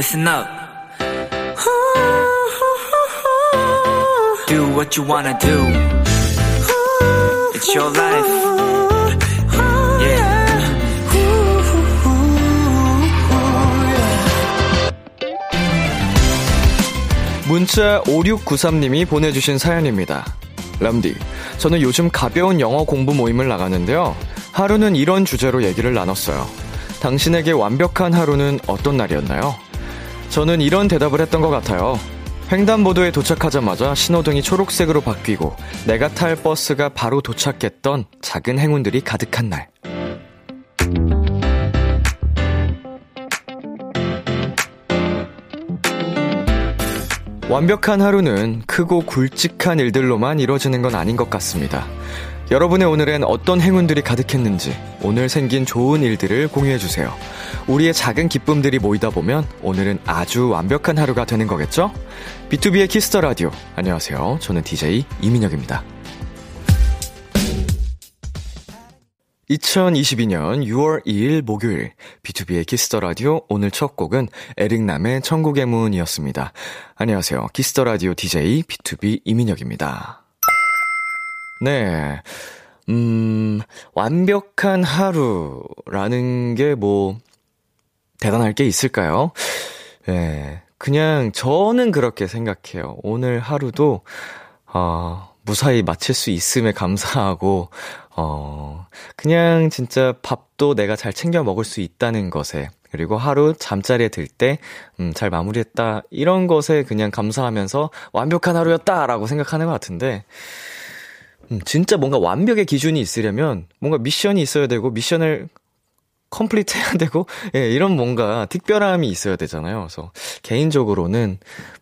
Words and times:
listen 0.00 0.26
up. 0.26 0.46
Do 4.48 4.72
what 4.72 4.96
you 4.96 5.06
wanna 5.06 5.38
do. 5.38 5.66
It's 7.52 7.74
your 7.74 7.92
life. 7.94 8.26
Yeah. 10.00 10.40
문자 17.46 18.00
5693님이 18.04 19.06
보내주신 19.06 19.58
사연입니다. 19.58 20.24
람디, 20.80 21.14
저는 21.58 21.82
요즘 21.82 22.08
가벼운 22.10 22.58
영어 22.60 22.84
공부 22.84 23.12
모임을 23.12 23.48
나가는데요. 23.48 24.16
하루는 24.52 24.96
이런 24.96 25.26
주제로 25.26 25.62
얘기를 25.62 25.92
나눴어요. 25.92 26.48
당신에게 27.02 27.52
완벽한 27.52 28.14
하루는 28.14 28.60
어떤 28.66 28.96
날이었나요? 28.96 29.69
저는 30.30 30.60
이런 30.60 30.86
대답을 30.86 31.20
했던 31.20 31.40
것 31.40 31.50
같아요. 31.50 31.98
횡단보도에 32.52 33.10
도착하자마자 33.10 33.94
신호등이 33.94 34.42
초록색으로 34.42 35.00
바뀌고 35.00 35.54
내가 35.86 36.08
탈 36.08 36.36
버스가 36.36 36.90
바로 36.90 37.20
도착했던 37.20 38.04
작은 38.22 38.58
행운들이 38.58 39.00
가득한 39.02 39.50
날. 39.50 39.68
완벽한 47.48 48.00
하루는 48.00 48.62
크고 48.66 49.00
굵직한 49.00 49.80
일들로만 49.80 50.38
이루어지는 50.38 50.82
건 50.82 50.94
아닌 50.94 51.16
것 51.16 51.28
같습니다. 51.30 51.84
여러분의 52.50 52.88
오늘엔 52.88 53.22
어떤 53.22 53.60
행운들이 53.60 54.02
가득했는지 54.02 54.76
오늘 55.02 55.28
생긴 55.28 55.64
좋은 55.64 56.02
일들을 56.02 56.48
공유해주세요. 56.48 57.14
우리의 57.68 57.94
작은 57.94 58.28
기쁨들이 58.28 58.80
모이다 58.80 59.10
보면 59.10 59.46
오늘은 59.62 60.00
아주 60.04 60.48
완벽한 60.48 60.98
하루가 60.98 61.24
되는 61.24 61.46
거겠죠? 61.46 61.92
B2B의 62.48 62.88
키스터 62.88 63.20
라디오. 63.20 63.52
안녕하세요. 63.76 64.38
저는 64.40 64.62
DJ 64.62 65.04
이민혁입니다. 65.20 65.84
2022년 69.48 70.64
6월 70.64 71.06
2일 71.06 71.42
목요일 71.42 71.92
B2B의 72.24 72.66
키스터 72.66 72.98
라디오 72.98 73.42
오늘 73.48 73.70
첫 73.70 73.94
곡은 73.94 74.28
에릭남의 74.56 75.22
천국의 75.22 75.66
문이었습니다. 75.66 76.52
안녕하세요. 76.96 77.46
키스터 77.52 77.84
라디오 77.84 78.14
DJ 78.14 78.64
B2B 78.64 79.20
이민혁입니다. 79.24 80.19
네. 81.60 82.20
음, 82.88 83.60
완벽한 83.94 84.82
하루라는 84.84 86.54
게 86.56 86.74
뭐 86.74 87.18
대단할 88.20 88.52
게 88.52 88.66
있을까요? 88.66 89.32
네. 90.06 90.62
그냥 90.78 91.32
저는 91.32 91.90
그렇게 91.90 92.26
생각해요. 92.26 92.96
오늘 93.02 93.38
하루도 93.40 94.02
어 94.66 95.30
무사히 95.42 95.82
마칠 95.82 96.14
수 96.14 96.30
있음에 96.30 96.72
감사하고, 96.72 97.70
어, 98.16 98.86
그냥 99.16 99.70
진짜 99.70 100.14
밥도 100.22 100.74
내가 100.74 100.96
잘 100.96 101.12
챙겨 101.12 101.42
먹을 101.42 101.64
수 101.64 101.80
있다는 101.80 102.30
것에, 102.30 102.68
그리고 102.90 103.16
하루 103.16 103.54
잠자리에 103.58 104.08
들 104.08 104.26
때, 104.28 104.58
음, 105.00 105.12
잘 105.14 105.30
마무리했다. 105.30 106.02
이런 106.10 106.46
것에 106.46 106.84
그냥 106.84 107.10
감사하면서 107.10 107.90
완벽한 108.12 108.56
하루였다라고 108.56 109.26
생각하는 109.26 109.66
것 109.66 109.72
같은데, 109.72 110.24
음, 111.50 111.60
진짜 111.64 111.96
뭔가 111.96 112.18
완벽의 112.18 112.64
기준이 112.64 113.00
있으려면 113.00 113.66
뭔가 113.78 113.98
미션이 113.98 114.40
있어야 114.40 114.66
되고, 114.66 114.90
미션을 114.90 115.48
complete 116.30 116.76
해야 116.76 116.92
되고, 116.92 117.26
예, 117.56 117.70
이런 117.70 117.96
뭔가 117.96 118.46
특별함이 118.46 119.08
있어야 119.08 119.36
되잖아요. 119.36 119.80
그래서 119.80 120.12
개인적으로는, 120.42 121.38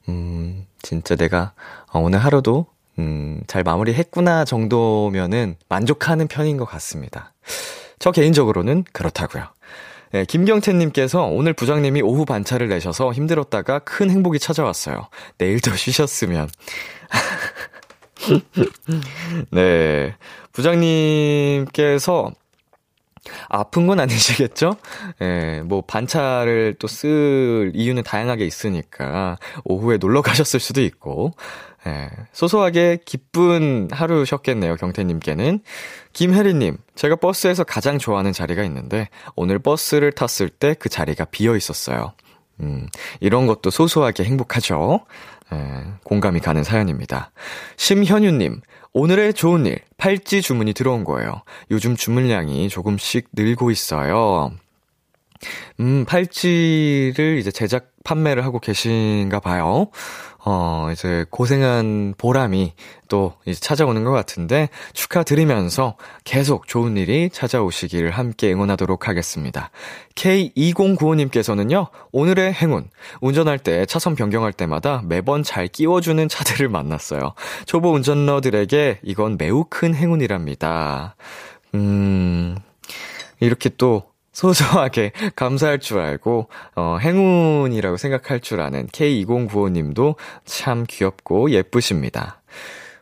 음, 0.09 0.67
진짜 0.83 1.17
내가 1.17 1.53
어, 1.93 2.01
오늘 2.01 2.19
하루도 2.21 2.67
음, 2.99 3.41
잘 3.47 3.63
마무리했구나 3.63 4.45
정도면은 4.45 5.57
만족하는 5.69 6.27
편인 6.27 6.57
것 6.57 6.65
같습니다. 6.65 7.33
저 7.99 8.11
개인적으로는 8.11 8.85
그렇다고요. 8.93 9.45
네, 10.13 10.25
김경태님께서 10.25 11.25
오늘 11.27 11.53
부장님이 11.53 12.01
오후 12.03 12.25
반차를 12.25 12.69
내셔서 12.69 13.13
힘들었다가 13.13 13.81
큰 13.81 14.11
행복이 14.11 14.39
찾아왔어요. 14.39 15.09
내일도 15.37 15.75
쉬셨으면. 15.77 16.49
네. 19.51 20.15
부장님께서 20.53 22.33
아픈 23.49 23.87
건 23.87 24.01
아니시겠죠? 24.01 24.77
예, 25.21 25.63
뭐, 25.65 25.83
반차를 25.83 26.77
또 26.79 26.87
쓸 26.89 27.73
이유는 27.75 28.03
다양하게 28.03 28.47
있으니까, 28.47 29.39
오후에 29.65 29.99
놀러 29.99 30.23
가셨을 30.23 30.61
수도 30.61 30.81
있고, 30.83 31.33
예, 31.87 32.09
소소하게 32.33 32.99
기쁜 33.05 33.89
하루셨겠네요, 33.93 34.77
경태님께는. 34.77 35.61
김혜리님, 36.15 36.79
제가 36.95 37.17
버스에서 37.17 37.65
가장 37.65 37.99
좋아하는 37.99 38.33
자리가 38.33 38.63
있는데, 38.65 39.09
오늘 39.37 39.59
버스를 39.59 40.13
탔을 40.13 40.49
때 40.49 40.75
그 40.75 40.89
자리가 40.89 41.27
비어 41.27 41.55
있었어요. 41.57 42.15
음, 42.61 42.89
이런 43.21 43.47
것도 43.47 43.71
소소하게 43.71 44.25
행복하죠? 44.25 45.01
예, 45.53 45.85
공감이 46.03 46.41
가는 46.41 46.63
사연입니다. 46.63 47.31
심현유님, 47.77 48.61
오늘의 48.93 49.35
좋은 49.35 49.67
일, 49.67 49.81
팔찌 49.97 50.43
주문이 50.43 50.75
들어온 50.75 51.05
거예요. 51.05 51.43
요즘 51.71 51.97
주문량이 51.97 52.69
조금씩 52.69 53.29
늘고 53.33 53.71
있어요. 53.71 54.53
음, 55.81 56.05
팔찌를 56.05 57.39
이제 57.39 57.51
제작 57.51 57.93
판매를 58.05 58.45
하고 58.45 58.59
계신가 58.59 59.41
봐요. 59.41 59.89
어, 60.51 60.89
이제 60.91 61.27
고생한 61.29 62.15
보람이 62.17 62.73
또 63.09 63.35
이제 63.45 63.61
찾아오는 63.61 64.03
것 64.03 64.13
같은데 64.13 64.71
축하드리면서 64.95 65.99
계속 66.25 66.67
좋은 66.67 66.97
일이 66.97 67.29
찾아오시기를 67.29 68.13
함께 68.13 68.51
응원하도록 68.55 69.09
하겠습니다. 69.09 69.71
K2095님께서는요, 70.15 71.89
오늘의 72.13 72.55
행운. 72.55 72.89
운전할 73.21 73.59
때 73.59 73.85
차선 73.85 74.15
변경할 74.15 74.55
때마다 74.55 75.03
매번 75.05 75.43
잘 75.43 75.69
끼워주는 75.69 76.27
차들을 76.31 76.71
만났어요. 76.71 77.35
초보 77.67 77.93
운전러들에게 77.93 79.01
이건 79.03 79.37
매우 79.37 79.67
큰 79.69 79.95
행운이랍니다. 79.95 81.15
음, 81.75 82.57
이렇게 83.39 83.69
또 83.77 84.05
소소하게 84.39 85.11
감사할 85.35 85.81
줄 85.81 85.99
알고, 85.99 86.49
어, 86.77 86.99
행운이라고 87.01 87.97
생각할 87.97 88.39
줄 88.39 88.61
아는 88.61 88.87
K2095님도 88.87 90.15
참 90.45 90.85
귀엽고 90.89 91.51
예쁘십니다. 91.51 92.41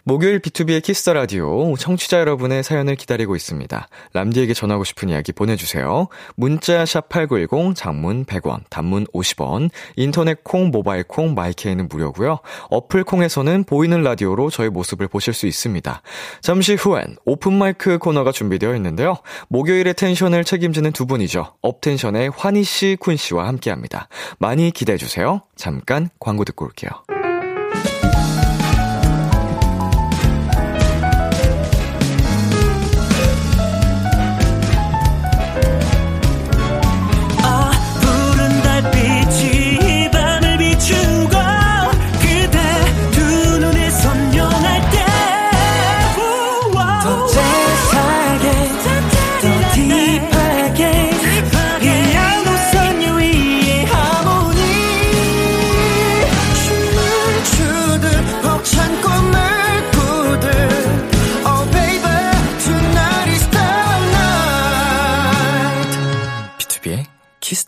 목요일 0.08 0.38
B2B의 0.38 0.84
키스터 0.84 1.14
라디오 1.14 1.74
청취자 1.76 2.20
여러분의 2.20 2.62
사연을 2.62 2.94
기다리고 2.94 3.34
있습니다. 3.34 3.88
람디에게 4.12 4.54
전하고 4.54 4.84
싶은 4.84 5.08
이야기 5.08 5.32
보내주세요. 5.32 6.06
문자 6.36 6.84
샵8910 6.84 7.74
장문 7.74 8.24
100원, 8.24 8.60
단문 8.70 9.06
50원, 9.06 9.70
인터넷 9.96 10.44
콩, 10.44 10.70
모바일 10.70 11.02
콩, 11.02 11.34
my 11.34 11.50
K는 11.50 11.88
무료고요. 11.88 12.38
어플 12.70 13.02
콩에서는 13.02 13.64
보이는 13.64 14.00
라디오로 14.00 14.50
저의 14.50 14.70
모습을 14.70 15.08
보실 15.08 15.34
수 15.34 15.48
있습니다. 15.48 16.02
잠시 16.40 16.74
후엔 16.74 17.16
오픈 17.24 17.54
마이크 17.54 17.98
코너가 17.98 18.30
준비되어 18.30 18.76
있는데요. 18.76 19.16
목요일의 19.48 19.94
텐션을 19.94 20.44
책임지는 20.44 20.92
두 20.92 21.06
분이죠. 21.06 21.54
업텐션의 21.62 22.30
환희 22.36 22.62
씨, 22.62 22.96
쿤 23.00 23.16
씨와 23.16 23.48
함께합니다. 23.48 24.06
많이 24.38 24.70
기대해 24.70 24.98
주세요. 24.98 25.42
잠깐 25.56 26.10
광고 26.20 26.44
듣고 26.44 26.64
올게요. 26.64 26.90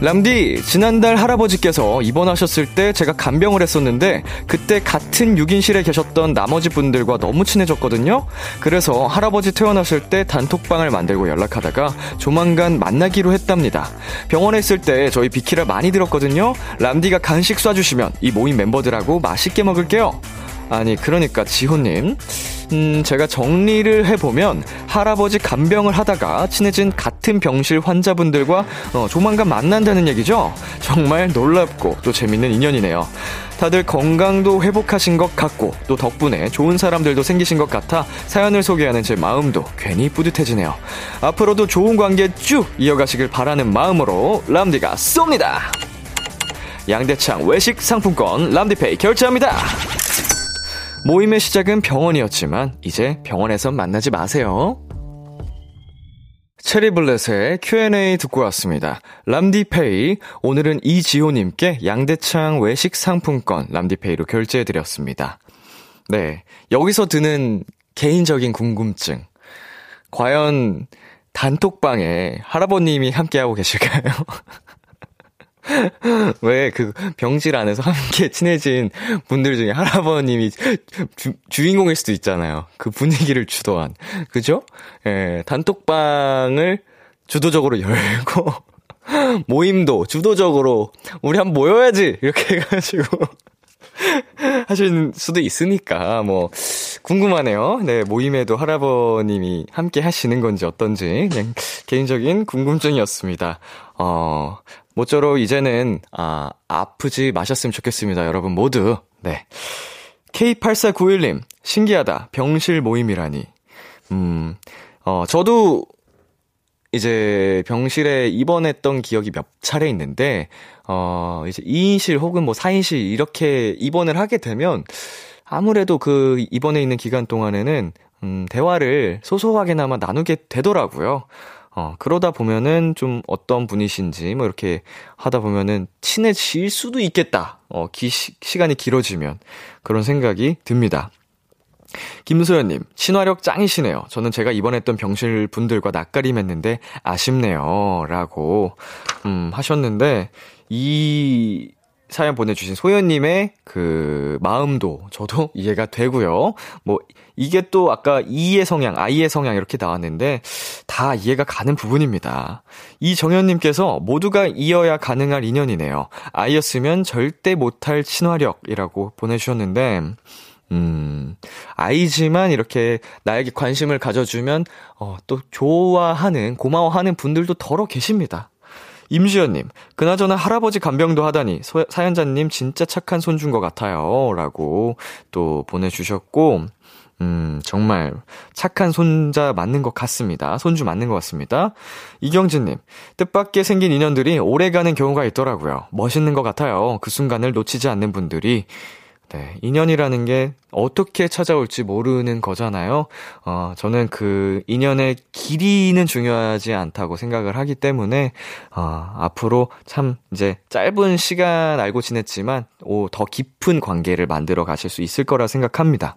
람디, 0.00 0.62
지난달 0.62 1.16
할아버지께서 1.16 2.02
입원하셨을 2.02 2.66
때 2.66 2.92
제가 2.92 3.12
간병을 3.12 3.62
했었는데, 3.62 4.22
그때 4.46 4.80
같은 4.80 5.36
6인실에 5.36 5.84
계셨던 5.84 6.34
나머지 6.34 6.68
분들과 6.68 7.18
너무 7.18 7.44
친해졌거든요? 7.44 8.26
그래서 8.60 9.06
할아버지 9.06 9.52
퇴원하실 9.52 10.10
때 10.10 10.24
단톡방을 10.24 10.90
만들고 10.90 11.28
연락하다가 11.28 11.94
조만간 12.18 12.78
만나기로 12.78 13.32
했답니다. 13.32 13.88
병원에 14.28 14.58
있을 14.58 14.80
때 14.80 15.10
저희 15.10 15.28
비키라 15.28 15.64
많이 15.64 15.92
들었거든요? 15.92 16.54
람디가 16.80 17.18
간식 17.18 17.58
쏴주시면 17.58 18.12
이 18.20 18.32
모임 18.32 18.56
멤버들하고 18.56 19.20
맛있게 19.20 19.62
먹을게요. 19.62 20.20
아니, 20.70 20.96
그러니까 20.96 21.44
지호님. 21.44 22.16
음, 22.72 23.02
제가 23.04 23.26
정리를 23.26 24.06
해보면 24.06 24.64
할아버지 24.86 25.38
간병을 25.38 25.92
하다가 25.92 26.46
친해진 26.46 26.90
같은 26.96 27.38
병실 27.38 27.80
환자분들과 27.80 28.64
어, 28.94 29.06
조만간 29.08 29.48
만난다는 29.48 30.08
얘기죠? 30.08 30.52
정말 30.80 31.28
놀랍고 31.28 31.98
또 32.02 32.10
재밌는 32.10 32.52
인연이네요. 32.52 33.06
다들 33.58 33.84
건강도 33.84 34.62
회복하신 34.62 35.16
것 35.16 35.36
같고 35.36 35.72
또 35.86 35.94
덕분에 35.94 36.48
좋은 36.48 36.76
사람들도 36.76 37.22
생기신 37.22 37.56
것 37.58 37.70
같아 37.70 38.04
사연을 38.26 38.62
소개하는 38.62 39.02
제 39.02 39.14
마음도 39.14 39.64
괜히 39.78 40.08
뿌듯해지네요. 40.08 40.74
앞으로도 41.20 41.66
좋은 41.66 41.96
관계 41.96 42.34
쭉 42.34 42.66
이어가시길 42.78 43.28
바라는 43.28 43.72
마음으로 43.72 44.42
람디가 44.48 44.94
쏩니다. 44.94 45.58
양대창 46.88 47.46
외식 47.46 47.80
상품권 47.80 48.50
람디페이 48.50 48.96
결제합니다. 48.96 49.54
모임의 51.06 51.38
시작은 51.38 51.82
병원이었지만 51.82 52.78
이제 52.82 53.18
병원에서 53.24 53.70
만나지 53.70 54.10
마세요. 54.10 54.80
체리블렛의 56.58 57.58
Q&A 57.62 58.16
듣고 58.16 58.40
왔습니다. 58.40 59.00
람디페이, 59.26 60.16
오늘은 60.42 60.80
이지호님께 60.82 61.80
양대창 61.84 62.62
외식 62.62 62.96
상품권 62.96 63.66
람디페이로 63.70 64.24
결제해드렸습니다. 64.24 65.38
네, 66.08 66.42
여기서 66.72 67.04
드는 67.04 67.64
개인적인 67.94 68.52
궁금증. 68.54 69.26
과연 70.10 70.86
단톡방에 71.34 72.38
할아버님이 72.42 73.10
함께하고 73.10 73.52
계실까요? 73.52 74.14
왜 76.42 76.70
그 76.70 76.92
병실 77.16 77.56
안에서 77.56 77.82
함께 77.82 78.28
친해진 78.28 78.90
분들 79.28 79.56
중에 79.56 79.70
할아버님이 79.70 80.50
주, 81.48 81.66
인공일 81.66 81.96
수도 81.96 82.12
있잖아요. 82.12 82.66
그 82.76 82.90
분위기를 82.90 83.46
주도한. 83.46 83.94
그죠? 84.30 84.62
예, 85.06 85.42
단톡방을 85.46 86.78
주도적으로 87.26 87.80
열고, 87.80 88.52
모임도 89.46 90.06
주도적으로, 90.06 90.92
우리 91.22 91.38
한번 91.38 91.54
모여야지! 91.54 92.18
이렇게 92.22 92.56
해가지고, 92.56 93.26
하실 94.66 95.12
수도 95.14 95.40
있으니까, 95.40 96.22
뭐, 96.22 96.50
궁금하네요. 97.02 97.80
네, 97.84 98.04
모임에도 98.04 98.56
할아버님이 98.56 99.66
함께 99.70 100.00
하시는 100.00 100.40
건지 100.40 100.64
어떤지, 100.64 101.28
그냥 101.30 101.54
개인적인 101.86 102.46
궁금증이었습니다. 102.46 103.58
어, 103.98 104.58
모쪼록 104.94 105.40
이제는, 105.40 106.00
아, 106.12 106.50
아프지 106.68 107.32
마셨으면 107.32 107.72
좋겠습니다. 107.72 108.26
여러분 108.26 108.52
모두. 108.52 108.96
네. 109.20 109.46
K8491님, 110.32 111.40
신기하다. 111.62 112.28
병실 112.32 112.80
모임이라니. 112.80 113.44
음, 114.12 114.56
어, 115.04 115.24
저도 115.28 115.84
이제 116.94 117.62
병실에 117.66 118.28
입원했던 118.28 119.02
기억이 119.02 119.30
몇 119.30 119.46
차례 119.60 119.88
있는데, 119.90 120.48
어, 120.86 121.44
이제 121.48 121.62
2인실 121.62 122.18
혹은 122.18 122.44
뭐 122.44 122.54
4인실 122.54 122.98
이렇게 122.98 123.70
입원을 123.78 124.16
하게 124.18 124.38
되면, 124.38 124.84
아무래도 125.44 125.98
그 125.98 126.44
입원해 126.50 126.80
있는 126.80 126.96
기간 126.96 127.26
동안에는, 127.26 127.92
음, 128.22 128.46
대화를 128.50 129.20
소소하게나마 129.22 129.98
나누게 129.98 130.36
되더라고요. 130.48 131.24
어, 131.76 131.96
그러다 131.98 132.30
보면은 132.30 132.94
좀 132.94 133.20
어떤 133.26 133.66
분이신지 133.66 134.34
뭐 134.36 134.46
이렇게 134.46 134.82
하다 135.16 135.40
보면은 135.40 135.88
친해질 136.00 136.70
수도 136.70 137.00
있겠다. 137.00 137.58
어, 137.68 137.88
기, 137.88 138.08
시, 138.08 138.34
시간이 138.40 138.76
길어지면. 138.76 139.40
그런 139.82 140.02
생각이 140.02 140.56
듭니다. 140.64 141.10
김소연님, 142.24 142.84
친화력 142.94 143.42
짱이시네요. 143.42 144.04
저는 144.08 144.30
제가 144.30 144.52
입원했던 144.52 144.96
병실 144.96 145.48
분들과 145.48 145.90
낯가림 145.90 146.38
했는데 146.38 146.78
아쉽네요. 147.02 148.06
라고, 148.08 148.76
음, 149.26 149.50
하셨는데, 149.52 150.30
이 150.68 151.70
사연 152.14 152.36
보내주신 152.36 152.76
소연님의 152.76 153.54
그 153.64 154.38
마음도 154.40 155.02
저도 155.10 155.50
이해가 155.54 155.86
되고요. 155.86 156.54
뭐, 156.84 156.98
이게 157.36 157.62
또 157.72 157.90
아까 157.90 158.22
이의 158.24 158.64
성향, 158.64 158.96
아이의 158.96 159.28
성향 159.28 159.56
이렇게 159.56 159.76
나왔는데 159.80 160.42
다 160.86 161.16
이해가 161.16 161.42
가는 161.42 161.74
부분입니다. 161.74 162.62
이정현님께서 163.00 163.98
모두가 164.00 164.46
이어야 164.46 164.96
가능할 164.96 165.42
인연이네요. 165.42 166.08
아이였으면 166.32 167.02
절대 167.02 167.56
못할 167.56 168.04
친화력이라고 168.04 169.14
보내주셨는데, 169.16 170.02
음, 170.74 171.36
아이지만 171.76 172.50
이렇게 172.50 172.98
나에게 173.22 173.52
관심을 173.54 173.98
가져주면, 173.98 174.64
어, 174.98 175.16
또 175.26 175.40
좋아하는, 175.50 176.56
고마워하는 176.56 177.14
분들도 177.14 177.54
더러 177.54 177.86
계십니다. 177.86 178.50
임주연님, 179.10 179.68
그나저나 179.96 180.34
할아버지 180.34 180.80
간병도 180.80 181.24
하다니, 181.24 181.60
소, 181.62 181.84
사연자님 181.88 182.48
진짜 182.48 182.84
착한 182.84 183.20
손준 183.20 183.50
것 183.50 183.60
같아요. 183.60 184.32
라고 184.34 184.96
또 185.30 185.64
보내주셨고, 185.68 186.66
음, 187.20 187.60
정말 187.62 188.12
착한 188.54 188.90
손자 188.90 189.52
맞는 189.52 189.82
것 189.82 189.94
같습니다. 189.94 190.58
손주 190.58 190.84
맞는 190.84 191.08
것 191.08 191.14
같습니다. 191.14 191.74
이경진님, 192.20 192.78
뜻밖의 193.16 193.62
생긴 193.62 193.92
인연들이 193.92 194.38
오래가는 194.40 194.94
경우가 194.96 195.24
있더라고요. 195.26 195.86
멋있는 195.92 196.34
것 196.34 196.42
같아요. 196.42 196.98
그 197.00 197.10
순간을 197.10 197.52
놓치지 197.52 197.88
않는 197.88 198.10
분들이. 198.10 198.64
네, 199.30 199.56
인연이라는 199.62 200.24
게 200.26 200.52
어떻게 200.70 201.28
찾아올지 201.28 201.82
모르는 201.82 202.40
거잖아요. 202.40 203.06
어, 203.44 203.74
저는 203.76 204.08
그 204.08 204.62
인연의 204.66 205.16
길이는 205.32 206.06
중요하지 206.06 206.72
않다고 206.72 207.16
생각을 207.16 207.56
하기 207.56 207.74
때문에, 207.74 208.32
어, 208.70 209.12
앞으로 209.16 209.68
참 209.86 210.16
이제 210.32 210.58
짧은 210.68 211.16
시간 211.16 211.80
알고 211.80 212.00
지냈지만, 212.00 212.66
오, 212.82 213.08
더 213.08 213.24
깊은 213.24 213.80
관계를 213.80 214.26
만들어 214.26 214.64
가실 214.64 214.90
수 214.90 215.02
있을 215.02 215.24
거라 215.24 215.46
생각합니다. 215.46 216.16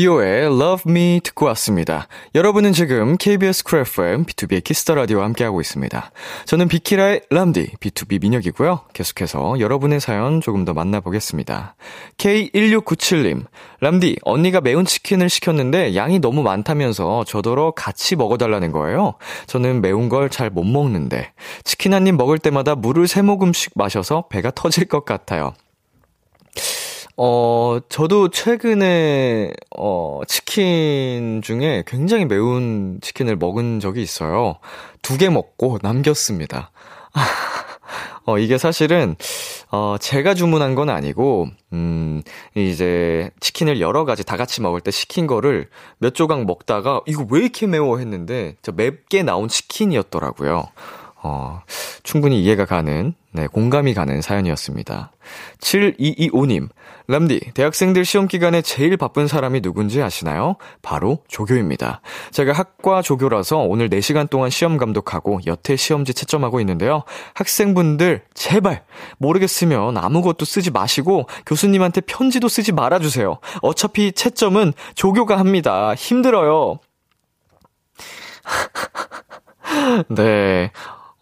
비오의 0.00 0.44
Love 0.48 0.92
Me 0.92 1.20
듣고 1.24 1.46
왔습니다. 1.46 2.06
여러분은 2.34 2.74
지금 2.74 3.16
KBS 3.16 3.64
쿨 3.64 3.78
FM 3.78 4.26
B2B의 4.26 4.62
키스터 4.62 4.94
라디오와 4.94 5.24
함께하고 5.24 5.58
있습니다. 5.62 6.10
저는 6.44 6.68
비키라의 6.68 7.22
람디 7.30 7.76
BTOB 7.80 8.20
민혁이고요. 8.20 8.80
계속해서 8.92 9.58
여러분의 9.58 10.00
사연 10.00 10.42
조금 10.42 10.66
더 10.66 10.74
만나보겠습니다. 10.74 11.76
K1697님, 12.18 13.46
람디 13.80 14.18
언니가 14.20 14.60
매운 14.60 14.84
치킨을 14.84 15.30
시켰는데 15.30 15.96
양이 15.96 16.18
너무 16.18 16.42
많다면서 16.42 17.24
저더러 17.24 17.70
같이 17.70 18.16
먹어달라는 18.16 18.72
거예요. 18.72 19.14
저는 19.46 19.80
매운 19.80 20.10
걸 20.10 20.28
잘 20.28 20.50
못 20.50 20.64
먹는데 20.64 21.32
치킨 21.64 21.94
한 21.94 22.06
입 22.06 22.16
먹을 22.16 22.36
때마다 22.38 22.74
물을 22.74 23.08
세 23.08 23.22
모금씩 23.22 23.72
마셔서 23.76 24.26
배가 24.28 24.50
터질 24.54 24.84
것 24.84 25.06
같아요. 25.06 25.54
어, 27.18 27.78
저도 27.88 28.28
최근에, 28.28 29.50
어, 29.76 30.20
치킨 30.28 31.40
중에 31.42 31.82
굉장히 31.86 32.26
매운 32.26 32.98
치킨을 33.00 33.36
먹은 33.36 33.80
적이 33.80 34.02
있어요. 34.02 34.56
두 35.02 35.16
개 35.16 35.30
먹고 35.30 35.78
남겼습니다. 35.82 36.70
어, 38.26 38.38
이게 38.38 38.58
사실은, 38.58 39.16
어, 39.70 39.96
제가 39.98 40.34
주문한 40.34 40.74
건 40.74 40.90
아니고, 40.90 41.46
음, 41.72 42.22
이제 42.54 43.30
치킨을 43.40 43.80
여러 43.80 44.04
가지 44.04 44.22
다 44.24 44.36
같이 44.36 44.60
먹을 44.60 44.80
때 44.82 44.90
시킨 44.90 45.26
거를 45.26 45.70
몇 45.98 46.14
조각 46.14 46.44
먹다가, 46.44 47.00
이거 47.06 47.26
왜 47.30 47.40
이렇게 47.40 47.66
매워 47.66 47.98
했는데, 47.98 48.56
저 48.62 48.72
맵게 48.72 49.22
나온 49.22 49.48
치킨이었더라고요. 49.48 50.66
어, 51.22 51.62
충분히 52.02 52.42
이해가 52.42 52.66
가는, 52.66 53.14
네, 53.36 53.46
공감이 53.48 53.92
가는 53.92 54.22
사연이었습니다. 54.22 55.12
7225님, 55.60 56.70
람디, 57.06 57.52
대학생들 57.52 58.06
시험 58.06 58.28
기간에 58.28 58.62
제일 58.62 58.96
바쁜 58.96 59.26
사람이 59.26 59.60
누군지 59.60 60.00
아시나요? 60.00 60.56
바로 60.80 61.18
조교입니다. 61.28 62.00
제가 62.30 62.54
학과 62.54 63.02
조교라서 63.02 63.58
오늘 63.58 63.90
4시간 63.90 64.30
동안 64.30 64.48
시험 64.48 64.78
감독하고 64.78 65.40
여태 65.46 65.76
시험지 65.76 66.14
채점하고 66.14 66.60
있는데요. 66.60 67.02
학생분들, 67.34 68.22
제발, 68.32 68.84
모르겠으면 69.18 69.98
아무것도 69.98 70.46
쓰지 70.46 70.70
마시고 70.70 71.26
교수님한테 71.44 72.00
편지도 72.00 72.48
쓰지 72.48 72.72
말아주세요. 72.72 73.38
어차피 73.60 74.12
채점은 74.12 74.72
조교가 74.94 75.38
합니다. 75.38 75.94
힘들어요. 75.94 76.78
네. 80.08 80.70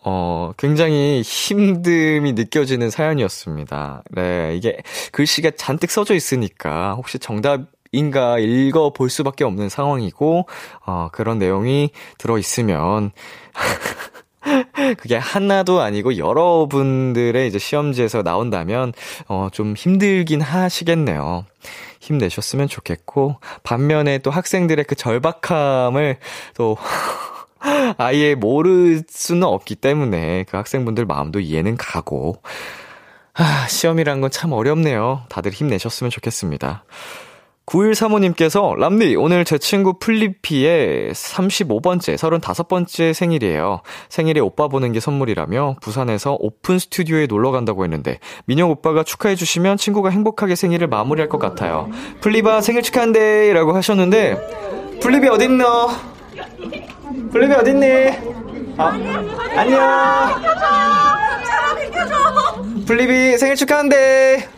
어, 0.06 0.52
굉장히 0.58 1.23
힘듦이 1.23 2.34
느껴지는 2.34 2.90
사연이었습니다. 2.90 4.02
네, 4.11 4.54
이게 4.54 4.78
글씨가 5.12 5.52
잔뜩 5.56 5.90
써져 5.90 6.14
있으니까 6.14 6.94
혹시 6.94 7.18
정답 7.18 7.62
인가 7.90 8.38
읽어 8.38 8.92
볼 8.92 9.08
수밖에 9.08 9.44
없는 9.44 9.68
상황이고, 9.68 10.46
어, 10.84 11.08
그런 11.12 11.38
내용이 11.38 11.90
들어 12.18 12.38
있으면, 12.38 13.12
그게 14.99 15.16
하나도 15.16 15.80
아니고 15.80 16.18
여러분들의 16.18 17.49
이제 17.49 17.58
시험지에서 17.58 18.23
나온다면, 18.23 18.92
어, 19.28 19.49
좀 19.52 19.75
힘들긴 19.75 20.42
하시겠네요. 20.42 21.46
힘내셨으면 22.00 22.68
좋겠고, 22.68 23.37
반면에 23.62 24.18
또 24.18 24.30
학생들의 24.30 24.84
그 24.84 24.96
절박함을 24.96 26.18
또, 26.54 26.76
아예 27.99 28.35
모를 28.35 29.02
수는 29.09 29.44
없기 29.47 29.76
때문에 29.76 30.44
그 30.49 30.56
학생분들 30.56 31.06
마음도 31.06 31.40
이해는 31.40 31.76
가고, 31.76 32.37
아, 33.35 33.66
시험이란 33.68 34.21
건 34.21 34.30
참 34.30 34.52
어렵네요. 34.52 35.23
다들 35.28 35.52
힘내셨으면 35.52 36.11
좋겠습니다. 36.11 36.85
9135님께서, 37.66 38.76
람니, 38.76 39.16
오늘 39.16 39.44
제 39.47 39.56
친구 39.56 39.99
플리피의 39.99 41.12
35번째, 41.14 42.16
35번째 42.16 43.14
생일이에요. 43.14 43.80
생일에 44.11 44.38
오빠 44.40 44.68
보는 44.68 44.92
게 44.92 45.00
선물이라며 45.00 45.76
부산에서 45.80 46.37
오픈 46.40 46.78
스튜디오에 46.78 47.26
놀러 47.26 47.52
간다고 47.52 47.85
했는데, 47.85 48.18
민영 48.44 48.71
오빠가 48.71 49.02
축하해주시면 49.02 49.78
친구가 49.78 50.11
행복하게 50.11 50.56
생일을 50.56 50.88
마무리할 50.88 51.30
것 51.30 51.38
같아요. 51.38 51.88
플리바 52.21 52.61
생일 52.61 52.83
축하한대! 52.83 53.52
라고 53.54 53.75
하셨는데, 53.75 54.99
플리비 55.00 55.26
어딨노? 55.28 56.13
플리비 57.33 57.54
어딨니? 57.54 58.75
아, 58.76 58.88
안녕! 59.56 60.42
플리비 62.87 63.38
생일 63.38 63.56
축하한대! 63.56 64.49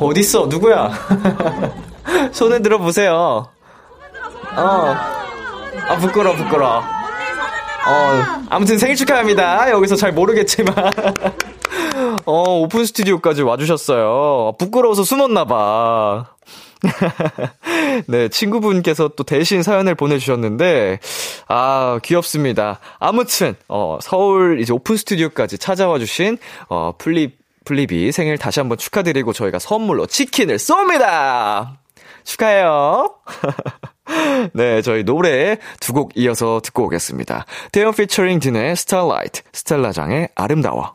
어딨어? 0.00 0.46
누구야? 0.46 0.90
손을 2.32 2.62
들어보세요. 2.62 3.48
어. 4.56 4.96
아, 5.88 5.96
부끄러워, 5.98 6.36
부끄러워. 6.36 6.78
어, 6.78 8.22
아무튼 8.48 8.78
생일 8.78 8.96
축하합니다. 8.96 9.70
여기서 9.70 9.96
잘 9.96 10.12
모르겠지만. 10.12 10.74
어, 12.24 12.60
오픈 12.60 12.84
스튜디오까지 12.84 13.42
와주셨어요. 13.42 14.54
부끄러워서 14.58 15.04
숨었나봐. 15.04 16.26
네, 18.06 18.28
친구분께서 18.28 19.08
또 19.16 19.24
대신 19.24 19.62
사연을 19.62 19.94
보내주셨는데, 19.94 20.98
아, 21.48 21.98
귀엽습니다. 22.02 22.80
아무튼, 22.98 23.54
어, 23.68 23.98
서울 24.02 24.60
이제 24.60 24.72
오픈 24.72 24.96
스튜디오까지 24.96 25.58
찾아와 25.58 25.98
주신, 25.98 26.38
어, 26.68 26.92
플립, 26.98 27.38
플립이 27.64 28.10
생일 28.12 28.38
다시 28.38 28.60
한번 28.60 28.78
축하드리고 28.78 29.32
저희가 29.32 29.58
선물로 29.58 30.06
치킨을 30.06 30.56
쏩니다! 30.56 31.76
축하해요! 32.24 33.14
네, 34.54 34.82
저희 34.82 35.04
노래 35.04 35.56
두 35.80 35.92
곡 35.92 36.12
이어서 36.16 36.60
듣고 36.62 36.84
오겠습니다. 36.84 37.46
태연 37.72 37.92
피처링 37.94 38.40
딘의 38.40 38.76
Starlight, 38.76 39.42
스텔라장의 39.52 40.30
아름다워. 40.34 40.94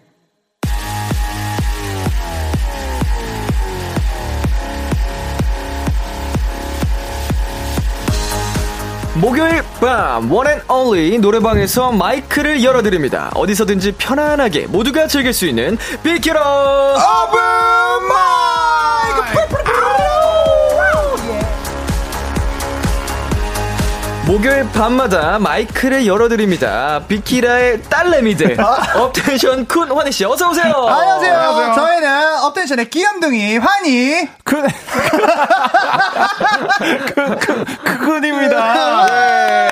목요일 9.21 9.61
밤 9.79 10.31
one 10.31 10.46
and 10.46 10.61
only 10.67 11.19
노래방에서 11.19 11.91
마이크를 11.91 12.63
열어드립니다. 12.63 13.29
어디서든지 13.35 13.91
편안하게 13.99 14.65
모두가 14.65 15.05
즐길 15.05 15.31
수 15.31 15.45
있는 15.45 15.77
비키라 16.01 16.41
오픈 16.41 17.39
마이크 18.07 19.60
목요일 24.31 24.65
밤마다 24.71 25.37
마이크를 25.39 26.07
열어드립니다. 26.07 27.01
비키라의 27.09 27.81
딸내미들 27.89 28.55
업텐션 28.95 29.67
쿤 29.67 29.93
환희 29.93 30.09
씨 30.13 30.23
어서 30.23 30.49
오세요. 30.51 30.71
안녕하세요. 30.73 31.73
저희는 31.75 32.39
업텐션의 32.43 32.89
귀염둥이 32.89 33.57
환희. 33.57 34.29
그, 34.45 34.63
쿤입니다. 37.83 39.05
네. 39.05 39.69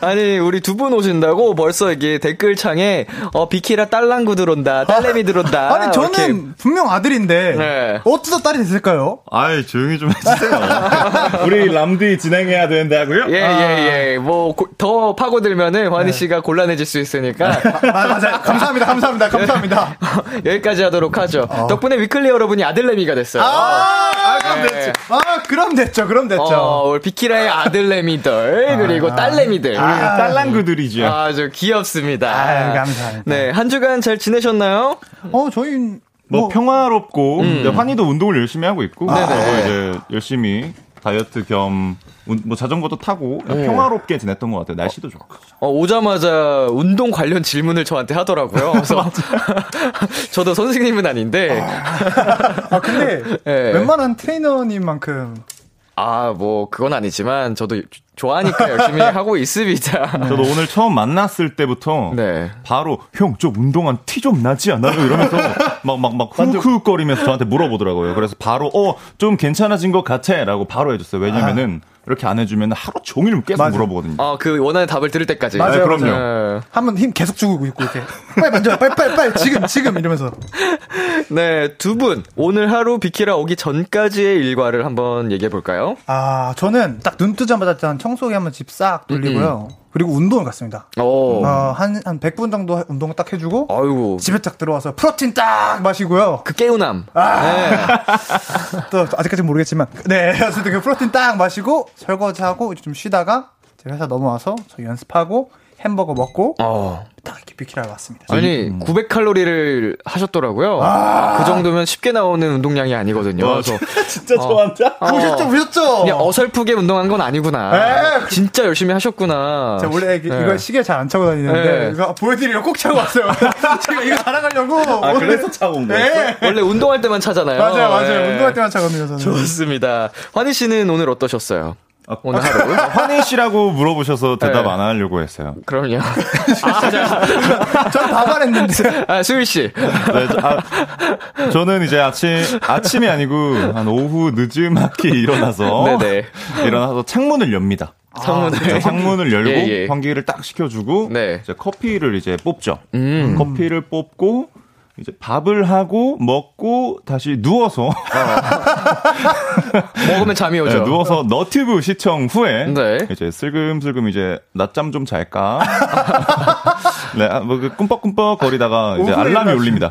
아니 0.00 0.38
우리 0.38 0.60
두 0.62 0.78
분 0.78 0.92
오신다고 0.94 1.54
벌써 1.56 1.90
이게 1.90 2.18
댓글창에 2.18 3.06
어 3.34 3.48
비키라 3.48 3.86
딸랑구 3.86 4.36
들어온다 4.36 4.84
딸내미 4.84 5.24
들어온다 5.24 5.74
아니 5.74 5.90
저는 5.92 6.10
이렇게. 6.12 6.34
분명 6.56 6.88
아들인데 6.90 7.54
네. 7.58 8.00
어쩌다 8.04 8.38
딸이 8.44 8.58
됐을까요? 8.58 9.18
아이 9.30 9.66
조용히 9.66 9.98
좀 9.98 10.10
해주세요. 10.10 10.60
우리 11.44 11.72
람디 11.72 12.18
진행해야 12.18 12.68
된다고요? 12.68 13.24
예, 13.30 13.34
예, 13.34 13.88
예. 13.88 13.97
뭐, 14.20 14.54
더 14.76 15.14
파고들면은, 15.14 15.92
환희 15.92 16.12
씨가 16.12 16.40
곤란해질 16.40 16.86
수 16.86 16.98
있으니까, 16.98 17.50
아, 17.92 18.06
맞아요. 18.06 18.40
감사합니다. 18.42 18.86
감사합니다. 18.86 19.28
감사합니다. 19.28 19.96
여기까지 20.44 20.82
하도록 20.84 21.16
하죠. 21.18 21.48
덕분에 21.68 21.98
위클리 21.98 22.28
여러분이 22.28 22.64
아들내미가 22.64 23.14
됐어요. 23.14 23.42
아, 23.44 24.38
그럼 24.40 24.62
네. 24.62 24.68
됐죠. 24.68 24.92
아, 25.08 25.42
그럼 25.46 25.74
됐죠. 25.74 26.06
그럼 26.06 26.28
됐죠. 26.28 26.42
어, 26.42 26.88
우리 26.90 27.00
비키라의 27.00 27.48
아들내미들, 27.48 28.76
그리고 28.78 29.14
딸내미들. 29.14 29.74
딸랑구들이죠. 29.74 31.06
아주 31.06 31.50
귀엽습니다. 31.52 32.28
아유, 32.34 32.74
감사합니다. 32.74 33.22
네, 33.26 33.50
한 33.50 33.68
주간 33.68 34.00
잘 34.00 34.18
지내셨나요? 34.18 34.96
어, 35.32 35.48
저희 35.52 35.98
뭐, 36.30 36.48
평화롭고 36.48 37.42
이제 37.44 37.68
환희도 37.68 38.04
운동을 38.04 38.36
열심히 38.36 38.66
하고 38.66 38.82
있고 38.82 39.06
네네. 39.06 39.26
저도 39.26 39.58
이제 39.58 39.98
열심히 40.12 40.72
다이어트 41.02 41.44
겸 41.46 41.96
뭐 42.44 42.56
자전거도 42.56 42.96
타고 42.96 43.38
평화롭게 43.46 44.18
지냈던 44.18 44.50
것 44.50 44.58
같아요. 44.58 44.76
날씨도 44.76 45.08
좋고. 45.08 45.36
어, 45.60 45.68
오자마자 45.68 46.66
운동 46.70 47.10
관련 47.10 47.42
질문을 47.42 47.84
저한테 47.84 48.14
하더라고요. 48.14 48.72
그래서 48.72 49.10
저도 50.32 50.54
선생님은 50.54 51.06
아닌데, 51.06 51.60
아, 52.70 52.80
근데 52.80 53.22
예. 53.46 53.72
웬만한 53.72 54.16
트레이너님만큼 54.16 55.36
아, 56.00 56.32
뭐, 56.36 56.70
그건 56.70 56.92
아니지만, 56.92 57.56
저도 57.56 57.82
좋아하니까 58.18 58.68
열심히 58.68 59.00
하고 59.00 59.36
있습니다. 59.36 60.28
저도 60.28 60.42
오늘 60.42 60.66
처음 60.66 60.94
만났을 60.94 61.56
때부터 61.56 62.12
네. 62.14 62.50
바로 62.64 62.98
형좀 63.14 63.54
운동한 63.56 63.98
티 64.04 64.18
좀 64.20 64.42
나지 64.42 64.72
않아요? 64.72 64.92
이러면서 65.00 65.36
막 65.84 66.00
막막 66.00 66.30
후크거리면서 66.36 67.24
저한테 67.24 67.44
물어보더라고요. 67.46 68.14
그래서 68.14 68.34
바로 68.38 68.66
어 68.74 68.96
좀 69.16 69.36
괜찮아진 69.36 69.92
것 69.92 70.02
같아라고 70.04 70.64
바로 70.66 70.92
해줬어요. 70.92 71.22
왜냐면은 71.22 71.80
이렇게 72.06 72.26
안 72.26 72.38
해주면 72.38 72.72
하루 72.72 72.94
종일 73.02 73.42
계속 73.42 73.62
맞아. 73.62 73.70
물어보거든요. 73.76 74.14
아, 74.18 74.36
그 74.38 74.58
원하는 74.58 74.86
답을 74.86 75.10
들을 75.10 75.26
때까지. 75.26 75.58
맞아요, 75.58 75.72
네, 75.78 75.82
그럼요. 75.82 76.04
네. 76.04 76.60
한번 76.70 76.96
힘 76.96 77.12
계속 77.12 77.36
주고 77.36 77.66
있고 77.66 77.82
이렇게 77.84 78.00
빨리 78.34 78.50
만져 78.50 78.78
빨리 78.78 78.94
빨리 78.94 79.14
빨리 79.14 79.34
지금 79.34 79.66
지금 79.66 79.98
이러면서 79.98 80.30
네, 81.30 81.74
두 81.76 81.96
분, 81.96 82.22
오늘 82.36 82.72
하루 82.72 82.98
비키라 82.98 83.36
오기 83.36 83.56
전까지의 83.56 84.36
일과를 84.38 84.84
한번 84.86 85.30
얘기해 85.32 85.50
볼까요? 85.50 85.96
아 86.06 86.54
저는 86.56 87.00
딱 87.00 87.18
눈 87.18 87.34
뜨자마자 87.34 87.72
일단 87.72 87.98
청소기 88.08 88.32
한번 88.32 88.52
집 88.52 88.70
싹 88.70 89.06
돌리고요. 89.06 89.68
그리고 89.92 90.12
운동을 90.12 90.44
갔습니다. 90.44 90.86
오. 90.98 91.44
어, 91.44 91.72
한, 91.72 92.00
한 92.04 92.20
100분 92.20 92.50
정도 92.50 92.82
운동 92.88 93.12
딱 93.14 93.32
해주고, 93.32 93.66
아이고. 93.70 94.18
집에 94.20 94.38
딱 94.38 94.56
들어와서 94.56 94.94
프로틴 94.94 95.34
딱 95.34 95.82
마시고요. 95.82 96.42
그 96.44 96.52
깨우남. 96.54 97.06
또 98.90 99.00
아직까지 99.16 99.42
모르겠지만, 99.42 99.88
네, 100.06 100.30
어쨌든 100.44 100.72
그 100.72 100.80
프로틴 100.80 101.10
딱 101.10 101.36
마시고, 101.36 101.88
설거지하고, 101.96 102.74
좀 102.76 102.94
쉬다가, 102.94 103.50
제 103.76 103.90
회사 103.90 104.06
넘어와서 104.06 104.56
저 104.68 104.82
연습하고, 104.82 105.50
햄버거 105.80 106.12
먹고, 106.14 106.56
어. 106.60 107.04
딱 107.22 107.36
이렇게 107.36 107.54
비키라고 107.54 107.90
왔습니다. 107.90 108.26
아니, 108.30 108.70
900칼로리를 108.80 109.98
하셨더라고요. 110.04 110.80
그 111.38 111.44
정도면 111.44 111.86
쉽게 111.86 112.10
나오는 112.12 112.48
운동량이 112.54 112.94
아니거든요. 112.94 113.46
그래서 113.46 113.78
진짜 114.08 114.34
좋아한다. 114.36 114.96
어, 114.98 115.06
보셨죠, 115.12 115.46
보셨죠? 115.48 115.98
그냥 116.00 116.20
어설프게 116.20 116.72
운동한 116.72 117.06
건 117.08 117.20
아니구나. 117.20 117.76
에, 117.76 118.26
진짜 118.28 118.64
열심히 118.64 118.92
하셨구나. 118.92 119.78
제가 119.80 119.92
원래 119.92 120.16
이게, 120.16 120.28
네. 120.30 120.42
이거 120.42 120.56
시계 120.56 120.82
잘 120.82 120.98
안 120.98 121.08
차고 121.08 121.26
다니는데, 121.26 121.62
네. 121.62 121.90
이거 121.94 122.12
보여드리려고 122.14 122.66
꼭 122.66 122.78
차고 122.78 122.96
왔어요. 122.96 123.30
제가 123.86 124.02
이거 124.02 124.16
자랑하려고. 124.16 124.78
아, 125.04 125.10
오늘- 125.12 125.28
그래서 125.28 125.48
차고 125.50 125.76
온 125.76 125.86
거였어? 125.88 126.14
네. 126.24 126.36
원래 126.42 126.60
운동할 126.60 127.00
때만 127.00 127.20
차잖아요. 127.20 127.58
맞아요, 127.58 127.88
맞아요. 127.88 128.08
네. 128.22 128.30
운동할 128.32 128.52
때만 128.54 128.70
차거든요, 128.70 129.06
저는. 129.06 129.18
좋습니다. 129.18 130.10
환희 130.34 130.52
씨는 130.52 130.90
오늘 130.90 131.08
어떠셨어요? 131.10 131.76
오늘 132.22 132.42
하루? 132.42 132.72
환희 132.90 133.22
씨라고 133.22 133.70
물어보셔서 133.72 134.36
대답 134.38 134.62
네. 134.64 134.70
안 134.70 134.80
하려고 134.80 135.20
했어요. 135.20 135.54
그럼요. 135.66 135.98
아, 136.64 136.90
자, 136.90 137.90
전 137.90 138.10
바발했는데. 138.10 139.04
아, 139.08 139.22
수일 139.22 139.44
씨. 139.44 139.70
네, 139.72 140.28
저, 140.28 140.38
아, 140.42 141.50
저는 141.50 141.82
이제 141.84 141.98
아침, 141.98 142.42
아침이 142.66 143.08
아니고 143.08 143.34
한 143.74 143.86
오후 143.88 144.32
늦음하게 144.34 145.10
일어나서. 145.10 145.98
일어나서 146.64 147.02
창문을 147.04 147.52
엽니다. 147.52 147.94
창문을. 148.22 148.58
네, 148.58 148.80
창문을 148.80 149.32
열고 149.32 149.50
예, 149.50 149.68
예. 149.68 149.86
환기를 149.86 150.24
딱 150.24 150.44
시켜주고 150.44 151.10
네. 151.12 151.40
이제 151.42 151.52
커피를 151.52 152.14
이제 152.16 152.36
뽑죠. 152.42 152.78
음. 152.94 153.36
커피를 153.36 153.82
뽑고 153.82 154.48
이제 155.00 155.12
밥을 155.18 155.68
하고 155.68 156.16
먹고 156.18 157.00
다시 157.04 157.40
누워서 157.40 157.88
먹으면 160.08 160.34
잠이 160.34 160.60
오죠. 160.60 160.78
네, 160.78 160.84
누워서 160.84 161.24
너튜브 161.28 161.80
시청 161.80 162.26
후에 162.26 162.66
네. 162.66 162.98
이제 163.10 163.30
슬금슬금 163.30 164.08
이제 164.08 164.38
낮잠 164.52 164.92
좀 164.92 165.04
잘까. 165.04 165.60
네, 167.16 167.26
아, 167.26 167.40
뭐그 167.40 167.76
꿈뻑꿈뻑 167.76 168.38
거리다가 168.38 168.98
이제 168.98 169.12
알람이 169.12 169.52
울립니다. 169.52 169.90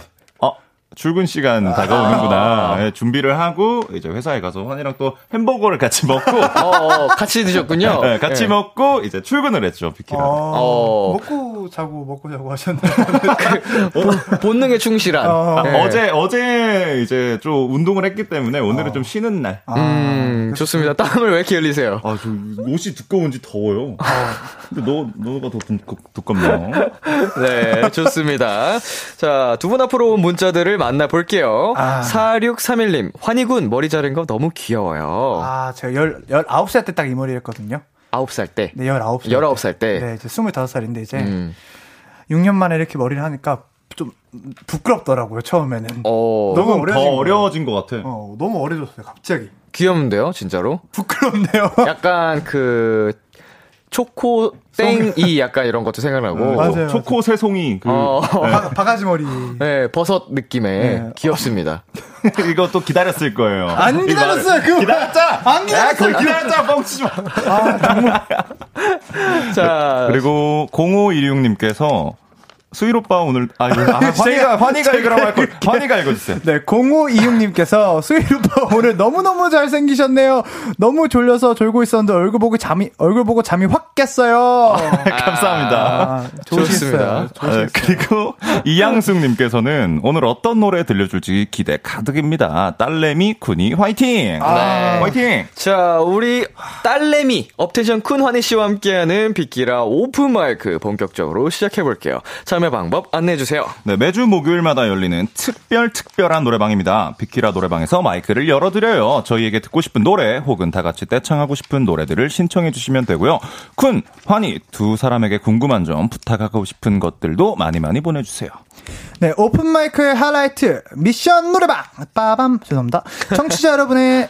어, 0.98 1.00
출근 1.00 1.26
시간 1.28 1.68
아. 1.68 1.74
다가오는구나. 1.76 2.76
네, 2.78 2.92
준비를 2.92 3.40
하고 3.40 3.82
이제 3.94 4.10
회사에 4.10 4.42
가서 4.42 4.66
환이랑 4.66 4.96
또 4.98 5.16
햄버거를 5.34 5.78
같이 5.78 6.08
먹고 6.08 6.32
어, 6.42 7.04
어, 7.04 7.08
같이 7.08 7.44
드셨군요. 7.46 8.02
네, 8.02 8.18
같이 8.18 8.44
예. 8.44 8.48
먹고 8.48 9.02
이제 9.02 9.22
출근을 9.22 9.64
했죠, 9.64 9.94
비키랑. 9.94 10.24
어. 10.26 11.14
먹고 11.14 11.70
자고 11.70 12.04
먹고 12.06 12.32
자고 12.32 12.52
하셨나요? 12.52 12.92
본- 13.94 14.40
본능에 14.42 14.78
충실한. 14.80 15.28
어. 15.30 15.62
네. 15.64 15.82
어제 15.84 16.10
어제 16.10 17.02
이제 17.04 17.38
좀 17.42 17.74
운동을 17.74 18.04
했기 18.06 18.28
때문에 18.28 18.60
오늘은 18.60 18.94
좀 18.94 19.04
쉬는 19.04 19.42
날. 19.42 19.62
아, 19.68 19.76
음, 19.76 20.54
좋습니다. 20.58 20.94
땀을 20.94 21.30
왜 21.32 21.38
이렇게 21.38 21.56
흘리세요? 21.56 22.02
저 22.04 22.12
옷이 22.60 22.96
두꺼운지 22.96 23.42
더워요. 23.44 23.98
근데 24.70 24.82
너 24.92 25.08
너가 25.16 25.50
더 25.52 25.60
두, 25.60 25.78
두껍네요. 26.14 26.72
네, 27.42 27.90
좋습니다. 27.92 28.80
자, 29.18 29.56
두 29.60 29.68
분 29.68 29.82
앞으로 29.82 30.14
온 30.14 30.22
문자들을 30.22 30.78
만나볼게요. 30.92 31.74
아. 31.78 32.02
4631님, 32.02 33.12
환희군 33.20 33.70
머리 33.70 33.90
자른 33.90 34.14
거 34.14 34.26
너무 34.26 34.50
귀여워요. 34.54 35.42
아, 35.44 35.74
제가 35.74 35.94
열, 35.94 36.22
19살 36.30 36.86
때 36.86 36.94
딱 36.94 37.08
이 37.08 37.16
머리 37.16 37.34
했거든요. 37.36 37.82
9살 38.12 38.48
때. 38.56 38.72
네, 38.76 38.86
19살. 38.88 39.24
19살 39.30 39.80
때. 39.80 40.00
네, 40.00 40.16
이제 40.16 40.28
25살인데 40.28 41.02
이제 41.04 41.18
음. 41.20 41.56
6년 42.32 42.54
만에 42.56 42.76
이렇게 42.76 42.98
머리를 42.98 43.22
하니까 43.24 43.64
좀 43.96 44.12
부끄럽더라고요, 44.68 45.42
처음에는. 45.42 46.02
어, 46.04 46.54
너무 46.56 46.86
더. 46.86 47.00
어려워진 47.00 47.66
것 47.66 47.74
같아. 47.74 48.02
어, 48.06 48.36
너무 48.38 48.62
어려졌어요, 48.64 49.06
갑자기. 49.06 49.50
귀여운데요, 49.74 50.32
진짜로? 50.34 50.80
부끄럽네요. 50.92 51.72
약간 51.86 52.44
그, 52.44 53.14
초코 53.90 54.54
땡이 54.76 55.40
약간 55.40 55.66
이런 55.66 55.84
것도 55.84 56.02
생각나고. 56.02 56.56
맞아요. 56.56 56.88
초코 56.88 57.22
새송이 57.22 57.80
그 57.80 57.90
어, 57.90 58.20
바, 58.22 58.70
바가지 58.70 59.06
머리. 59.06 59.26
네, 59.60 59.88
버섯 59.92 60.26
느낌의 60.30 60.80
네. 60.80 61.10
귀엽습니다. 61.16 61.84
이것도 62.52 62.82
기다렸을 62.82 63.34
거예요. 63.34 63.70
안이 63.70 64.06
기다렸어요, 64.08 64.62
그거. 64.62 64.80
기다렸자. 64.82 65.42
안 65.46 65.66
기다렸어요. 65.66 65.98
거의 65.98 66.16
기다렸자. 66.18 66.66
뻥치지 66.68 67.04
마. 67.04 67.10
자, 69.56 70.08
그리고 70.12 70.68
0516님께서 70.72 72.14
수일 72.74 72.96
오빠 72.98 73.22
오늘 73.22 73.48
아, 73.58 73.70
이거, 73.70 73.82
아 73.82 74.00
환희가 74.12 74.58
환희가 74.58 74.92
읽으라고 74.94 75.22
할 75.22 75.34
걸. 75.34 75.50
환희가 75.66 75.98
읽어주세요. 76.00 76.40
네, 76.44 76.60
0526님께서 76.66 78.02
수일 78.02 78.26
오빠 78.36 78.76
오늘 78.76 78.98
너무 78.98 79.22
너무 79.22 79.50
잘 79.50 79.70
생기셨네요. 79.70 80.44
너무 80.78 81.08
졸려서 81.10 81.56
졸고 81.56 81.82
있었는데 81.84 82.14
얼굴 82.14 82.40
보고 82.40 82.58
잠이, 82.58 82.90
얼굴 82.98 83.24
보고 83.24 83.42
잠이 83.42 83.66
확 83.66 83.96
깼어요. 83.96 84.76
감사합니다. 85.06 85.78
아, 85.78 86.28
좋으시겠어요. 86.46 87.30
좋습니다. 87.34 87.64
아, 87.64 87.68
그리고 87.74 88.36
이양숙님께서는 88.66 90.02
오늘 90.04 90.26
어떤 90.26 90.60
노래 90.60 90.84
들려줄지 90.84 91.48
기대 91.52 91.78
가득입니다. 91.82 92.76
딸내미 92.78 93.36
쿤이 93.40 93.78
화이팅! 93.78 94.08
네. 94.08 94.40
화이팅! 94.40 95.48
자, 95.56 96.00
우리 96.00 96.46
딸내미 96.84 97.50
업텐션 97.58 98.02
쿤 98.02 98.24
환희 98.24 98.42
씨와 98.42 98.66
함께하는 98.66 99.34
비키라 99.34 99.84
오픈 99.84 100.32
마이크 100.32 100.78
본격적으로 100.80 101.50
시작해 101.50 101.84
볼게요. 101.84 102.20
참여 102.46 102.67
방법 102.70 103.14
안내해 103.14 103.38
주세요. 103.38 103.66
네, 103.84 103.96
매주 103.98 104.26
목요일마다 104.26 104.88
열리는 104.88 105.28
특별 105.34 105.92
특별한 105.92 106.44
노래방입니다. 106.44 107.16
비키라 107.18 107.52
노래방에서 107.52 108.02
마이크를 108.02 108.48
열어드려요. 108.50 109.24
저희에게 109.26 109.60
듣고 109.60 109.82
싶은 109.82 110.04
노래 110.04 110.38
혹은 110.38 110.72
다 110.72 110.82
같이 110.82 111.06
떼창하고 111.06 111.56
싶은 111.56 111.86
노래들을 111.86 112.30
신청해 112.30 112.72
주시면 112.72 113.06
되고요. 113.06 113.40
쿤, 113.76 114.04
환희 114.26 114.60
두 114.72 114.96
사람에게 114.98 115.40
궁금한 115.40 115.86
점 115.86 116.10
부탁하고 116.10 116.66
싶은 116.66 117.00
것들도 117.00 117.56
많이 117.56 117.80
많이 117.80 118.02
보내주세요. 118.02 118.50
네, 119.20 119.34
오픈 119.38 119.68
마이크의 119.68 120.16
하이라이트, 120.16 120.84
미션 120.96 121.52
노래방! 121.52 121.84
빠밤! 122.14 122.60
죄송합니다. 122.60 123.04
청취자 123.36 123.72
여러분의 123.72 124.30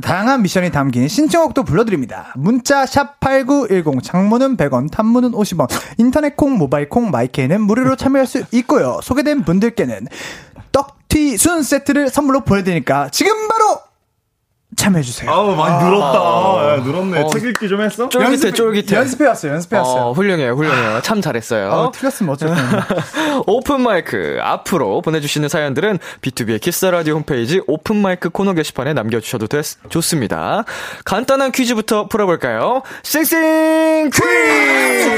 다양한 0.00 0.42
미션이 0.42 0.70
담긴 0.70 1.08
신청곡도 1.08 1.64
불러드립니다. 1.64 2.32
문자 2.36 2.86
샵 2.86 3.20
8910 3.20 4.02
장문은 4.02 4.56
100원, 4.56 4.90
단문은 4.90 5.32
50원, 5.32 5.68
인터넷 5.98 6.36
콩, 6.36 6.58
모바일 6.58 6.88
콩, 6.88 7.10
마이케이는 7.10 7.60
무료로 7.62 7.96
참여할 7.96 8.26
수 8.26 8.42
있고요. 8.52 9.00
소개된 9.02 9.44
분들께는 9.44 10.06
떡튀순 10.72 11.62
세트를 11.62 12.08
선물로 12.08 12.40
보내드리니까 12.40 13.10
지금 13.10 13.32
바로 13.48 13.80
참여해주세요. 14.80 15.30
아우, 15.30 15.54
많이 15.54 15.84
늘었다. 15.84 16.18
야, 16.72 16.76
늘었네. 16.82 17.22
어. 17.22 17.28
책 17.28 17.44
읽기 17.44 17.68
좀 17.68 17.82
했어? 17.82 18.08
쫄깃해, 18.08 18.52
쫄깃해. 18.52 18.96
연습해왔어요, 18.96 19.52
연습해왔어요. 19.52 20.02
어, 20.02 20.12
훌륭해요, 20.12 20.54
훌륭해요. 20.54 21.00
참 21.02 21.20
잘했어요. 21.20 21.68
어, 21.70 21.90
틀렸으면 21.92 22.32
어쨌든. 22.32 22.56
오픈 23.46 23.82
마이크 23.82 24.38
앞으로 24.40 25.02
보내주시는 25.02 25.48
사연들은 25.50 25.98
비투비의 26.22 26.60
키스 26.60 26.76
더 26.76 26.86
라디오 26.86 27.16
홈페이지 27.16 27.60
오픈 27.66 27.96
마이크 27.96 28.30
코너 28.30 28.54
게시판에 28.54 28.94
남겨주셔도 28.94 29.48
됐, 29.48 29.64
좋습니다. 29.90 30.64
간단한 31.04 31.52
퀴즈부터 31.52 32.08
풀어볼까요? 32.08 32.82
싱싱 33.02 34.10
퀴즈! 34.10 35.10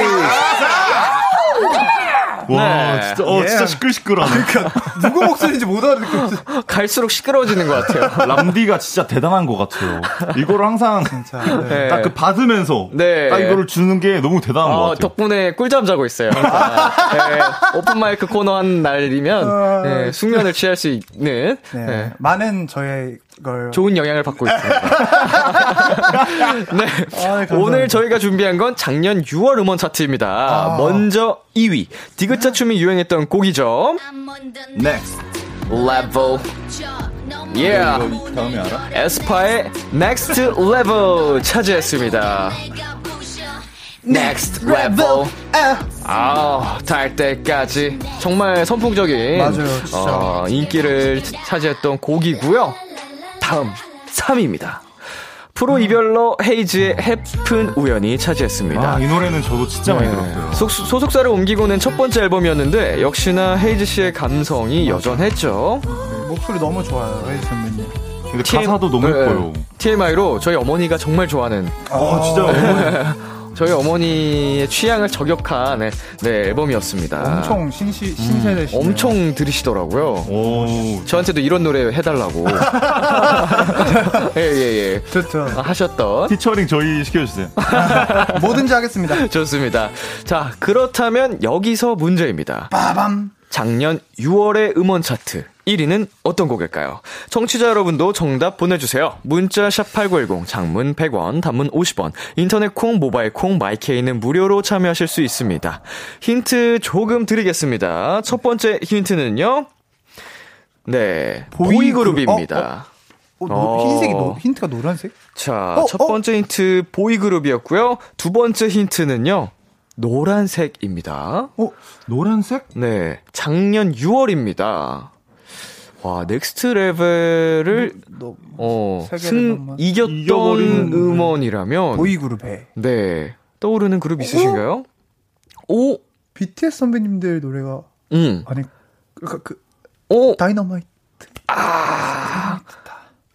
와, 2.49 2.95
네. 2.97 3.03
진짜, 3.15 3.25
어, 3.25 3.43
예. 3.43 3.47
진짜 3.49 3.67
시끌시끌하네. 3.67 4.31
누구 5.03 5.25
목소리인지 5.25 5.67
못 5.67 5.83
알아듣겠어. 5.85 6.63
갈수록 6.67 7.11
시끄러워지는 7.11 7.67
것 7.67 7.87
같아요. 7.87 8.11
람디가 8.27 8.79
진짜 8.79 9.07
대단한 9.07 9.47
것 9.47 9.57
같아요. 9.57 10.01
이거를 10.37 10.65
항상 10.65 11.05
자, 11.25 11.43
네. 11.45 11.69
네. 11.69 11.89
딱그 11.89 12.15
받으면서 12.15 12.91
네. 12.93 13.29
딱 13.29 13.39
이거를 13.39 13.67
주는 13.67 14.01
게 14.01 14.21
너무 14.21 14.41
대단한 14.41 14.71
것 14.71 14.77
어, 14.77 14.83
같아요. 14.91 14.97
덕분에 14.97 15.55
꿀잠 15.55 15.87
자고 15.87 16.07
있어요. 16.07 16.31
네, 16.31 17.41
오픈 17.79 17.99
마이크 17.99 18.27
코너 18.27 18.57
한 18.57 18.83
날이면 18.83 19.83
네, 19.83 20.13
숙면을 20.13 20.53
취할 20.53 20.77
수 20.77 20.89
있는 20.89 21.57
네. 21.73 21.87
네, 21.87 22.13
많은 22.19 22.67
저의 22.67 23.19
걸. 23.43 23.71
좋은 23.73 23.97
영향을 23.97 24.23
받고 24.23 24.47
있습니다. 24.47 24.81
네. 26.77 26.87
감사합니다. 27.11 27.57
오늘 27.57 27.89
저희가 27.89 28.19
준비한 28.19 28.57
건 28.59 28.77
작년 28.77 29.23
6월 29.23 29.59
음원 29.59 29.79
차트입니다. 29.79 30.77
먼저 30.79 31.39
2위. 31.57 31.87
디귿자 32.17 32.53
춤이 32.53 32.81
유행했던 32.81 33.27
곡이죠. 33.29 33.97
Next. 34.79 35.19
Level. 35.71 36.39
Yeah. 37.55 38.35
다음에 38.35 38.59
알아? 38.59 38.89
에스파의 38.93 39.71
Next 39.95 40.41
Level 40.41 41.43
차지했습니다. 41.43 42.51
Next 44.07 44.67
Level. 44.67 45.25
아, 46.05 46.79
달 46.85 47.15
때까지 47.15 47.99
정말 48.19 48.67
선풍적인 48.67 49.39
맞아요. 49.39 49.67
어, 49.95 50.45
인기를 50.49 51.23
차지했던 51.47 51.99
곡이고요. 51.99 52.75
다음 53.43 53.71
3위입니다. 54.09 54.79
프로 55.55 55.79
이별러 55.79 56.37
헤이즈의 56.43 56.97
해픈 56.99 57.73
우연히 57.77 58.17
차지했습니다. 58.17 58.95
아, 58.95 58.99
이 58.99 59.07
노래는 59.07 59.43
저도 59.43 59.67
진짜 59.69 59.93
많이 59.95 60.09
들었어요. 60.11 60.53
소, 60.55 60.67
소속사를 60.69 61.29
옮기고는 61.31 61.79
첫 61.79 61.97
번째 61.97 62.23
앨범이었는데 62.23 63.03
역시나 63.03 63.57
헤이즈 63.57 63.85
씨의 63.85 64.13
감성이 64.15 64.89
여전했죠. 64.89 65.83
목소리 66.29 66.59
너무 66.59 66.83
좋아요, 66.83 67.23
헤이즈 67.29 67.45
선배님. 67.47 67.87
근데 68.33 68.43
가사도 68.57 68.91
너무 68.91 69.07
예뻐요. 69.09 69.53
TMI로 69.77 70.41
저희 70.41 70.57
어머니가 70.57 70.97
정말 70.97 71.29
좋아하는 71.29 71.69
아, 71.91 72.21
진짜. 72.25 73.15
저희 73.55 73.71
어머니의 73.73 74.69
취향을 74.69 75.09
저격한 75.09 75.79
네, 75.81 75.91
네, 76.23 76.31
앨범이었습니다. 76.49 77.37
엄청 77.37 77.71
신시, 77.71 78.15
신세대시. 78.15 78.77
엄청 78.77 79.35
들으시더라고요. 79.35 80.27
오. 80.29 81.03
저한테도 81.05 81.41
이런 81.41 81.63
노래 81.63 81.93
해달라고. 81.93 82.47
예, 84.37 84.41
예, 84.41 84.95
예. 84.95 85.03
좋죠. 85.11 85.47
아, 85.57 85.63
하셨던. 85.63 86.29
피처링 86.29 86.67
저희 86.67 87.05
시켜주세요. 87.05 87.49
뭐든지 88.41 88.73
하겠습니다. 88.73 89.29
좋습니다. 89.29 89.91
자, 90.25 90.53
그렇다면 90.59 91.43
여기서 91.43 91.95
문제입니다. 91.95 92.69
빠밤. 92.71 93.31
작년 93.51 94.01
6월의 94.19 94.79
음원 94.79 95.03
차트 95.03 95.45
1위는 95.67 96.09
어떤 96.25 96.49
곡일까요? 96.49 97.01
청취자 97.31 97.69
여러분도 97.69 98.13
정답 98.13 98.57
보내주세요. 98.57 99.19
문자 99.23 99.69
샵8910 99.69 100.47
장문 100.47 100.95
100원 100.95 101.41
단문 101.41 101.71
50원 101.71 102.13
인터넷 102.37 102.75
콩 102.75 102.97
모바일 102.99 103.33
콩 103.33 103.59
마이케이는 103.59 104.19
무료로 104.21 104.63
참여하실 104.63 105.07
수 105.07 105.23
있습니다. 105.23 105.83
힌트 106.21 106.81
조금 106.83 107.27
드리겠습니다. 107.27 108.23
첫 108.23 108.43
번째 108.43 108.81
힌트는요. 108.83 109.67
네 110.87 111.47
boy 111.51 111.73
group. 111.73 112.17
boy 112.17 112.31
group입니다. 112.31 112.87
어, 113.39 113.47
노- 113.47 113.55
어. 113.55 113.85
흰색이 113.87 114.15
노, 114.15 114.37
힌트가 114.41 114.67
노란색? 114.69 115.13
자, 115.35 115.75
어, 115.79 115.85
첫 115.87 116.01
어? 116.01 116.07
번째 116.09 116.37
힌트 116.39 116.85
boy 116.93 117.10
group이었고요. 117.10 117.99
두 118.17 118.33
번째 118.33 118.69
힌트는요. 118.69 119.49
노란색입니다. 119.97 121.51
어, 121.57 121.71
노란색? 122.07 122.67
네, 122.75 123.21
작년 123.33 123.93
6월입니다. 123.95 125.12
와, 126.03 126.25
Next 126.27 126.67
Level을 126.67 127.93
너, 128.19 128.35
어, 128.59 129.07
세계 129.09 129.23
승. 129.29 129.77
이겼던 129.79 130.93
음원이라면 130.93 131.97
boy 131.97 132.18
group에. 132.18 132.67
네, 132.75 133.35
떠오르는 133.61 134.01
그룹 134.01 134.21
있으신가요? 134.21 134.83
오, 135.69 135.99
BTS 136.35 136.77
선배님들 136.79 137.41
노래가, 137.41 137.83
음, 138.13 138.43
아니, 138.47 138.63
그, 139.15 139.43
그, 139.43 139.63
오, 140.09 140.35
다이너마이트. 140.35 140.87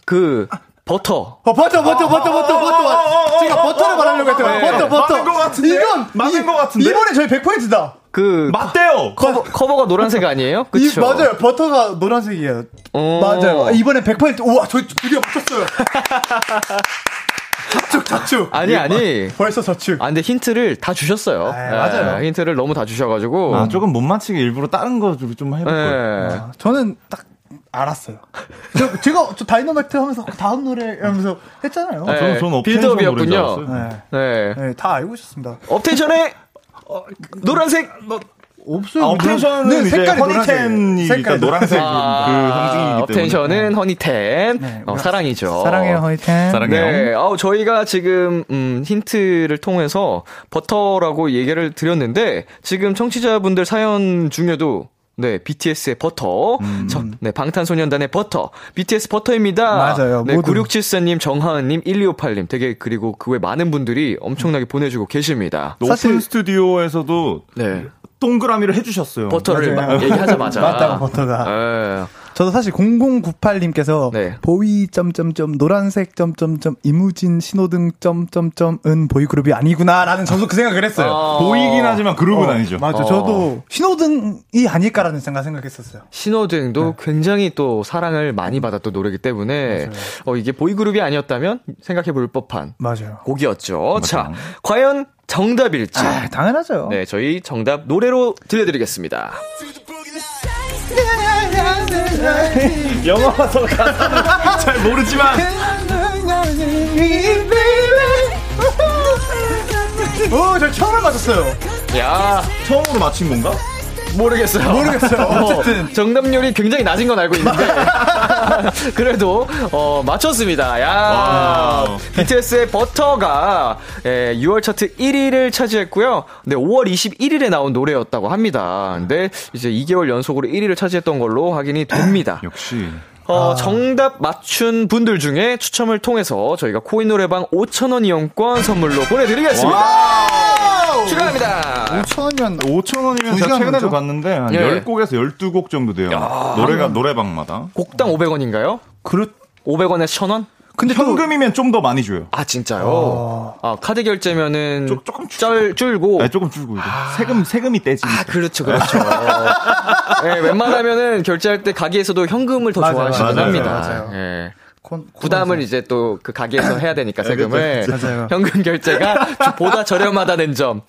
그 0.06 0.48
버터. 0.86 1.40
어, 1.44 1.54
버터, 1.54 1.84
버터, 1.84 2.08
버터, 2.08 2.32
버터, 2.32 2.60
버터. 2.60 3.40
제가 3.40 3.62
버터를 3.64 3.98
말하려고 3.98 4.38
네. 4.44 4.62
버터, 4.62 4.90
버터. 4.90 5.14
맞는 5.18 5.32
것 5.34 5.38
같은데? 5.40 5.70
이건, 5.76 6.08
맞는 6.14 6.42
이- 6.42 6.46
것 6.46 6.54
같은데? 6.56 6.90
이번에 6.90 7.14
저희 7.14 7.28
100%다. 7.28 7.96
그 8.18 8.50
맞대요! 8.52 9.14
커버, 9.16 9.44
커버가 9.44 9.86
노란색 9.88 10.24
아니에요? 10.26 10.64
그쵸? 10.72 10.86
이, 10.86 11.00
맞아요. 11.00 11.34
버터가 11.38 11.98
노란색이에요. 12.00 12.64
어. 12.94 13.20
맞아요. 13.22 13.70
이번에 13.76 14.02
100% 14.02 14.40
우와, 14.44 14.66
저 14.68 14.80
드디어 14.82 15.20
맞췄어요. 15.24 15.64
자축, 17.70 18.06
자축. 18.06 18.56
아니, 18.56 18.76
아니. 18.76 19.28
벌써 19.38 19.62
자축. 19.62 20.02
아, 20.02 20.08
근데 20.08 20.22
힌트를 20.22 20.78
다 20.78 20.96
주셨어요. 20.96 21.46
아, 21.50 21.52
맞아요. 21.52 22.24
예, 22.24 22.26
힌트를 22.28 22.56
너무 22.56 22.74
다 22.74 22.86
주셔가지고. 22.86 23.56
아, 23.56 23.68
조금 23.68 23.92
못 23.94 24.02
맞히게 24.02 24.40
일부러 24.40 24.66
다른 24.66 25.00
거 25.00 25.16
좀 25.16 25.54
해볼 25.54 25.66
거예요. 25.66 26.30
예. 26.32 26.36
아, 26.38 26.52
저는 26.58 26.96
딱 27.10 27.22
알았어요. 27.72 28.18
저, 28.78 29.00
제가 29.02 29.30
저 29.36 29.46
다이너마이트 29.46 29.96
하면서 29.96 30.26
그 30.26 30.36
다음 30.38 30.64
노래 30.64 30.98
하면서 31.00 31.38
했잖아요. 31.64 32.04
네. 32.06 32.18
저는, 32.18 32.40
저는 32.40 32.64
build-up이었군요. 32.64 33.66
네. 33.68 33.90
네. 34.10 34.54
네, 34.58 34.74
다 34.74 34.94
알고 34.96 35.14
있었습니다. 35.14 35.58
업텐션의 35.68 36.34
노란색 37.44 37.90
없어요. 38.70 39.04
아, 39.04 39.08
업텐션은 39.08 39.70
네, 39.70 39.80
이제 39.82 39.90
색깔이 39.92 40.20
허니텐이 40.20 41.06
색깔이 41.06 41.24
그러니까 41.24 41.46
노란색 41.46 41.80
아, 41.82 42.26
그 42.28 42.54
상징이기 42.54 42.88
때문에. 42.90 43.02
업텐션은 43.04 43.76
허니텐. 43.76 44.58
네, 44.60 44.84
어, 44.86 44.98
사랑이죠. 44.98 45.64
사랑해요, 45.64 45.98
허니텐. 45.98 46.52
사랑해요. 46.52 46.92
네, 46.92 47.14
아우 47.14 47.38
저희가 47.38 47.86
지금 47.86 48.44
음, 48.50 48.84
힌트를 48.86 49.60
통해서 49.60 50.24
버터라고 50.50 51.32
얘기를 51.32 51.72
드렸는데 51.72 52.46
지금 52.62 52.94
청취자분들 52.94 53.66
사연 53.66 54.30
중에도 54.30 54.90
네 55.20 55.40
BTS의 55.40 55.96
버터, 55.96 56.60
저, 56.88 57.04
네 57.20 57.32
방탄소년단의 57.32 58.10
버터, 58.10 58.52
BTS 58.76 59.10
버터입니다. 59.10 59.76
맞아요, 59.76 60.24
네 60.28 60.36
모두. 60.36 60.54
9674님, 60.54 61.20
정하은님, 61.20 61.82
1258님 61.82 62.48
되게 62.48 62.76
그리고 62.76 63.14
그 63.14 63.32
외 63.32 63.40
많은 63.40 63.72
분들이 63.72 64.16
엄청나게 64.22 64.66
보내주고 64.66 65.08
계십니다. 65.08 65.76
사실- 65.88 66.22
스튜디오에서도 66.22 67.46
네 67.56 67.86
동그라미를 68.20 68.76
해주셨어요. 68.76 69.30
버터를 69.30 69.76
맞아요. 69.76 69.94
막 69.94 70.04
얘기하자마자 70.04 70.62
맞다고, 70.62 71.06
버터가. 71.06 71.44
네. 71.46 72.04
저도 72.38 72.52
사실 72.52 72.72
0098님께서 72.72 74.12
네. 74.14 74.36
보이 74.44 74.88
점점점 74.88 75.58
노란색 75.58 76.16
점점점 76.16 76.76
이무진 76.84 77.40
신호등 77.40 77.94
점점점은 78.00 79.08
보이 79.10 79.26
그룹이 79.26 79.54
아니구나라는 79.54 80.26
저도 80.26 80.46
그 80.48 80.56
생각을 80.56 80.84
했어요. 80.84 81.12
아. 81.12 81.40
보이긴 81.40 81.84
하지만 81.84 82.16
그룹은 82.16 82.48
어, 82.48 82.52
아니죠. 82.52 82.78
맞아. 82.78 83.00
어. 83.00 83.06
저도 83.06 83.64
신호등이 83.70 84.68
아닐까라는 84.68 85.20
생각 85.20 85.42
생각했었어요. 85.44 86.04
신호등도 86.12 86.96
굉장히 87.00 87.52
또 87.56 87.82
사랑을 87.84 88.34
많이 88.34 88.60
받았던 88.60 88.94
노래이기 88.94 89.18
때문에 89.18 89.90
어, 90.26 90.36
이게 90.36 90.52
보이 90.52 90.76
그룹이 90.76 91.02
아니었다면 91.02 91.62
생각해 91.82 92.12
볼 92.12 92.28
법한 92.28 92.76
맞아요. 92.78 93.18
곡이었죠. 93.24 94.02
자, 94.04 94.32
과연 94.62 95.08
정답일지. 95.28 96.00
아, 96.00 96.28
당연하죠. 96.30 96.88
네, 96.90 97.06
저희 97.06 97.42
정답 97.42 97.82
노래로 97.86 98.36
들려드리겠습니다. 98.48 99.34
영어 103.06 103.32
가서 103.34 103.68
잘 104.60 104.80
모르지만 104.80 105.38
오, 110.32 110.60
저 110.60 110.72
처음 110.72 111.04
맞았어요. 111.04 111.46
야, 111.98 112.42
처음으로 112.68 113.00
맞힌 113.00 113.30
건가? 113.30 113.52
모르겠어요. 114.16 114.72
모르겠어요. 114.72 115.22
어쨌든. 115.44 115.94
정답률이 115.94 116.54
굉장히 116.54 116.84
낮은 116.84 117.08
건 117.08 117.20
알고 117.20 117.36
있는데. 117.36 117.68
그래도, 118.96 119.48
어, 119.72 120.04
맞췄습니다. 120.06 120.82
야 120.82 120.90
와우. 121.88 121.98
BTS의 122.16 122.68
버터가, 122.70 123.78
예, 124.06 124.36
6월 124.36 124.62
차트 124.62 124.96
1위를 124.96 125.52
차지했고요. 125.52 126.24
네, 126.46 126.56
5월 126.56 126.88
21일에 126.92 127.50
나온 127.50 127.74
노래였다고 127.74 128.30
합니다. 128.30 128.94
근데 128.98 129.30
이제 129.54 129.70
2개월 129.70 130.10
연속으로 130.10 130.48
1위를 130.48 130.76
차지했던 130.76 131.20
걸로 131.20 131.54
확인이 131.54 131.86
됩니다. 131.86 132.42
역시 132.46 132.88
어, 133.26 133.56
정답 133.56 134.22
맞춘 134.22 134.88
분들 134.88 135.20
중에 135.20 135.58
추첨을 135.58 136.00
통해서 136.00 136.56
저희가 136.56 136.80
코인 136.80 137.10
노래방 137.10 137.46
5,000원 137.48 138.06
이용권 138.06 138.64
선물로 138.64 139.02
보내드리겠습니다. 139.04 140.77
축하합니다. 141.06 141.86
5천원 142.04 142.60
5천 142.62 143.06
원이면 143.06 143.32
두 143.34 143.38
제가 143.38 143.46
시간 143.46 143.60
최근에도 143.60 143.72
걸죠? 143.72 143.90
갔는데 143.92 144.36
한 144.38 144.54
예. 144.54 144.82
10곡에서 144.82 145.12
12곡 145.38 145.70
정도 145.70 145.94
돼요. 145.94 146.10
노래가 146.58 146.88
노래방마다. 146.88 147.68
곡당 147.74 148.10
500원인가요? 148.10 148.80
그렇 149.04 149.28
500원에 149.66 150.06
1,000원? 150.06 150.46
근데 150.78 150.94
또 150.94 151.06
현금이면 151.06 151.54
좀 151.56 151.72
더 151.72 151.82
많이 151.82 152.04
줘요. 152.04 152.28
아, 152.32 152.44
진짜요? 152.44 153.56
아, 153.64 153.76
카드 153.82 154.04
결제면은 154.04 154.86
조- 154.88 155.04
조금 155.04 155.28
줄- 155.28 155.40
쩔, 155.40 155.76
줄고. 155.76 156.20
네, 156.20 156.30
조금 156.30 156.52
줄고 156.52 156.76
이제 156.76 156.84
세금 157.18 157.44
세금이 157.44 157.80
떼지니까. 157.82 158.20
아, 158.22 158.24
그렇죠, 158.26 158.64
그렇죠. 158.64 159.00
네, 160.24 160.40
웬만하면은 160.40 161.24
결제할 161.24 161.64
때 161.64 161.72
가게에서도 161.74 162.28
현금을 162.28 162.74
더 162.74 162.82
맞아요, 162.82 162.94
좋아하시긴 162.96 163.26
맞아요, 163.26 163.42
합니다. 163.42 163.72
맞아요. 163.72 164.10
예. 164.14 164.54
콘- 164.88 165.06
부담을. 165.20 165.62
이제 165.62 165.82
또 165.82 166.18
그 166.24 166.32
가게에서 166.32 166.78
해야 166.78 166.94
되니까 166.94 167.24
세금을 167.24 167.82
그쵸, 167.82 167.92
그쵸. 167.94 168.08
맞아요. 168.08 168.28
현금 168.32 168.64
결제가 168.64 169.26
좀 169.44 169.56
보다 169.58 169.84
저렴하다는 169.84 170.54
점. 170.56 170.82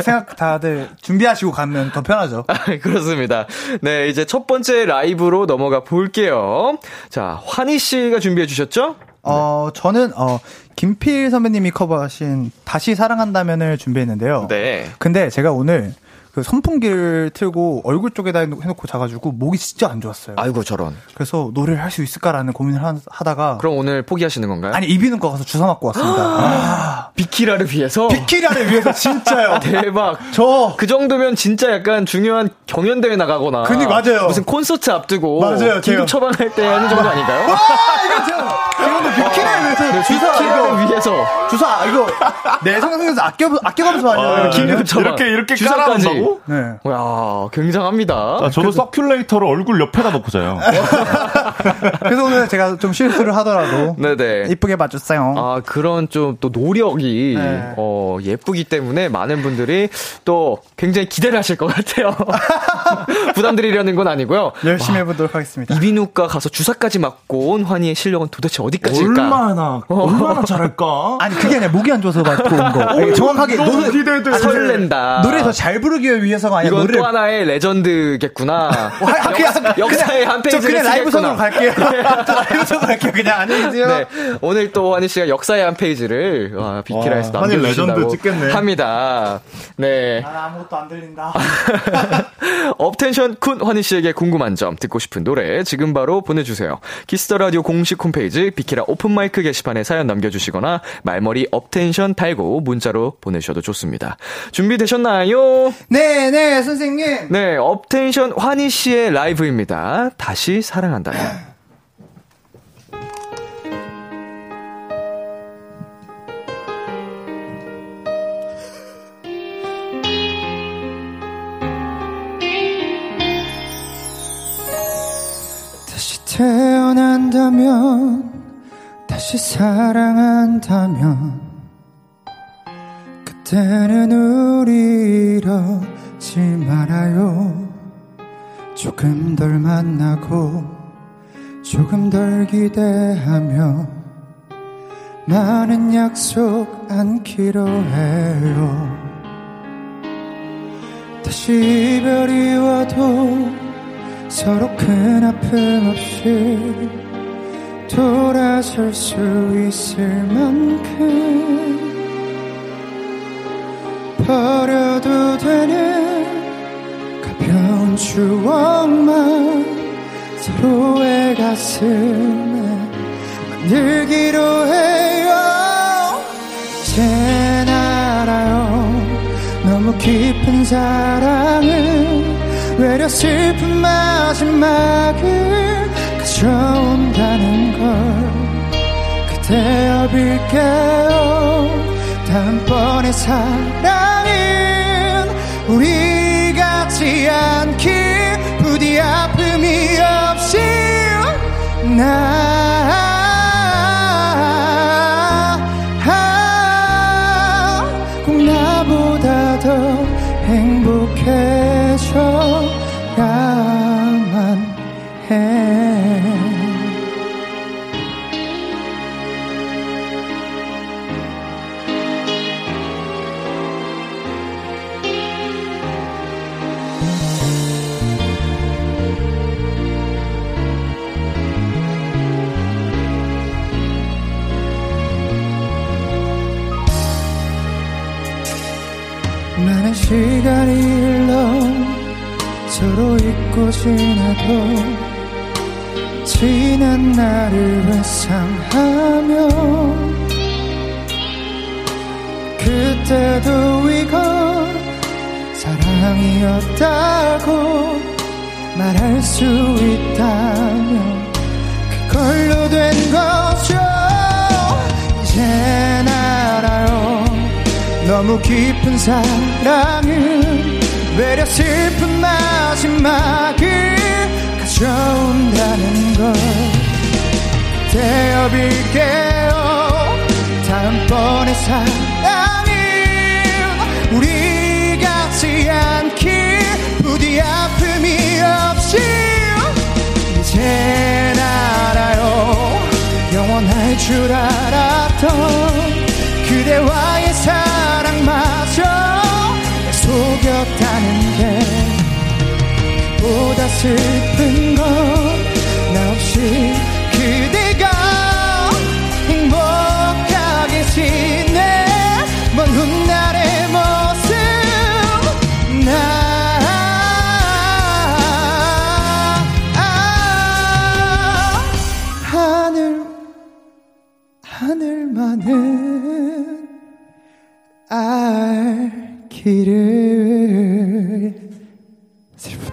생각 0.00 0.36
다들 0.36 0.88
준비하시고 1.00 1.50
가면 1.52 1.92
더 1.92 2.02
편하죠. 2.02 2.44
아, 2.48 2.54
그렇습니다. 2.82 3.46
네, 3.80 4.08
이제 4.08 4.24
첫 4.24 4.46
번째 4.46 4.84
라이브로 4.86 5.46
넘어가 5.46 5.80
볼게요. 5.84 6.78
자, 7.08 7.40
환희 7.46 7.78
씨가 7.78 8.18
준비해 8.20 8.46
주셨죠? 8.46 8.96
어, 9.22 9.70
저는, 9.74 10.12
어, 10.16 10.38
김필 10.76 11.30
선배님이 11.30 11.70
커버하신 11.70 12.50
다시 12.64 12.94
사랑한다면을 12.94 13.78
준비했는데요. 13.78 14.48
네. 14.50 14.90
근데 14.98 15.30
제가 15.30 15.50
오늘 15.52 15.94
그 16.34 16.42
선풍기를 16.42 17.30
틀고 17.32 17.82
얼굴 17.84 18.10
쪽에다 18.10 18.40
해놓- 18.40 18.60
해놓고 18.62 18.88
자가지고 18.88 19.32
목이 19.32 19.56
진짜 19.56 19.88
안 19.88 20.00
좋았어요. 20.00 20.34
아이고 20.36 20.64
저런. 20.64 20.96
그래서 21.14 21.50
노래를 21.54 21.80
할 21.82 21.90
수 21.94 22.02
있을까라는 22.02 22.52
고민을 22.52 22.82
하, 22.82 22.94
다가 23.24 23.56
그럼 23.58 23.78
오늘 23.78 24.02
포기하시는 24.02 24.48
건가요? 24.48 24.72
아니 24.74 24.88
이비인후과 24.88 25.30
가서 25.30 25.44
주사 25.44 25.64
맞고 25.66 25.86
왔습니다. 25.88 26.20
아, 26.22 27.08
비키라를 27.14 27.70
위해서 27.70 28.08
비키라를 28.08 28.68
위해서 28.68 28.90
진짜요. 28.92 29.60
대박. 29.62 30.18
저 30.32 30.74
그 30.76 30.88
정도면 30.88 31.36
진짜 31.36 31.70
약간 31.72 32.04
중요한 32.04 32.48
경연 32.66 33.00
대회 33.00 33.14
나가거나. 33.14 33.62
그니, 33.62 33.86
맞아요. 33.86 34.26
무슨 34.26 34.42
콘서트 34.44 34.90
앞두고. 34.90 35.40
맞아요, 35.40 35.80
긴급 35.80 35.82
제가. 35.84 36.06
처방할 36.06 36.52
때 36.54 36.66
하는 36.66 36.88
정도 36.88 37.08
아닌가요? 37.08 37.48
와 37.48 37.56
이거 38.04 38.26
저 38.26 38.84
이거는 38.84 39.14
비키라를 39.14 39.62
위해서 39.66 39.84
네, 39.84 40.02
주사 40.02 40.32
비키라를 40.32 40.64
이거 40.64 40.86
위해서. 40.88 41.48
주사 41.48 41.84
이거 41.86 42.06
내 42.64 42.80
성생에서 42.80 43.20
아껴 43.22 43.50
아껴가면서 43.62 44.10
하냐. 44.10 44.50
긴급 44.50 44.84
처방. 44.84 45.04
이렇게 45.06 45.28
이렇게 45.28 45.54
주사까지. 45.54 46.08
네. 46.46 46.56
야 46.56 47.48
굉장합니다. 47.52 48.14
아, 48.14 48.50
저도 48.50 48.70
서큘레이터를 48.70 49.48
얼굴 49.48 49.80
옆에다 49.80 50.10
놓고 50.10 50.30
자요. 50.30 50.58
그래서 52.00 52.24
오늘 52.24 52.48
제가 52.48 52.76
좀 52.78 52.92
실수를 52.92 53.34
하더라도 53.36 53.96
네네. 53.98 54.48
이쁘게 54.50 54.76
봐줬어요. 54.76 55.34
아, 55.36 55.60
그런 55.64 56.08
좀 56.08 56.34
또 56.40 56.48
노력이, 56.52 57.34
네. 57.38 57.74
어, 57.76 58.18
예쁘기 58.22 58.64
때문에 58.64 59.08
많은 59.08 59.42
분들이 59.42 59.88
또 60.24 60.58
굉장히 60.76 61.08
기대를 61.08 61.38
하실 61.38 61.56
것 61.56 61.66
같아요. 61.66 62.14
부담드리려는 63.34 63.94
건 63.94 64.08
아니고요. 64.08 64.52
열심히 64.64 64.98
해보도록 64.98 65.34
하겠습니다. 65.34 65.74
이비인후과 65.74 66.26
가서 66.26 66.48
주사까지 66.48 66.98
맞고 66.98 67.50
온 67.52 67.64
환희의 67.64 67.94
실력은 67.94 68.28
도대체 68.30 68.62
어디까지일까? 68.62 69.22
얼마나 69.22 69.80
얼마나 69.88 70.44
잘할까? 70.44 71.18
아니 71.20 71.34
그게 71.36 71.56
아니라 71.56 71.72
목이 71.72 71.90
안 71.92 72.00
좋아서 72.02 72.22
받고 72.22 72.54
온 72.54 72.72
거. 72.72 72.82
아니, 72.82 73.14
정확하게 73.14 73.56
너무 73.56 73.72
노래 73.72 73.90
기대돼. 73.90 74.30
아, 74.30 74.38
설렌다. 74.38 75.22
노래 75.22 75.42
더잘 75.42 75.80
부르기 75.80 76.08
위해서가 76.22 76.58
아니라 76.58 76.68
이건 76.68 76.80
노래를 76.82 77.00
또 77.00 77.06
하나의 77.06 77.44
레전드겠구나. 77.46 78.70
아, 79.00 79.32
그냥, 79.32 79.52
역, 79.78 79.92
사의한 79.92 80.42
저 80.42 80.50
페이지를 80.50 80.76
그냥 80.78 80.84
라이브 80.86 81.10
쓰겠구나. 81.10 81.36
선으로 81.36 81.36
갈게요. 81.36 81.72
저 82.26 82.34
라이브 82.34 82.64
선으로 82.64 82.86
갈게요. 82.86 83.12
그냥 83.12 83.40
안녕히 83.40 83.62
계세요. 83.64 83.86
네. 83.88 84.04
오늘 84.40 84.72
또 84.72 84.94
환희 84.94 85.08
씨가 85.08 85.28
역사의 85.28 85.64
한 85.64 85.74
페이지를 85.74 86.54
와, 86.54 86.82
비키라에서 86.82 87.30
와, 87.34 87.46
남겨주신다고 87.46 88.00
레전드 88.00 88.16
찍겠네. 88.16 88.52
합니다. 88.52 89.40
네. 89.76 90.22
아, 90.24 90.46
아무것도 90.46 90.76
안 90.76 90.88
들린다. 90.88 91.32
업텐션 92.78 93.36
쿤 93.36 93.64
환희 93.64 93.82
씨에게 93.82 94.12
궁금한 94.12 94.54
점, 94.54 94.76
듣고 94.76 94.98
싶은 94.98 95.24
노래 95.24 95.62
지금 95.64 95.92
바로 95.94 96.20
보내주세요. 96.22 96.80
키스 97.06 97.26
더 97.26 97.38
라디오 97.38 97.62
공식 97.62 98.02
홈페이지 98.02 98.50
비키라 98.50 98.84
오픈마이크 98.86 99.42
게시판에 99.42 99.84
사연 99.84 100.06
남겨주시거나 100.06 100.80
말머리 101.02 101.48
업텐션 101.50 102.14
달고 102.14 102.60
문자로 102.60 103.16
보내주셔도 103.20 103.60
좋습니다. 103.60 104.16
준비되셨나요? 104.52 105.72
네, 105.88 106.03
네, 106.30 106.62
선생님. 106.62 107.28
네, 107.30 107.56
업텐션 107.56 108.32
환희 108.36 108.70
씨의 108.70 109.12
라이브입니다. 109.12 110.10
다시 110.16 110.62
사랑한다면. 110.62 111.20
다시 125.90 126.24
태어난다면, 126.36 128.32
다시 129.06 129.38
사랑한다면, 129.38 131.40
그때는 133.24 134.12
우리 134.12 135.36
이 135.36 135.40
러지 136.24 136.40
말아요. 136.40 137.68
조금 138.74 139.36
덜 139.36 139.58
만나고, 139.58 140.64
조금 141.62 142.08
덜 142.08 142.46
기대하며, 142.46 143.86
많은 145.26 145.94
약속 145.94 146.66
안기로 146.88 147.68
해요. 147.68 148.98
다시 151.22 151.98
이별이 151.98 152.56
와도 152.56 153.50
서로 154.28 154.74
큰 154.76 155.24
아픔 155.24 155.90
없이 155.90 156.58
돌아설 157.94 158.94
수 158.94 159.14
있을 159.68 160.24
만큼 160.32 161.44
버려도 164.26 165.33
추억만 168.04 169.64
서로의 170.38 171.34
가슴에 171.36 172.60
만들기로 173.50 174.66
해요. 174.66 175.34
이젠 176.82 177.66
알아요. 177.66 178.92
너무 179.64 179.96
깊은 179.96 180.66
사랑은 180.66 182.36
외려 182.78 183.08
슬픈 183.08 183.78
마지막을 183.78 185.88
가져온다는 186.18 187.78
걸 187.78 187.88
그대 189.30 189.88
여 189.88 190.06
빌게요. 190.08 191.70
다음번에 192.28 193.10
사랑은 193.12 194.34
우리 195.68 196.13
나 201.94 202.33
지나도 244.44 246.24
지난 246.24 247.12
날을 247.12 247.84
회상하며 247.86 249.48
그때도 252.58 253.90
이건 253.90 254.66
사랑이었다고 255.54 257.48
말할 258.76 259.22
수 259.22 259.44
있다면 259.44 261.32
그걸로 262.08 262.68
된 262.68 262.92
거죠. 263.10 263.78
이젠 265.22 266.06
알아요. 266.06 267.24
너무 268.06 268.38
깊은 268.40 268.98
사랑은 268.98 270.80
외려 271.16 271.46
슬픈 271.46 272.20
마지막을 272.20 273.94
가져온다는 274.74 276.14
걸 276.14 276.32
되어 277.92 278.50
빌게요. 278.50 279.50
다음번에 280.66 281.54
사랑은 281.54 282.72
우리 284.12 284.98
같지 285.00 285.70
않길 285.70 286.58
부디 287.02 287.40
아픔이 287.40 288.16
없이 288.42 288.98
이젠 290.40 291.38
알아요. 291.38 292.80
영원할 293.32 293.96
줄 293.98 294.32
알았던 294.32 295.28
그대와의 296.48 297.32
사랑마저 297.32 298.82
날 298.82 299.92
속였다는 299.92 301.36
게 301.38 301.93
보다 303.24 303.66
슬픈 303.68 304.74
건 304.74 305.44
나 305.94 306.10
없이 306.10 306.93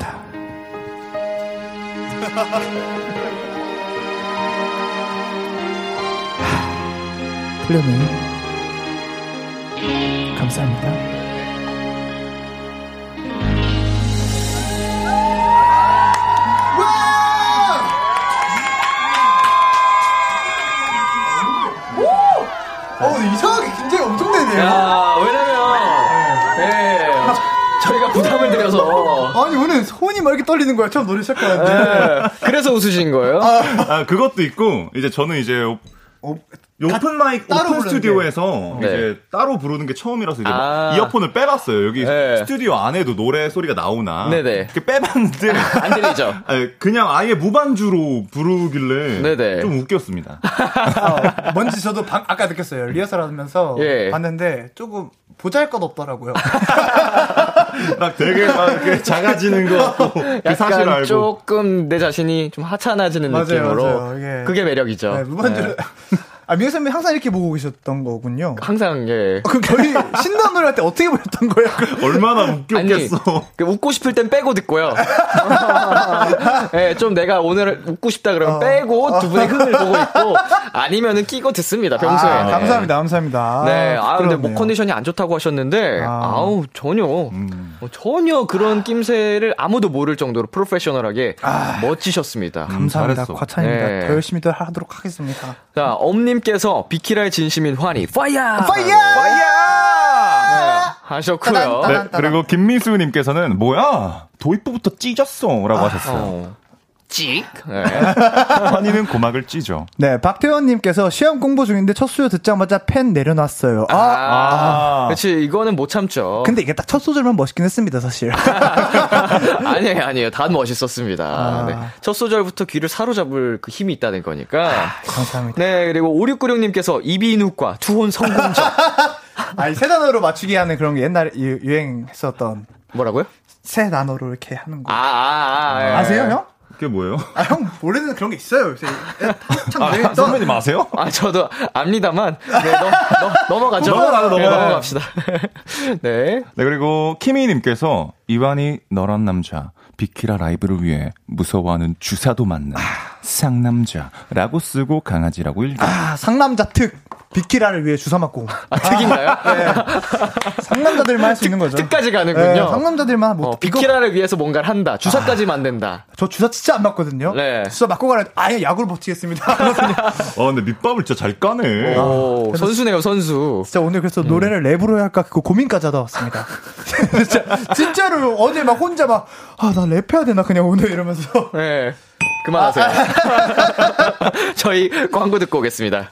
슬프다. 0.02 0.20
풀렸네요. 7.68 8.32
감사합니다. 10.38 11.12
어, 23.04 23.18
이상하게 23.34 23.72
긴장이 23.78 24.04
엄청 24.04 24.32
되네요. 24.32 24.60
야, 24.60 25.16
왜냐면, 25.26 25.80
예, 26.60 27.10
저희가 27.84 28.12
부담을 28.12 28.52
드려서. 28.52 29.11
아니, 29.36 29.56
오늘 29.56 29.84
손이 29.84 30.22
막 30.22 30.32
이렇게 30.32 30.44
떨리는 30.46 30.76
거야. 30.76 30.90
처음 30.90 31.08
노래 31.08 31.22
시작하는데. 31.22 31.72
예, 31.72 32.46
그래서 32.46 32.72
웃으신 32.74 33.12
거예요? 33.12 33.40
아, 33.42 34.06
그것도 34.06 34.42
있고, 34.44 34.90
이제 34.96 35.10
저는 35.10 35.38
이제 35.38 35.64
어, 36.24 36.36
오픈 36.84 37.16
마이크, 37.16 37.46
따로 37.48 37.72
오픈. 37.72 37.82
스튜디오에서 37.82 38.78
네. 38.82 38.88
이제 38.88 39.20
따로 39.32 39.58
부르는 39.60 39.86
게 39.86 39.94
처음이라서 39.94 40.42
이제 40.42 40.50
막 40.50 40.60
아. 40.60 40.94
이어폰을 40.96 41.32
빼봤어요. 41.34 41.88
여기 41.88 42.04
네. 42.06 42.38
스튜디오 42.38 42.76
안에도 42.76 43.16
노래 43.16 43.50
소리가 43.50 43.74
나오나. 43.76 44.30
네네. 44.30 44.52
이렇게 44.54 44.84
빼봤는데. 44.86 45.52
안 45.82 45.94
들리죠? 45.94 46.34
그냥 46.80 47.08
아예 47.10 47.34
무반주로 47.36 48.26
부르길래. 48.32 49.22
네네. 49.22 49.62
좀 49.62 49.78
웃겼습니다. 49.80 50.40
어, 50.44 51.52
뭔지 51.54 51.82
저도 51.82 52.04
방- 52.04 52.24
아까 52.28 52.48
느꼈어요. 52.48 52.88
리허설 52.88 53.22
하면서 53.22 53.76
예. 53.80 54.10
봤는데 54.12 54.70
조금 54.74 55.10
보잘 55.38 55.70
것 55.72 55.82
없더라고요. 55.84 56.34
막 58.00 58.18
되게 58.18 58.46
막 58.48 58.72
이렇게 58.72 59.02
작아지는 59.02 59.70
거. 59.70 60.14
그 60.14 60.56
사실 60.56 60.80
약간 60.82 60.90
알고. 60.90 61.06
조금 61.06 61.90
내 61.90 62.00
자신이 62.00 62.52
좀 62.52 62.64
하찮아지는 62.64 63.32
맞아요, 63.32 63.46
느낌으로. 63.46 63.84
맞아요. 63.84 64.46
그게 64.46 64.64
매력이죠. 64.64 65.16
네, 65.16 65.24
무반주로. 65.24 65.76
아, 66.52 66.56
미호 66.58 66.70
선배 66.70 66.92
항상 66.92 67.14
이렇게 67.14 67.30
보고 67.30 67.54
계셨던 67.54 68.04
거군요. 68.04 68.58
항상, 68.60 69.08
예. 69.08 69.42
그럼 69.42 69.62
저희 69.62 69.88
신나는 70.22 70.54
노래 70.54 70.66
할 70.66 70.76
때 70.76 70.82
어떻게 70.82 71.10
보셨던 71.10 71.48
거예요? 71.48 71.70
얼마나 72.04 72.42
아니, 72.44 72.92
웃겼겠어. 72.92 73.46
그 73.56 73.64
웃고 73.64 73.94
싶을 73.94 74.12
땐 74.12 74.30
빼고 74.30 74.54
듣고요. 74.56 74.94
예, 76.76 76.96
좀 76.96 77.14
내가 77.14 77.40
오늘 77.40 77.82
웃고 77.86 78.10
싶다 78.10 78.34
그러면 78.34 78.58
어. 78.58 78.60
빼고 78.60 79.20
두 79.22 79.30
분의 79.30 79.48
흥을 79.48 79.72
보고 79.72 79.98
있고 79.98 80.36
아니면은 80.74 81.26
끼고 81.26 81.54
듣습니다, 81.54 81.96
평소에. 81.98 82.30
아, 82.30 82.46
감사합니다, 82.48 82.96
감사합니다. 82.98 83.64
네, 83.66 83.96
아, 83.98 84.18
근데 84.18 84.36
목 84.36 84.42
부끄럽네요. 84.42 84.58
컨디션이 84.58 84.92
안 84.92 85.06
좋다고 85.06 85.36
하셨는데, 85.36 86.02
아. 86.06 86.22
아. 86.36 86.42
우 86.44 86.66
전혀, 86.74 87.06
어, 87.06 87.32
전혀 87.92 88.46
그런 88.46 88.84
낌새를 88.84 89.54
아무도 89.58 89.88
모를 89.88 90.18
정도로 90.18 90.48
프로페셔널하게 90.48 91.38
멋지셨습니다. 91.82 92.66
감사합니다. 92.66 93.26
잘했어. 93.26 93.34
과찬입니다. 93.36 93.88
네. 93.88 94.08
더 94.08 94.14
열심히 94.16 94.42
더 94.42 94.52
하도록 94.52 94.98
하겠습니다. 94.98 95.56
자, 95.76 95.94
엄님께서 95.94 96.88
비키라에 96.90 97.32
진심인 97.32 97.76
환희, 97.76 98.08
파이어! 98.08 98.58
파이어! 98.58 98.86
네, 100.52 100.82
하셨고요. 101.04 101.82
네, 101.88 102.04
그리고 102.12 102.44
김미수님께서는 102.44 103.58
뭐야 103.58 104.28
도입부부터 104.40 104.92
찢었어라고 105.00 105.86
하셨어요. 105.86 106.18
어, 106.18 106.56
찍? 107.12 107.46
네. 107.68 107.84
환희는 107.84 109.06
고막을 109.06 109.46
찢어. 109.46 109.86
네, 109.98 110.20
박태원님께서 110.20 111.10
시험 111.12 111.40
공부 111.40 111.66
중인데 111.66 111.94
첫 111.94 112.08
수요 112.08 112.30
듣자마자 112.30 112.80
펜 112.80 113.14
내려놨어요. 113.14 113.86
아, 113.90 113.96
아, 113.96 115.04
아. 115.04 115.06
그렇지 115.08 115.44
이거는 115.44 115.76
못 115.76 115.88
참죠. 115.90 116.42
근데 116.46 116.62
이게 116.62 116.74
딱 116.74 116.86
첫 116.88 117.00
소절만 117.00 117.36
멋있긴 117.36 117.64
했습니다, 117.66 118.00
사실. 118.00 118.32
아니에요, 119.66 120.04
아니에요. 120.04 120.30
다 120.32 120.48
멋있었습니다. 120.50 121.24
아. 121.24 121.66
네. 121.68 121.78
첫 122.02 122.14
소절부터 122.14 122.66
귀를 122.66 122.90
사로잡을 122.90 123.60
그 123.62 123.72
힘이 123.72 123.94
있다는 123.94 124.24
거니까. 124.24 124.72
감사합니다. 125.06 125.58
네, 125.62 125.86
그리고 125.88 126.10
5696님께서 126.26 127.00
이비인후과 127.04 127.78
투혼 127.80 128.12
성공적. 128.12 128.66
아니, 129.58 129.76
세 129.76 129.88
단어로 129.88 130.22
맞추기 130.22 130.56
하는 130.56 130.78
그런 130.78 130.96
게 130.96 131.02
옛날에 131.04 131.32
유- 131.36 131.60
유행했었던 131.64 132.66
뭐라고요? 132.94 133.26
세 133.64 133.90
단어로 133.90 134.30
이렇게 134.30 134.56
하는 134.56 134.84
거. 134.84 134.92
아, 134.92 134.96
아, 134.98 135.76
아. 135.78 135.82
예. 135.88 135.94
아세요, 135.94 136.24
형? 136.30 136.46
그게 136.82 136.92
뭐예요? 136.92 137.18
아, 137.36 137.44
형, 137.44 137.70
원래는 137.80 138.16
그런 138.16 138.32
게 138.32 138.38
있어요, 138.38 138.72
요새. 138.72 138.88
한창 138.88 139.84
아, 139.84 139.90
유행했던. 139.90 140.16
선배님 140.16 140.50
아세요? 140.50 140.88
아, 140.98 141.12
저도 141.12 141.48
압니다만. 141.76 142.38
네, 142.40 142.72
넘, 142.72 142.92
넘, 143.22 143.34
넘어가죠. 143.50 143.92
넘어가요, 143.92 144.24
네, 144.24 144.30
넘어가요. 144.30 144.62
넘어갑시다. 144.62 145.00
네. 146.02 146.42
네, 146.56 146.64
그리고 146.64 147.18
키미님께서 147.20 148.14
이완이 148.26 148.80
너란 148.90 149.26
남자 149.26 149.74
비키라 149.98 150.38
라이브를 150.38 150.82
위해 150.82 151.12
무서워하는 151.28 151.98
주사도 152.00 152.46
맞는 152.46 152.74
상남자라고 153.22 154.58
쓰고 154.58 155.02
강아지라고 155.02 155.64
읽어. 155.66 155.86
아, 155.86 156.16
상남자 156.16 156.64
특. 156.66 156.98
비키라를 157.34 157.86
위해 157.86 157.98
주사 157.98 158.18
맞고. 158.18 158.46
아, 158.70 158.78
특인가요? 158.78 159.36
상남자들만 160.64 161.26
할 161.30 161.36
수 161.36 161.46
있는 161.46 161.60
거죠. 161.60 161.78
특까지 161.78 162.12
가는군요. 162.12 162.46
네, 162.46 162.58
상남자들만 162.60 163.38
뭐 163.38 163.50
어, 163.52 163.60
비키라를 163.60 164.14
위해서 164.14 164.36
뭔가를 164.36 164.68
한다. 164.70 164.98
주사까지 164.98 165.46
만든다. 165.46 166.06
저 166.18 166.28
주사 166.28 166.50
진짜 166.50 166.76
안 166.76 166.84
맞거든요. 166.84 167.34
네. 167.34 167.64
주사 167.70 167.88
맞고 167.88 168.08
가라. 168.08 168.26
아예 168.36 168.62
약으로 168.62 168.88
버티겠습니다. 168.88 169.54
어, 170.38 170.46
근데 170.54 170.62
밑밥을 170.62 171.06
진짜 171.06 171.20
잘 171.20 171.40
까네. 171.40 171.98
오, 171.98 172.54
선수네요, 172.56 173.02
선수. 173.02 173.64
진짜 173.66 173.80
오늘 173.80 174.02
그래서 174.02 174.22
노래를 174.22 174.62
랩으로 174.64 174.96
해야 174.96 175.04
할까 175.04 175.24
그거 175.24 175.42
고민까지 175.42 175.86
하다 175.88 176.02
왔습니다. 176.02 176.46
진짜 177.28 177.44
진짜로 177.74 178.36
어제 178.38 178.64
막 178.64 178.74
혼자 178.74 179.08
막 179.08 179.28
아 179.58 179.72
나 179.76 179.84
랩해야 179.86 180.26
되나 180.26 180.42
그냥 180.44 180.68
오늘 180.68 180.90
이러면서 180.92 181.52
네. 181.54 181.94
그만하세요. 182.46 182.86
저희 184.56 184.90
광고 185.12 185.38
듣고 185.40 185.60
오겠습니다. 185.60 186.12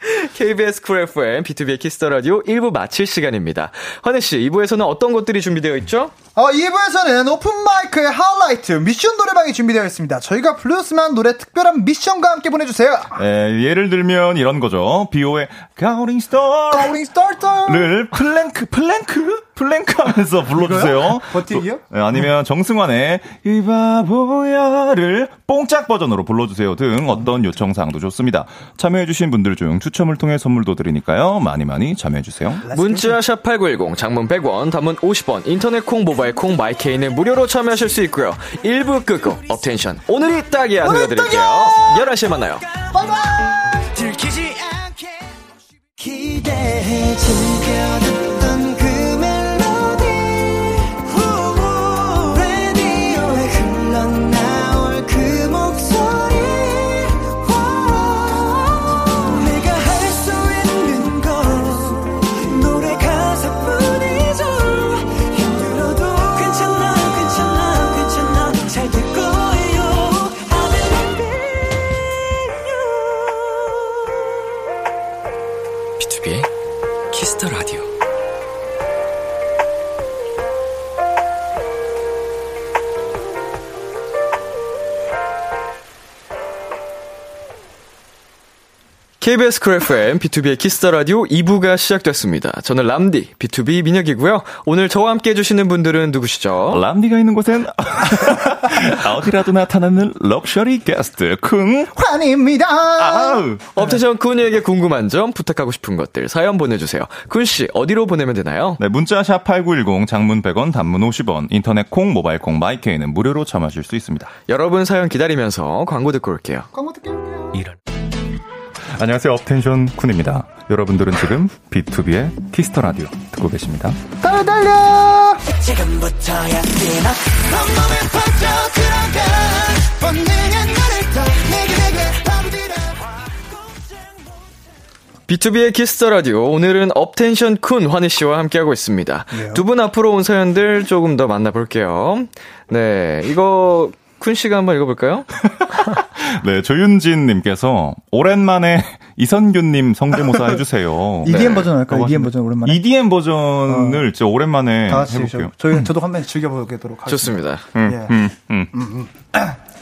KBS 0.34 0.82
Cool 0.82 1.00
FM, 1.00 1.42
B2B의 1.42 1.78
키스터 1.78 2.08
라디오 2.08 2.42
1부 2.42 2.72
마칠 2.72 3.06
시간입니다. 3.06 3.70
환희씨, 4.02 4.38
2부에서는 4.50 4.82
어떤 4.86 5.12
것들이 5.12 5.40
준비되어 5.40 5.76
있죠? 5.78 6.10
어 6.34 6.48
2부에서는 6.50 7.30
open 7.30 7.50
mic의 7.64 8.10
하이라이트 8.10 8.72
미션 8.72 9.16
노래방이 9.16 9.52
준비되어 9.52 9.84
있습니다. 9.84 10.20
저희가 10.20 10.56
부를 10.56 10.85
만한 10.85 11.14
노래 11.14 11.36
특별한 11.36 11.84
미션과 11.84 12.30
함께 12.30 12.50
보내주세요. 12.50 12.96
예, 13.20 13.62
예를 13.62 13.90
들면 13.90 14.36
이런 14.36 14.60
거죠. 14.60 15.08
비오의 15.10 15.48
가오링 15.76 16.20
스타를 16.20 16.70
가오링 16.72 17.04
스타터 17.04 17.66
플랭크 18.12 18.66
플랭크 18.66 19.49
플랭크 19.60 19.94
하면서 19.98 20.42
불러주세요. 20.42 21.20
버티기요? 21.34 21.80
또, 21.92 21.98
예, 21.98 22.00
아니면 22.00 22.44
정승환의 22.44 23.20
이 23.44 23.62
바보야를 23.62 25.28
뽕짝 25.46 25.86
버전으로 25.86 26.24
불러주세요 26.24 26.76
등 26.76 27.10
어떤 27.10 27.44
요청사항도 27.44 27.98
좋습니다. 27.98 28.46
참여해주신 28.78 29.30
분들 29.30 29.56
중 29.56 29.78
추첨을 29.78 30.16
통해 30.16 30.38
선물도 30.38 30.76
드리니까요. 30.76 31.40
많이 31.40 31.66
많이 31.66 31.94
참여해주세요. 31.94 32.54
문자 32.76 33.18
샵8910, 33.18 33.96
장문 33.98 34.28
100원, 34.28 34.72
단문 34.72 34.96
50원, 34.96 35.42
인터넷 35.46 35.84
콩, 35.84 36.04
모바일 36.04 36.34
콩, 36.34 36.56
마이케이는 36.56 37.14
무료로 37.14 37.46
참여하실 37.46 37.90
수 37.90 38.02
있고요. 38.04 38.34
1부 38.64 39.04
끝곡 39.04 39.36
업텐션. 39.50 39.98
오늘이 40.08 40.48
딱이야 40.48 40.88
들려드릴게요. 40.88 41.42
11시에 41.98 42.28
만나요. 42.30 42.58
들키지 43.94 44.54
않게 44.72 45.08
기대해 45.96 47.14
즐겨듣 47.16 48.29
KBS 89.30 89.60
Cool 89.60 89.74
FM, 89.74 90.18
B2B의 90.18 90.58
키스터 90.58 90.90
라디오 90.90 91.22
2부가 91.22 91.78
시작됐습니다. 91.78 92.50
저는 92.62 92.88
람디, 92.88 93.34
BTOB 93.38 93.84
민혁이고요. 93.84 94.42
오늘 94.66 94.88
저와 94.88 95.12
함께 95.12 95.30
해주시는 95.30 95.68
분들은 95.68 96.10
누구시죠? 96.10 96.76
람디가 96.82 97.16
있는 97.16 97.34
곳엔 97.34 97.64
어디라도 99.06 99.52
나타나는 99.52 100.14
럭셔리 100.18 100.80
게스트 100.80 101.36
쿤. 101.40 101.86
환입니다. 101.94 102.66
아우. 102.68 103.56
업텐션 103.76 104.16
쿤에게 104.16 104.62
궁금한 104.62 105.08
점, 105.08 105.32
부탁하고 105.32 105.70
싶은 105.70 105.94
것들 105.96 106.28
사연 106.28 106.58
보내주세요. 106.58 107.04
쿤씨, 107.28 107.68
어디로 107.72 108.06
보내면 108.06 108.34
되나요? 108.34 108.76
네, 108.80 108.88
문자 108.88 109.22
샵 109.22 109.44
8910 109.44 110.08
장문 110.08 110.42
100원 110.42 110.72
단문 110.72 111.02
50원 111.02 111.46
인터넷 111.50 111.88
콩 111.88 112.12
모바일 112.12 112.40
콩 112.40 112.58
마이케이는 112.58 113.14
무료로 113.14 113.44
참여하실 113.44 113.84
수 113.84 113.94
있습니다. 113.94 114.28
여러분 114.48 114.84
사연 114.84 115.08
기다리면서 115.08 115.84
광고 115.86 116.10
듣고 116.10 116.32
올게요. 116.32 116.64
광고 116.72 116.92
듣게 116.92 117.10
올게요. 117.10 117.52
이런. 117.54 117.99
안녕하세요. 119.00 119.32
업텐션 119.32 119.86
쿤입니다. 119.86 120.44
여러분들은 120.68 121.14
지금 121.16 121.48
B2B의 121.70 122.52
키스터 122.52 122.82
라디오 122.82 123.06
듣고 123.32 123.48
계십니다. 123.48 123.90
달려 124.20 124.44
달려. 124.44 125.36
지금부터야 125.62 126.60
뛰어 126.62 127.00
온몸에 127.56 127.96
퍼져 128.12 128.46
들어가 128.74 129.18
본능은 130.00 130.26
너를 130.26 131.12
더 131.14 131.24
내게 131.50 131.72
내게 131.80 132.24
밤들어 132.24 132.74
B2B의 135.26 135.72
키스터 135.72 136.10
라디오 136.10 136.44
오늘은 136.50 136.90
업텐션 136.94 137.56
쿤 137.56 137.88
환희 137.88 138.10
씨와 138.10 138.36
함께하고 138.38 138.74
있습니다. 138.74 139.24
네. 139.32 139.52
두분 139.54 139.80
앞으로 139.80 140.12
온 140.12 140.22
사연들 140.22 140.84
조금 140.84 141.16
더 141.16 141.26
만나볼게요. 141.26 142.26
네, 142.68 143.22
이거 143.24 143.90
쿤 144.20 144.34
씨가 144.34 144.56
한번 144.58 144.76
읽어볼까요? 144.76 145.24
네, 146.44 146.62
조윤진님께서 146.62 147.94
오랜만에 148.12 148.84
이선균님 149.16 149.94
성대모사 149.94 150.46
해주세요. 150.50 151.24
EDM 151.26 151.48
네. 151.48 151.54
버전 151.54 151.76
할까요? 151.78 152.04
EDM 152.04 152.22
버전 152.22 152.42
오랜만에. 152.42 152.72
EDM 152.74 153.08
버전을 153.08 154.12
진짜 154.12 154.26
오랜만에 154.30 154.88
다 154.90 154.98
같이 154.98 155.16
해볼게요. 155.16 155.50
저, 155.56 155.68
저희 155.70 155.82
저도 155.84 156.00
한 156.00 156.12
번 156.12 156.22
즐겨보도록 156.22 157.02
하겠습니다. 157.02 157.08
좋습니다. 157.10 157.58
음, 157.76 157.90
예. 157.92 158.06
음, 158.50 158.66
음. 158.74 159.06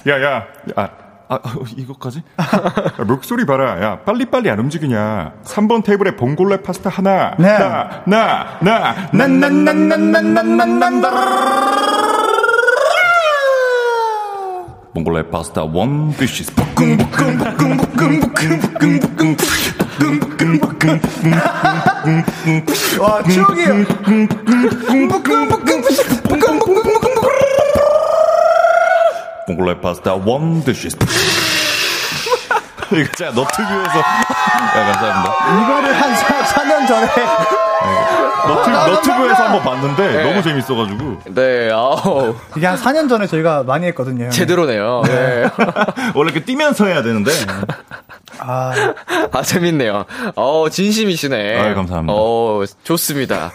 야, 0.09 0.23
야, 0.23 0.45
아, 0.77 0.89
아, 1.29 1.35
어, 1.35 1.41
이거까지? 1.77 2.23
야, 2.41 3.05
목소리 3.05 3.45
봐라. 3.45 3.83
야, 3.83 3.99
빨리빨리 4.05 4.49
안 4.51 4.59
움직이냐. 4.61 5.33
3번 5.45 5.85
테이블에 5.85 6.17
봉골레 6.17 6.63
파스타 6.63 6.89
하나. 6.91 7.35
네. 7.39 7.49
나, 7.59 8.03
나, 8.07 8.59
나, 8.61 8.95
난, 9.13 9.41
난, 9.41 9.65
난, 9.65 9.89
난, 9.89 10.11
난, 10.13 10.35
난, 10.35 10.57
난, 10.57 10.79
난, 10.79 11.01
난. 14.95 14.95
봉골레 14.95 15.31
파스타 15.31 15.65
원 15.65 16.13
디시스. 16.17 16.55
볶음, 16.55 16.97
볶음, 16.97 17.39
볶음, 17.39 17.77
볶음, 17.77 18.21
볶음, 18.21 18.61
볶음, 18.61 19.01
볶음, 19.01 19.37
볶음, 20.19 20.59
볶음, 20.61 21.01
볶음. 21.01 22.67
와 23.01 23.23
추억이에요. 23.25 23.85
봉골레 29.47 29.81
파스타 29.81 30.15
원 30.15 30.65
디시스. 30.65 30.97
이거 32.91 33.13
제가 33.17 33.31
너튜브에서. 33.33 33.99
야, 33.99 34.93
감사합니다. 34.93 35.35
이거를 35.63 36.01
한 36.01 36.17
4, 36.17 36.65
년 36.65 36.87
전에 36.87 37.07
너튜브, 38.49 38.77
너튜 38.77 39.17
브에서 39.17 39.45
한번 39.45 39.63
봤는데 39.63 40.23
너무 40.25 40.43
재밌어가지고 40.43 41.19
네, 41.35 41.71
아우, 41.71 42.35
이게 42.57 42.67
한 42.67 42.77
4년 42.77 43.09
전에 43.09 43.27
저희가 43.27 43.63
많이 43.63 43.87
했거든요. 43.89 44.31
제대로네요. 44.31 45.03
네. 45.07 45.45
원래 46.15 46.31
이렇게 46.33 46.45
뛰면서 46.45 46.87
해야 46.87 47.03
되는데 47.03 47.31
아, 48.41 48.73
아, 49.33 49.43
재밌네요. 49.43 50.05
어, 50.37 50.69
진심이시네. 50.71 51.59
아유, 51.59 51.75
감사합니다. 51.75 52.13
어, 52.17 52.65
좋습니다. 52.85 53.51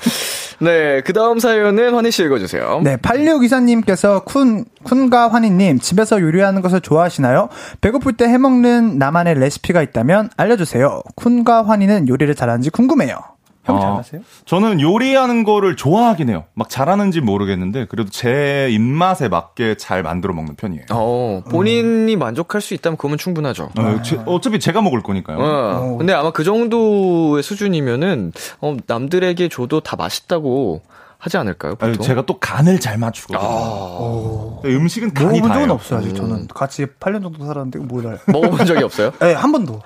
네, 0.60 1.02
그 1.02 1.14
다음 1.14 1.40
사연은 1.40 1.94
환희 1.96 2.12
씨 2.12 2.24
읽어주세요. 2.24 2.82
네, 2.84 2.98
8624님께서 2.98 4.24
쿤, 4.26 4.66
쿤과 4.84 5.30
환희님, 5.32 5.80
집에서 5.80 6.22
요리하는 6.22 6.62
것을 6.62 6.82
좋아하시나요? 6.82 7.50
배고플 7.82 8.14
때 8.14 8.26
해먹는 8.26 8.98
나만의 8.98 9.36
레시피가 9.40 9.82
있다면 9.82 10.30
알려주세요. 10.38 11.02
쿤과 11.16 11.66
환희는 11.66 12.08
요리를 12.08 12.34
잘하는지 12.36 12.70
궁금해요. 12.70 13.18
형 13.66 13.78
어, 13.78 13.80
잘하세요? 13.80 14.22
저는 14.46 14.82
요리하는 14.82 15.44
거를 15.46 15.76
좋아하긴 15.78 16.30
해요. 16.30 16.44
막 16.54 16.70
잘하는지 16.70 17.22
모르겠는데 17.22 17.86
그래도 17.86 18.10
제 18.10 18.68
입맛에 18.72 19.30
맞게 19.30 19.76
잘 19.78 20.04
만들어 20.04 20.34
먹는 20.34 20.56
편이에요. 20.56 20.86
어, 20.92 21.42
본인이 21.50 22.16
만족할 22.18 22.60
수 22.62 22.74
있다면 22.74 22.98
그러면 22.98 23.18
충분하죠. 23.18 23.70
어, 23.78 24.02
제- 24.04 24.20
어차피 24.26 24.60
제가 24.60 24.82
먹을 24.82 25.02
거니까요. 25.02 25.38
어, 25.40 25.98
근데 25.98 26.12
아마 26.14 26.32
그 26.32 26.44
정도의 26.44 27.42
수준이면은, 27.42 28.34
어, 28.60 28.76
남들에게 28.86 29.48
줘도 29.50 29.80
다 29.80 29.96
맛있다고 29.96 30.82
하지 31.24 31.38
않을까요? 31.38 31.76
아니? 31.80 31.98
제가 31.98 32.24
또 32.26 32.38
간을 32.38 32.82
잘 32.82 32.98
맞추거든요. 32.98 33.40
오. 33.48 34.62
음식은 34.66 35.14
간이 35.14 35.40
먹어본 35.40 35.54
적은. 35.54 35.72
없어요, 35.72 36.00
아직 36.00 36.14
저는. 36.14 36.48
같이 36.54 36.86
8년 37.00 37.22
정도 37.24 37.46
살았는데, 37.46 37.80
몰라요. 37.80 38.18
먹어본 38.28 38.66
적이 38.66 38.84
없어요? 38.84 39.14
예, 39.24 39.32
한 39.32 39.54
번도. 39.54 39.82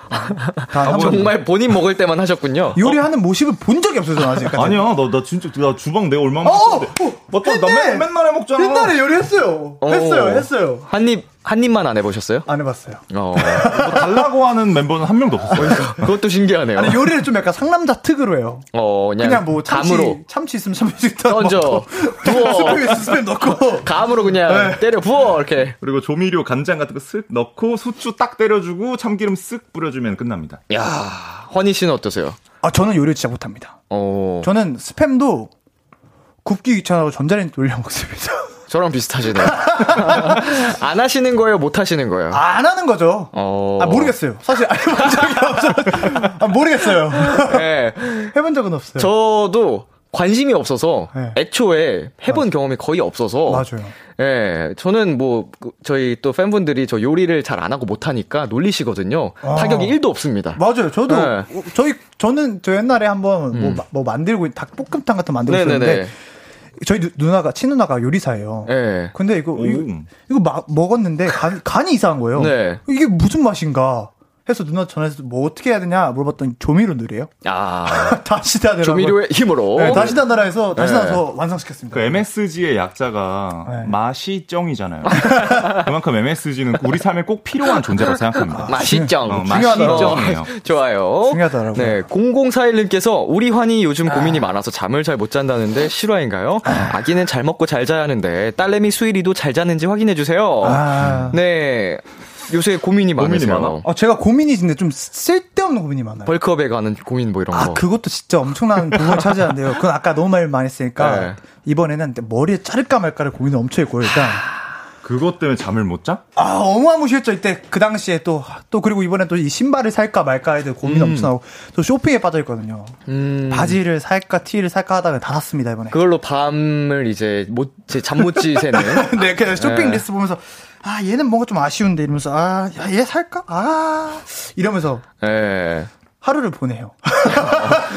단한 0.72 0.98
번도. 0.98 1.12
정말 1.12 1.44
본인 1.44 1.72
먹을 1.72 1.96
때만 1.96 2.18
하셨군요. 2.18 2.74
요리하는 2.76 3.22
모습을 3.22 3.52
본 3.60 3.80
적이 3.80 4.00
없어요, 4.00 4.16
저는 4.16 4.28
아직까지. 4.30 4.56
아니야, 4.64 4.80
나, 4.96 5.10
나 5.12 5.22
진짜 5.22 5.48
나 5.54 5.76
주방 5.76 6.10
내 6.10 6.16
얼마나 6.16 6.50
어, 6.50 6.52
먹었는데. 6.80 7.04
어, 7.04 7.12
맞다, 7.30 7.60
나. 7.60 7.66
맨, 7.72 7.98
맨날 8.00 8.26
해 8.26 8.32
먹잖아. 8.32 8.64
옛날에 8.64 8.98
요리했어요. 8.98 9.76
어. 9.80 9.92
했어요, 9.92 10.36
했어요. 10.36 10.80
한 10.88 11.06
입, 11.08 11.24
한 11.48 11.64
입만 11.64 11.86
안 11.86 11.96
해보셨어요? 11.96 12.42
안 12.46 12.60
해봤어요. 12.60 12.96
어, 13.14 13.34
뭐 13.34 13.90
달라고 13.90 14.44
하는 14.46 14.74
멤버는 14.74 15.06
한 15.06 15.18
명도 15.18 15.36
없었어요. 15.38 15.94
그것도 15.96 16.28
신기하네요. 16.28 16.78
아니, 16.78 16.94
요리를 16.94 17.22
좀 17.22 17.34
약간 17.36 17.54
상남자 17.54 17.94
특으로 17.94 18.36
해요. 18.36 18.60
어, 18.74 19.08
그냥, 19.08 19.28
그냥 19.30 19.44
뭐 19.46 19.62
참치, 19.62 19.90
감으로 19.96 20.20
참치 20.28 20.58
있으면 20.58 20.74
참치 20.74 21.14
다 21.16 21.30
던져, 21.30 21.58
부어, 22.24 22.52
스팸 22.74 22.92
있으면 22.98 23.24
스팸 23.24 23.24
넣고. 23.24 23.84
감으로 23.84 24.24
그냥 24.24 24.52
네. 24.72 24.78
때려 24.78 25.00
부어 25.00 25.38
이렇게. 25.38 25.74
그리고 25.80 26.02
조미료 26.02 26.44
간장 26.44 26.76
같은 26.78 26.94
거 26.94 27.00
쓱 27.00 27.24
넣고 27.30 27.78
수추 27.78 28.16
딱 28.16 28.36
때려주고 28.36 28.98
참기름 28.98 29.32
쓱 29.32 29.72
뿌려주면 29.72 30.16
끝납니다. 30.18 30.60
야, 30.74 30.82
허니 31.54 31.72
씨는 31.72 31.94
어떠세요? 31.94 32.34
아, 32.60 32.70
저는 32.70 32.94
요리 32.96 33.14
진짜 33.14 33.28
못합니다. 33.30 33.78
어, 33.88 34.42
저는 34.44 34.76
스팸도 34.76 35.48
굽기 36.42 36.74
귀찮아서 36.74 37.10
전자레인지 37.10 37.54
돌려 37.54 37.74
먹습니다. 37.78 38.32
저랑 38.68 38.92
비슷하시네요. 38.92 39.44
안 40.80 41.00
하시는 41.00 41.36
거예요, 41.36 41.58
못 41.58 41.78
하시는 41.78 42.08
거예요? 42.08 42.30
안 42.32 42.64
하는 42.66 42.86
거죠. 42.86 43.28
어. 43.32 43.78
아, 43.80 43.86
모르겠어요. 43.86 44.36
사실 44.42 44.66
해본 44.70 44.96
적이 45.10 45.34
없어요. 45.46 45.72
아, 46.38 46.46
모르겠어요. 46.48 47.10
네. 47.58 47.92
해본 48.36 48.54
적은 48.54 48.72
없어요. 48.74 49.00
저도 49.00 49.86
관심이 50.12 50.54
없어서 50.54 51.08
네. 51.14 51.32
애초에 51.36 52.10
해본 52.26 52.50
경험이 52.50 52.76
거의 52.76 53.00
없어서 53.00 53.50
맞아요. 53.50 53.86
예, 54.20 54.74
저는 54.76 55.16
뭐 55.18 55.48
그, 55.60 55.70
저희 55.84 56.16
또 56.22 56.32
팬분들이 56.32 56.86
저 56.86 57.00
요리를 57.00 57.42
잘 57.42 57.58
안 57.62 57.72
하고 57.72 57.84
못 57.86 58.08
하니까 58.08 58.46
놀리시거든요. 58.46 59.32
아. 59.42 59.54
타격이 59.56 59.86
1도 59.86 60.06
없습니다. 60.06 60.56
맞아요. 60.58 60.90
저도 60.90 61.14
네. 61.14 61.22
어, 61.22 61.44
저희 61.74 61.92
저는 62.16 62.60
저 62.62 62.74
옛날에 62.74 63.06
한번 63.06 63.58
뭐, 63.60 63.68
음. 63.70 63.74
마- 63.76 63.84
뭐 63.90 64.02
만들고 64.02 64.48
닭볶음탕 64.50 65.16
같은 65.16 65.26
거 65.26 65.32
만들었었는데 65.32 65.86
네네네. 65.86 66.08
저희 66.86 67.00
누, 67.00 67.10
누나가 67.16 67.52
친누나가 67.52 68.00
요리사예요. 68.02 68.66
예. 68.68 69.10
근데 69.14 69.36
이거 69.38 69.52
오. 69.52 69.66
이거, 69.66 69.82
이거 70.30 70.40
마- 70.40 70.62
먹었는데 70.68 71.26
간, 71.26 71.60
간이 71.64 71.92
이상한 71.92 72.20
거예요. 72.20 72.42
네. 72.42 72.78
이게 72.88 73.06
무슨 73.06 73.42
맛인가 73.42 74.10
해서 74.48 74.64
누나 74.64 74.86
전화해서 74.86 75.22
뭐 75.22 75.46
어떻게 75.46 75.70
해야 75.70 75.80
되냐 75.80 76.06
물어봤더니 76.12 76.54
조미료 76.58 76.94
넣으래요. 76.94 77.26
아, 77.44 78.20
다시 78.24 78.58
다더라고요. 78.60 78.84
조미료의 78.84 79.28
힘으로. 79.30 79.76
네, 79.78 79.92
다시 79.92 80.14
다더라 80.14 80.44
해서 80.44 80.74
다시 80.74 80.92
네. 80.92 80.98
나서 81.00 81.34
완성시켰습니다. 81.36 81.94
그 81.94 82.00
MSG의 82.00 82.76
약자가 82.76 83.66
네. 83.70 83.84
맛이 83.86 84.46
쩡이잖아요. 84.48 85.02
그만큼 85.84 86.16
MSG는 86.16 86.74
우리 86.82 86.98
삶에 86.98 87.22
꼭 87.22 87.44
필요한 87.44 87.82
존재라고 87.82 88.16
생각합니다. 88.16 88.66
맛있죠. 88.72 89.18
어, 89.20 89.38
맛이 89.44 89.52
중요하더라고요. 89.52 89.98
쩡이에요. 89.98 90.44
좋아요. 90.64 91.28
중요하더라고요. 91.30 91.84
네, 91.84 92.02
0041님께서 92.02 93.24
우리 93.28 93.50
환이 93.50 93.84
요즘 93.84 94.08
고민이 94.08 94.40
많아서 94.40 94.70
잠을 94.70 95.02
잘 95.04 95.18
못 95.18 95.32
잔다는데 95.32 95.88
실화인가요? 95.88 96.60
아기는 96.92 97.26
잘 97.26 97.42
먹고 97.42 97.66
잘 97.66 97.84
자야 97.86 98.02
하는데 98.04 98.52
딸내미 98.52 98.92
수일이도 98.92 99.34
잘 99.34 99.52
자는지 99.52 99.84
확인해 99.86 100.14
주세요. 100.14 100.62
아. 100.64 101.30
네, 101.34 101.98
요새 102.54 102.76
고민이 102.76 103.14
고민이 103.14 103.46
많으세요. 103.46 103.60
많아. 103.60 103.80
어, 103.84 103.94
제가 103.94 104.18
고민이 104.18 104.52
있는데 104.54 104.74
좀 104.74 104.90
쓸데없는 104.90 105.82
고민이 105.82 106.02
많아요. 106.02 106.24
벌크업에 106.24 106.68
가는 106.68 106.94
고민 106.94 107.32
뭐 107.32 107.42
이런 107.42 107.56
아, 107.56 107.66
거. 107.66 107.74
그것도 107.74 108.10
진짜 108.10 108.40
엄청난 108.40 108.90
부분을 108.90 109.18
차지하는데요. 109.18 109.74
그건 109.74 109.90
아까 109.92 110.14
너무 110.14 110.28
말 110.28 110.48
많이 110.48 110.66
했으니까 110.66 111.16
네. 111.20 111.32
이번에는 111.66 112.14
머리에 112.28 112.62
자를까 112.62 112.98
말까를 113.00 113.32
고민을 113.32 113.58
엄청 113.58 113.84
했고요. 113.84 114.02
일단 114.02 114.28
그것 115.08 115.38
때문에 115.38 115.56
잠을 115.56 115.84
못 115.84 116.04
자? 116.04 116.24
아, 116.34 116.58
어마무시했죠. 116.58 117.32
이때 117.32 117.62
그 117.70 117.80
당시에 117.80 118.18
또, 118.22 118.44
또 118.68 118.82
그리고 118.82 119.02
이번에 119.02 119.26
또 119.26 119.36
이 119.36 119.48
신발을 119.48 119.90
살까 119.90 120.22
말까 120.22 120.54
해도 120.54 120.74
고민 120.74 120.98
음. 120.98 121.02
엄청 121.04 121.30
하고 121.30 121.42
또 121.74 121.82
쇼핑에 121.82 122.18
빠져 122.18 122.40
있거든요. 122.40 122.84
음. 123.08 123.48
바지를 123.50 124.00
살까 124.00 124.44
티를 124.44 124.68
살까 124.68 124.96
하다가 124.96 125.18
다 125.18 125.32
샀습니다, 125.34 125.72
이번에. 125.72 125.88
그걸로 125.90 126.18
밤을 126.20 127.06
이제 127.06 127.46
못, 127.48 127.72
잠 128.02 128.18
못 128.20 128.32
지새는. 128.32 128.80
네, 129.20 129.34
그냥 129.34 129.56
쇼핑 129.56 129.86
네. 129.86 129.92
리스트 129.92 130.12
보면서 130.12 130.36
아, 130.82 131.02
얘는 131.02 131.26
뭔가 131.26 131.46
좀 131.46 131.56
아쉬운데 131.56 132.02
이러면서 132.02 132.30
아, 132.36 132.68
야, 132.78 132.90
얘 132.92 133.02
살까? 133.04 133.44
아, 133.46 134.20
이러면서 134.56 135.00
예. 135.24 135.86
하루를 136.28 136.50
보내요. 136.50 136.90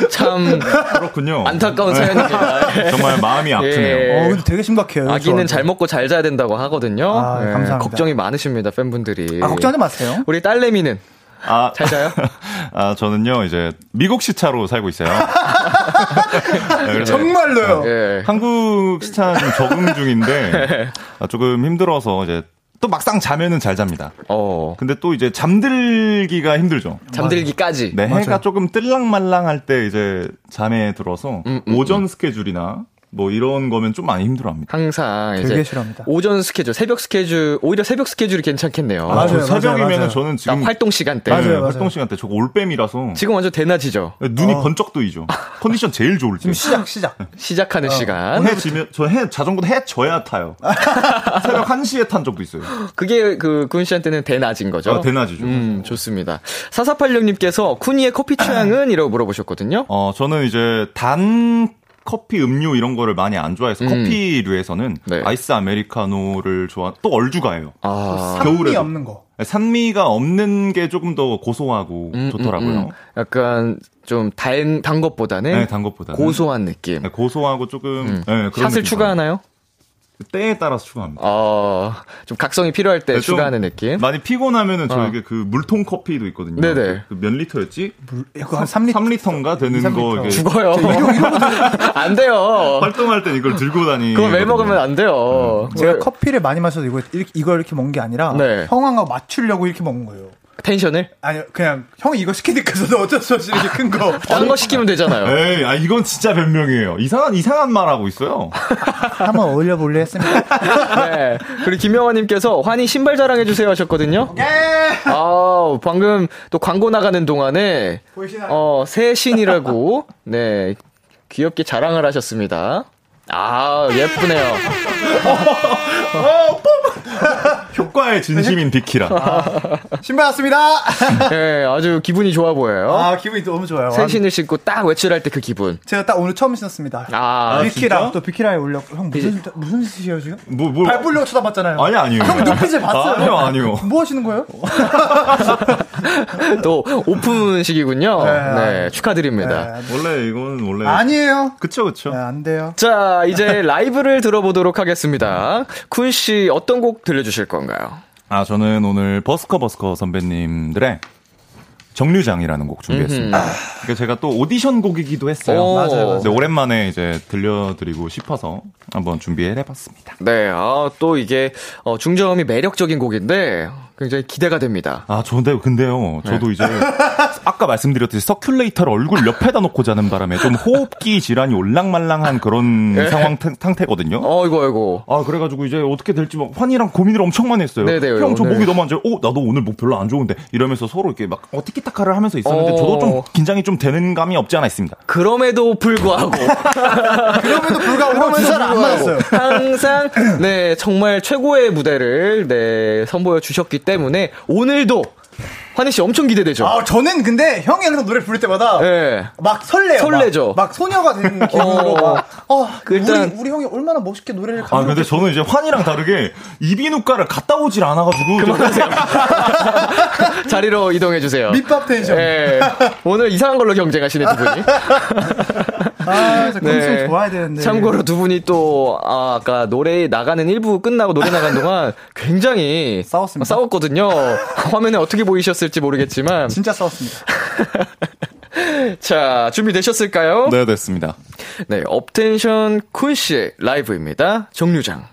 참 0.10 0.60
그렇군요. 0.60 1.44
안타까운 1.46 1.94
사연입니다. 1.94 2.88
정말 2.92 3.20
마음이 3.20 3.54
아프네요. 3.54 3.98
예. 3.98 4.20
어, 4.26 4.30
근데 4.30 4.44
되게 4.46 4.64
심각해요. 4.64 5.12
아기는. 5.12 5.48
잘 5.48 5.64
먹고 5.66 5.86
잘 5.86 6.08
자야 6.08 6.22
된다고 6.22 6.56
하거든요. 6.56 7.12
아, 7.12 7.40
예, 7.42 7.52
감사합니다. 7.52 7.78
걱정이 7.80 8.14
많으십니다, 8.14 8.72
팬분들이. 8.72 9.42
아, 9.44 9.48
걱정하지 9.48 9.78
마세요. 9.78 10.24
우리 10.28 10.42
딸내미는 10.42 10.98
아, 11.46 11.74
잘 11.76 11.88
자요? 11.88 12.12
아, 12.74 12.96
저는요, 12.96 13.44
이제, 13.44 13.72
미국 13.92 14.22
시차로 14.22 14.68
살고 14.68 14.90
있어요. 14.90 15.10
네, 16.88 17.04
정말로요. 17.04 17.84
예. 17.86 18.24
한국 18.26 19.00
시차 19.04 19.34
좀 19.36 19.50
적응 19.58 19.94
중인데, 19.96 20.92
아, 21.20 21.28
조금 21.28 21.66
힘들어서 21.66 22.24
이제, 22.26 22.44
또 22.82 22.88
막상 22.88 23.20
자면은 23.20 23.60
잘 23.60 23.76
잡니다. 23.76 24.12
어. 24.28 24.76
근데 24.78 24.96
또 24.96 25.14
이제 25.14 25.32
잠들기가 25.32 26.58
힘들죠. 26.58 27.00
잠들기까지. 27.12 27.94
네, 27.96 28.08
해가 28.08 28.26
맞아요. 28.26 28.42
조금 28.42 28.68
뜰랑말랑할 28.70 29.68
때 29.68 29.86
이제 29.86 30.28
잠에 30.50 30.94
들어서 30.94 31.44
음, 31.46 31.62
음, 31.68 31.76
오전 31.76 32.08
스케줄이나 32.08 32.84
뭐 33.14 33.30
이런 33.30 33.70
거면 33.70 33.94
좀 33.94 34.06
많이 34.06 34.24
힘들어합니다. 34.24 34.76
항상 34.76 35.34
되게 35.36 35.46
이제 35.56 35.64
싫어합니다. 35.66 36.06
오전 36.08 36.42
스케줄, 36.42 36.74
새벽 36.74 37.00
스케줄, 37.02 37.60
오히려 37.62 37.84
새벽 37.84 38.08
스케줄이 38.08 38.42
괜찮겠네요. 38.42 39.06
맞아요, 39.08 39.28
저 39.28 39.34
맞아요, 39.36 39.46
새벽이면은 39.46 39.98
맞아요. 39.98 40.10
저는 40.10 40.38
지금 40.38 40.60
딱 40.62 40.66
활동 40.66 40.92
시간대. 40.92 41.30
네, 41.32 41.38
맞아요, 41.38 41.54
맞아요. 41.60 41.66
활동 41.66 41.90
시간 41.90 42.08
때 42.08 42.16
저거 42.16 42.34
올빼미라서 42.36 43.14
지금 43.16 43.34
완전 43.34 43.52
대낮이죠. 43.52 44.14
눈이 44.22 44.54
번쩍 44.54 44.94
뜨이죠. 44.94 45.28
컨디션 45.60 45.92
제일 45.92 46.18
좋을 46.20 46.38
때. 46.38 46.42
지금 46.44 46.54
시작, 46.54 46.88
시작. 46.88 47.18
시작하는 47.36 47.90
시간. 47.90 48.48
해 48.48 48.56
지면 48.56 48.88
저 48.94 49.06
해 49.08 49.30
자전거도 49.30 49.68
해 49.68 49.84
져야 49.86 50.24
타요. 50.24 50.56
새벽 51.44 51.70
1 51.70 51.86
시에 51.86 52.04
탄 52.06 52.24
적도 52.24 52.42
있어요. 52.42 52.62
그게 52.96 53.38
그군 53.38 53.84
씨한테는 53.84 54.24
대낮인 54.24 54.72
거죠. 54.72 54.92
아, 54.94 55.02
대낮이죠. 55.02 55.44
음, 55.44 55.84
좋습니다. 55.86 56.40
4486님께서 56.72 57.78
쿠니의 57.80 58.12
커피 58.12 58.38
취향은? 58.38 58.90
이라고 58.92 59.10
물어보셨거든요. 59.10 59.86
어, 59.90 60.12
저는 60.16 60.46
이제 60.46 60.88
단 60.94 61.70
커피 62.04 62.42
음료 62.42 62.76
이런 62.76 62.96
거를 62.96 63.14
많이 63.16 63.38
안 63.38 63.56
좋아해서 63.56 63.84
음. 63.86 63.90
커피류에서는 63.90 64.98
네. 65.06 65.22
아이스 65.24 65.52
아메리카노를 65.52 66.68
좋아 66.68 66.94
또 67.02 67.10
얼주가예요. 67.10 67.74
아, 67.82 68.38
산미 68.42 68.58
겨울에도. 68.58 68.80
없는 68.80 69.06
거. 69.06 69.24
산미가 69.42 70.06
없는 70.08 70.74
게 70.74 70.88
조금 70.88 71.16
더 71.16 71.40
고소하고 71.40 72.12
음, 72.14 72.30
좋더라고요. 72.32 72.70
음, 72.70 72.78
음. 72.86 72.90
약간 73.18 73.80
좀 74.06 74.30
단, 74.36 74.82
단 74.82 75.02
것보다는 75.02 75.52
네, 75.52 75.68
단 75.68 75.82
것보다 75.84 76.14
고소한 76.14 76.66
느낌. 76.66 77.02
고소하고 77.02 77.68
조금 77.68 77.90
음. 78.08 78.24
네, 78.28 78.50
그런 78.54 78.70
샷을 78.70 78.84
느낌 78.84 78.84
추가하나요? 78.84 79.40
때에 80.24 80.58
따라서 80.58 80.84
추가합니다. 80.86 81.22
어, 81.24 81.94
좀 82.26 82.38
각성이 82.38 82.72
필요할 82.72 83.00
때 83.02 83.14
네, 83.14 83.20
좀 83.20 83.36
추가하는 83.36 83.62
느낌. 83.62 84.00
많이 84.00 84.20
피곤하면은 84.20 84.86
어. 84.92 84.94
저에게 84.96 85.22
그 85.24 85.34
물통 85.48 85.84
커피도 85.86 86.26
있거든요. 86.28 86.62
네네. 86.62 87.04
그 87.10 87.16
몇 87.22 87.34
리터였지? 87.34 87.94
이거 88.36 88.58
한 88.58 88.66
3리터. 88.66 88.94
3리터인가 88.94 89.60
되는 89.60 89.80
2, 89.80 89.84
3거 89.84 89.96
리터. 90.16 90.22
이게 90.22 90.30
죽어요. 90.30 90.76
안 91.94 92.16
돼요. 92.16 92.80
활동할 92.82 93.24
땐 93.24 93.36
이걸 93.36 93.56
들고 93.56 93.86
다니. 93.86 94.14
그거 94.14 94.30
매 94.30 94.46
먹으면 94.46 94.78
안 94.78 94.96
돼요. 94.96 95.70
제가 95.78 95.94
왜- 95.94 96.00
커피를 96.00 96.40
많이 96.42 96.60
마셔서 96.60 96.86
이거, 96.86 97.00
이렇게, 97.12 97.30
이걸 97.34 97.60
이렇게 97.60 97.76
먹은 97.76 97.92
게 97.92 98.00
아니라 98.00 98.34
네. 98.34 98.66
형하고 98.70 99.06
맞추려고 99.08 99.68
이렇게 99.68 99.84
먹은 99.84 100.06
거예요. 100.06 100.26
텐션을? 100.62 101.10
아니 101.22 101.42
그냥 101.54 101.86
형이 102.00 102.20
이거 102.20 102.34
시키니까 102.34 102.74
저도 102.74 102.98
어쩔 103.00 103.22
수 103.22 103.34
없이 103.36 103.52
이렇게 103.52 103.68
큰 103.70 103.90
거. 103.90 104.18
다른 104.20 104.48
거 104.48 104.56
시키면 104.56 104.86
되잖아요. 104.86 105.38
에이, 105.38 105.66
아 105.66 105.74
이건 105.76 106.04
진짜 106.04 106.34
변명이에요. 106.34 106.98
이상한 107.00 107.34
이상한 107.34 107.72
말 107.72 107.88
하고 107.90 108.08
있어요. 108.08 108.50
한번 108.54 109.50
어울려 109.50 109.78
볼래 109.78 110.02
했습니다. 110.02 110.42
네. 111.12 111.38
그리고 111.66 111.82
김영화님께서 111.82 112.62
환희 112.62 112.88
신발 112.88 113.18
자랑해 113.18 113.46
주세요 113.46 113.70
하셨거든요. 113.70 114.36
예. 114.38 114.44
아 115.06 115.78
방금 115.82 116.28
또 116.50 116.60
광고 116.60 116.90
나가는 116.90 117.26
동안에 117.26 118.02
보이시나요? 118.16 118.48
어, 118.52 118.84
새 118.88 119.14
신이라고 119.16 120.06
네 120.24 120.76
귀엽게 121.30 121.64
자랑을 121.64 122.06
하셨습니다. 122.06 122.86
아 123.32 123.88
예쁘네요. 123.92 124.56
효과 127.78 127.91
의 127.96 128.22
진심인 128.22 128.72
비키라. 128.72 129.10
신발 130.02 130.28
왔습니다. 130.28 130.58
네, 131.30 131.66
아주 131.66 132.00
기분이 132.04 132.32
좋아 132.34 132.54
보여요. 132.54 132.94
아 132.96 133.18
기분이 133.18 133.44
너무 133.44 133.66
좋아요. 133.68 133.92
새 133.92 134.08
신을 134.08 134.32
신고 134.32 134.58
딱 134.58 134.86
외출할 134.86 135.22
때 135.24 135.32
그 135.32 135.40
기분. 135.40 135.80
제가 135.86 136.06
딱 136.06 136.20
오늘 136.20 136.36
처음 136.36 136.56
신었습니다. 136.56 137.08
아, 137.14 137.62
비키라 137.64 138.00
진짜? 138.00 138.12
또 138.12 138.22
비키라에 138.22 138.58
올렸고 138.58 138.98
형 138.98 139.10
무슨 139.10 139.42
무슨 139.56 139.82
짓이에요 139.84 140.20
지금? 140.20 140.38
뭐 140.48 140.70
뭐. 140.70 140.84
밟으려고 140.86 141.26
쳐다봤잖아요. 141.26 141.82
아니 141.82 141.96
아니요. 141.96 142.24
형 142.24 142.44
눈빛을 142.44 142.82
봤어요. 142.82 143.14
아니요 143.16 143.38
아니요. 143.38 143.80
뭐 143.84 144.02
하시는 144.02 144.22
거예요? 144.24 144.46
또 146.64 146.84
오픈식이군요. 147.06 148.24
네. 148.26 148.54
네, 148.56 148.90
축하드립니다. 148.90 149.80
네. 149.80 149.82
원래 149.94 150.28
이건 150.28 150.60
원래 150.68 150.86
아니에요. 150.86 151.54
그쵸 151.60 151.86
그쵸. 151.86 152.10
네, 152.12 152.18
안 152.18 152.44
돼요. 152.44 152.74
자, 152.76 153.24
이제 153.28 153.62
라이브를 153.62 154.22
들어보도록 154.22 154.80
하겠습니다. 154.80 155.66
쿤 155.90 156.12
씨 156.12 156.50
어떤 156.52 156.82
곡 156.82 157.04
들려주실 157.04 157.46
건가요? 157.46 157.81
아 158.32 158.46
저는 158.46 158.86
오늘 158.86 159.20
버스커 159.20 159.58
버스커 159.58 159.96
선배님들의 159.96 161.02
정류장이라는 161.94 162.66
곡 162.66 162.82
준비했습니다. 162.82 163.44
이게 163.84 163.94
제가 163.94 164.22
또 164.22 164.30
오디션 164.30 164.82
곡이기도 164.82 165.30
했어요. 165.30 165.62
오. 165.62 165.76
맞아요, 165.76 165.90
맞아요. 165.92 166.08
근데 166.22 166.30
오랜만에 166.30 166.88
이제 166.88 167.20
들려드리고 167.28 168.08
싶어서 168.08 168.62
한번 168.94 169.20
준비해봤습니다. 169.20 170.16
네, 170.22 170.48
아, 170.50 170.90
또 170.98 171.18
이게 171.18 171.52
어, 171.84 171.98
중저음이 171.98 172.46
매력적인 172.46 173.00
곡인데 173.00 173.68
굉장히 174.02 174.24
기대가 174.26 174.58
됩니다. 174.58 175.04
아, 175.08 175.22
저데 175.24 175.60
근데요. 175.60 176.22
저도 176.26 176.48
네. 176.48 176.54
이제 176.54 176.64
아까 177.46 177.68
말씀드렸듯이 177.68 178.26
서큘레이터를 178.26 178.90
얼굴 178.92 179.28
옆에다 179.28 179.60
놓고 179.60 179.84
자는 179.84 180.10
바람에 180.10 180.38
좀 180.38 180.56
호흡기 180.56 181.22
질환이 181.22 181.54
올랑말랑한 181.54 182.40
그런 182.40 182.94
네. 182.98 183.10
상황 183.12 183.38
태- 183.38 183.52
상태거든요. 183.60 184.20
어이구, 184.24 184.60
어이구. 184.64 185.02
아, 185.08 185.24
그래 185.24 185.38
가지고 185.38 185.68
이제 185.68 185.78
어떻게 185.80 186.14
될지 186.14 186.36
막 186.38 186.50
환희랑 186.56 186.90
고민을 186.92 187.22
엄청 187.22 187.48
많이 187.48 187.62
했어요. 187.62 187.86
네네, 187.86 188.20
형, 188.20 188.36
저 188.36 188.42
오늘. 188.44 188.54
목이 188.56 188.66
너무 188.66 188.82
안 188.82 188.88
좋아요. 188.88 189.02
어, 189.06 189.20
나도 189.22 189.40
오늘 189.40 189.62
목 189.62 189.78
별로 189.78 190.00
안 190.00 190.10
좋은데. 190.10 190.34
이러면서 190.52 190.88
서로 190.88 191.10
이렇게 191.10 191.28
막, 191.28 191.44
어, 191.52 191.62
티키타카를 191.64 192.16
하면서 192.16 192.40
있었는데, 192.40 192.72
어. 192.72 192.76
저도 192.76 193.00
좀 193.00 193.22
긴장이 193.34 193.62
좀 193.62 193.78
되는 193.78 194.16
감이 194.16 194.36
없지 194.36 194.58
않아 194.58 194.66
있습니다. 194.66 194.98
그럼에도 195.06 195.76
불구하고. 195.76 196.32
그럼에도 197.42 197.78
불구하고 197.80 198.36
두 198.36 198.42
사람 198.48 198.72
안 198.72 198.82
맞았어요. 198.82 199.20
항상, 199.30 200.10
네, 200.40 200.74
정말 200.76 201.22
최고의 201.22 201.70
무대를, 201.72 202.48
네, 202.48 203.06
선보여 203.06 203.42
주셨기 203.42 203.78
때문에, 203.80 203.91
오늘도, 204.48 205.04
환희 205.74 205.90
씨 205.92 206.02
엄청 206.02 206.28
기대되죠? 206.28 206.68
아 206.68 206.84
저는 206.84 207.24
근데 207.24 207.62
형이 207.64 207.86
항상 207.86 208.06
노래 208.06 208.20
부를 208.20 208.40
때마다 208.42 208.80
네. 208.80 209.26
막 209.40 209.64
설레요. 209.64 210.00
설레죠. 210.00 210.48
막, 210.50 210.56
막 210.68 210.74
소녀가 210.74 211.14
되는 211.16 211.48
기분으로 211.48 211.92
어. 211.94 212.14
막 212.16 212.28
어, 212.50 212.68
일단- 212.90 213.32
우리, 213.32 213.40
우리 213.40 213.50
형이 213.50 213.66
얼마나 213.72 214.02
멋있게 214.02 214.34
노래를 214.34 214.66
아. 214.70 214.84
근데 214.84 215.02
저는 215.02 215.32
이제 215.32 215.40
환희랑 215.40 215.84
다르게 215.86 216.34
이비인후과를 216.60 217.26
갔다 217.26 217.56
오질 217.56 217.84
않아 217.86 218.04
가지고. 218.04 218.38
그만하세요. 218.38 218.90
자리로 220.50 220.92
이동해 220.92 221.20
주세요. 221.22 221.52
밑밥 221.52 221.88
텐션. 221.88 222.18
네. 222.18 222.60
오늘 223.06 223.32
이상한 223.32 223.58
걸로 223.58 223.74
경쟁하시네, 223.74 224.26
두 224.26 224.36
분이. 224.36 224.64
아, 226.06 226.52
진짜 226.52 226.60
컨디션 226.60 227.08
좋아야 227.08 227.30
되는데. 227.30 227.56
네. 227.56 227.62
참고로 227.62 228.04
두 228.04 228.18
분이 228.18 228.42
또, 228.42 229.00
아, 229.04 229.38
아까 229.40 229.68
노래 229.68 230.08
나가는 230.08 230.48
일부 230.50 230.80
끝나고 230.80 231.14
노래 231.14 231.30
나간 231.30 231.54
동안 231.54 231.94
굉장히 232.16 233.04
싸웠습니다. 233.06 233.46
싸웠거든요. 233.48 234.10
화면에 234.72 234.98
어떻게 234.98 235.24
보이셨을지 235.24 235.80
모르겠지만. 235.82 236.50
진짜 236.50 236.74
싸웠습니다. 236.74 237.18
자, 239.00 239.50
준비되셨을까요? 239.54 240.50
네, 240.52 240.66
됐습니다. 240.66 241.16
네, 241.68 241.84
업텐션 241.86 242.82
쿤 242.92 243.16
씨의 243.16 243.54
라이브입니다. 243.60 244.50
정류장. 244.52 245.08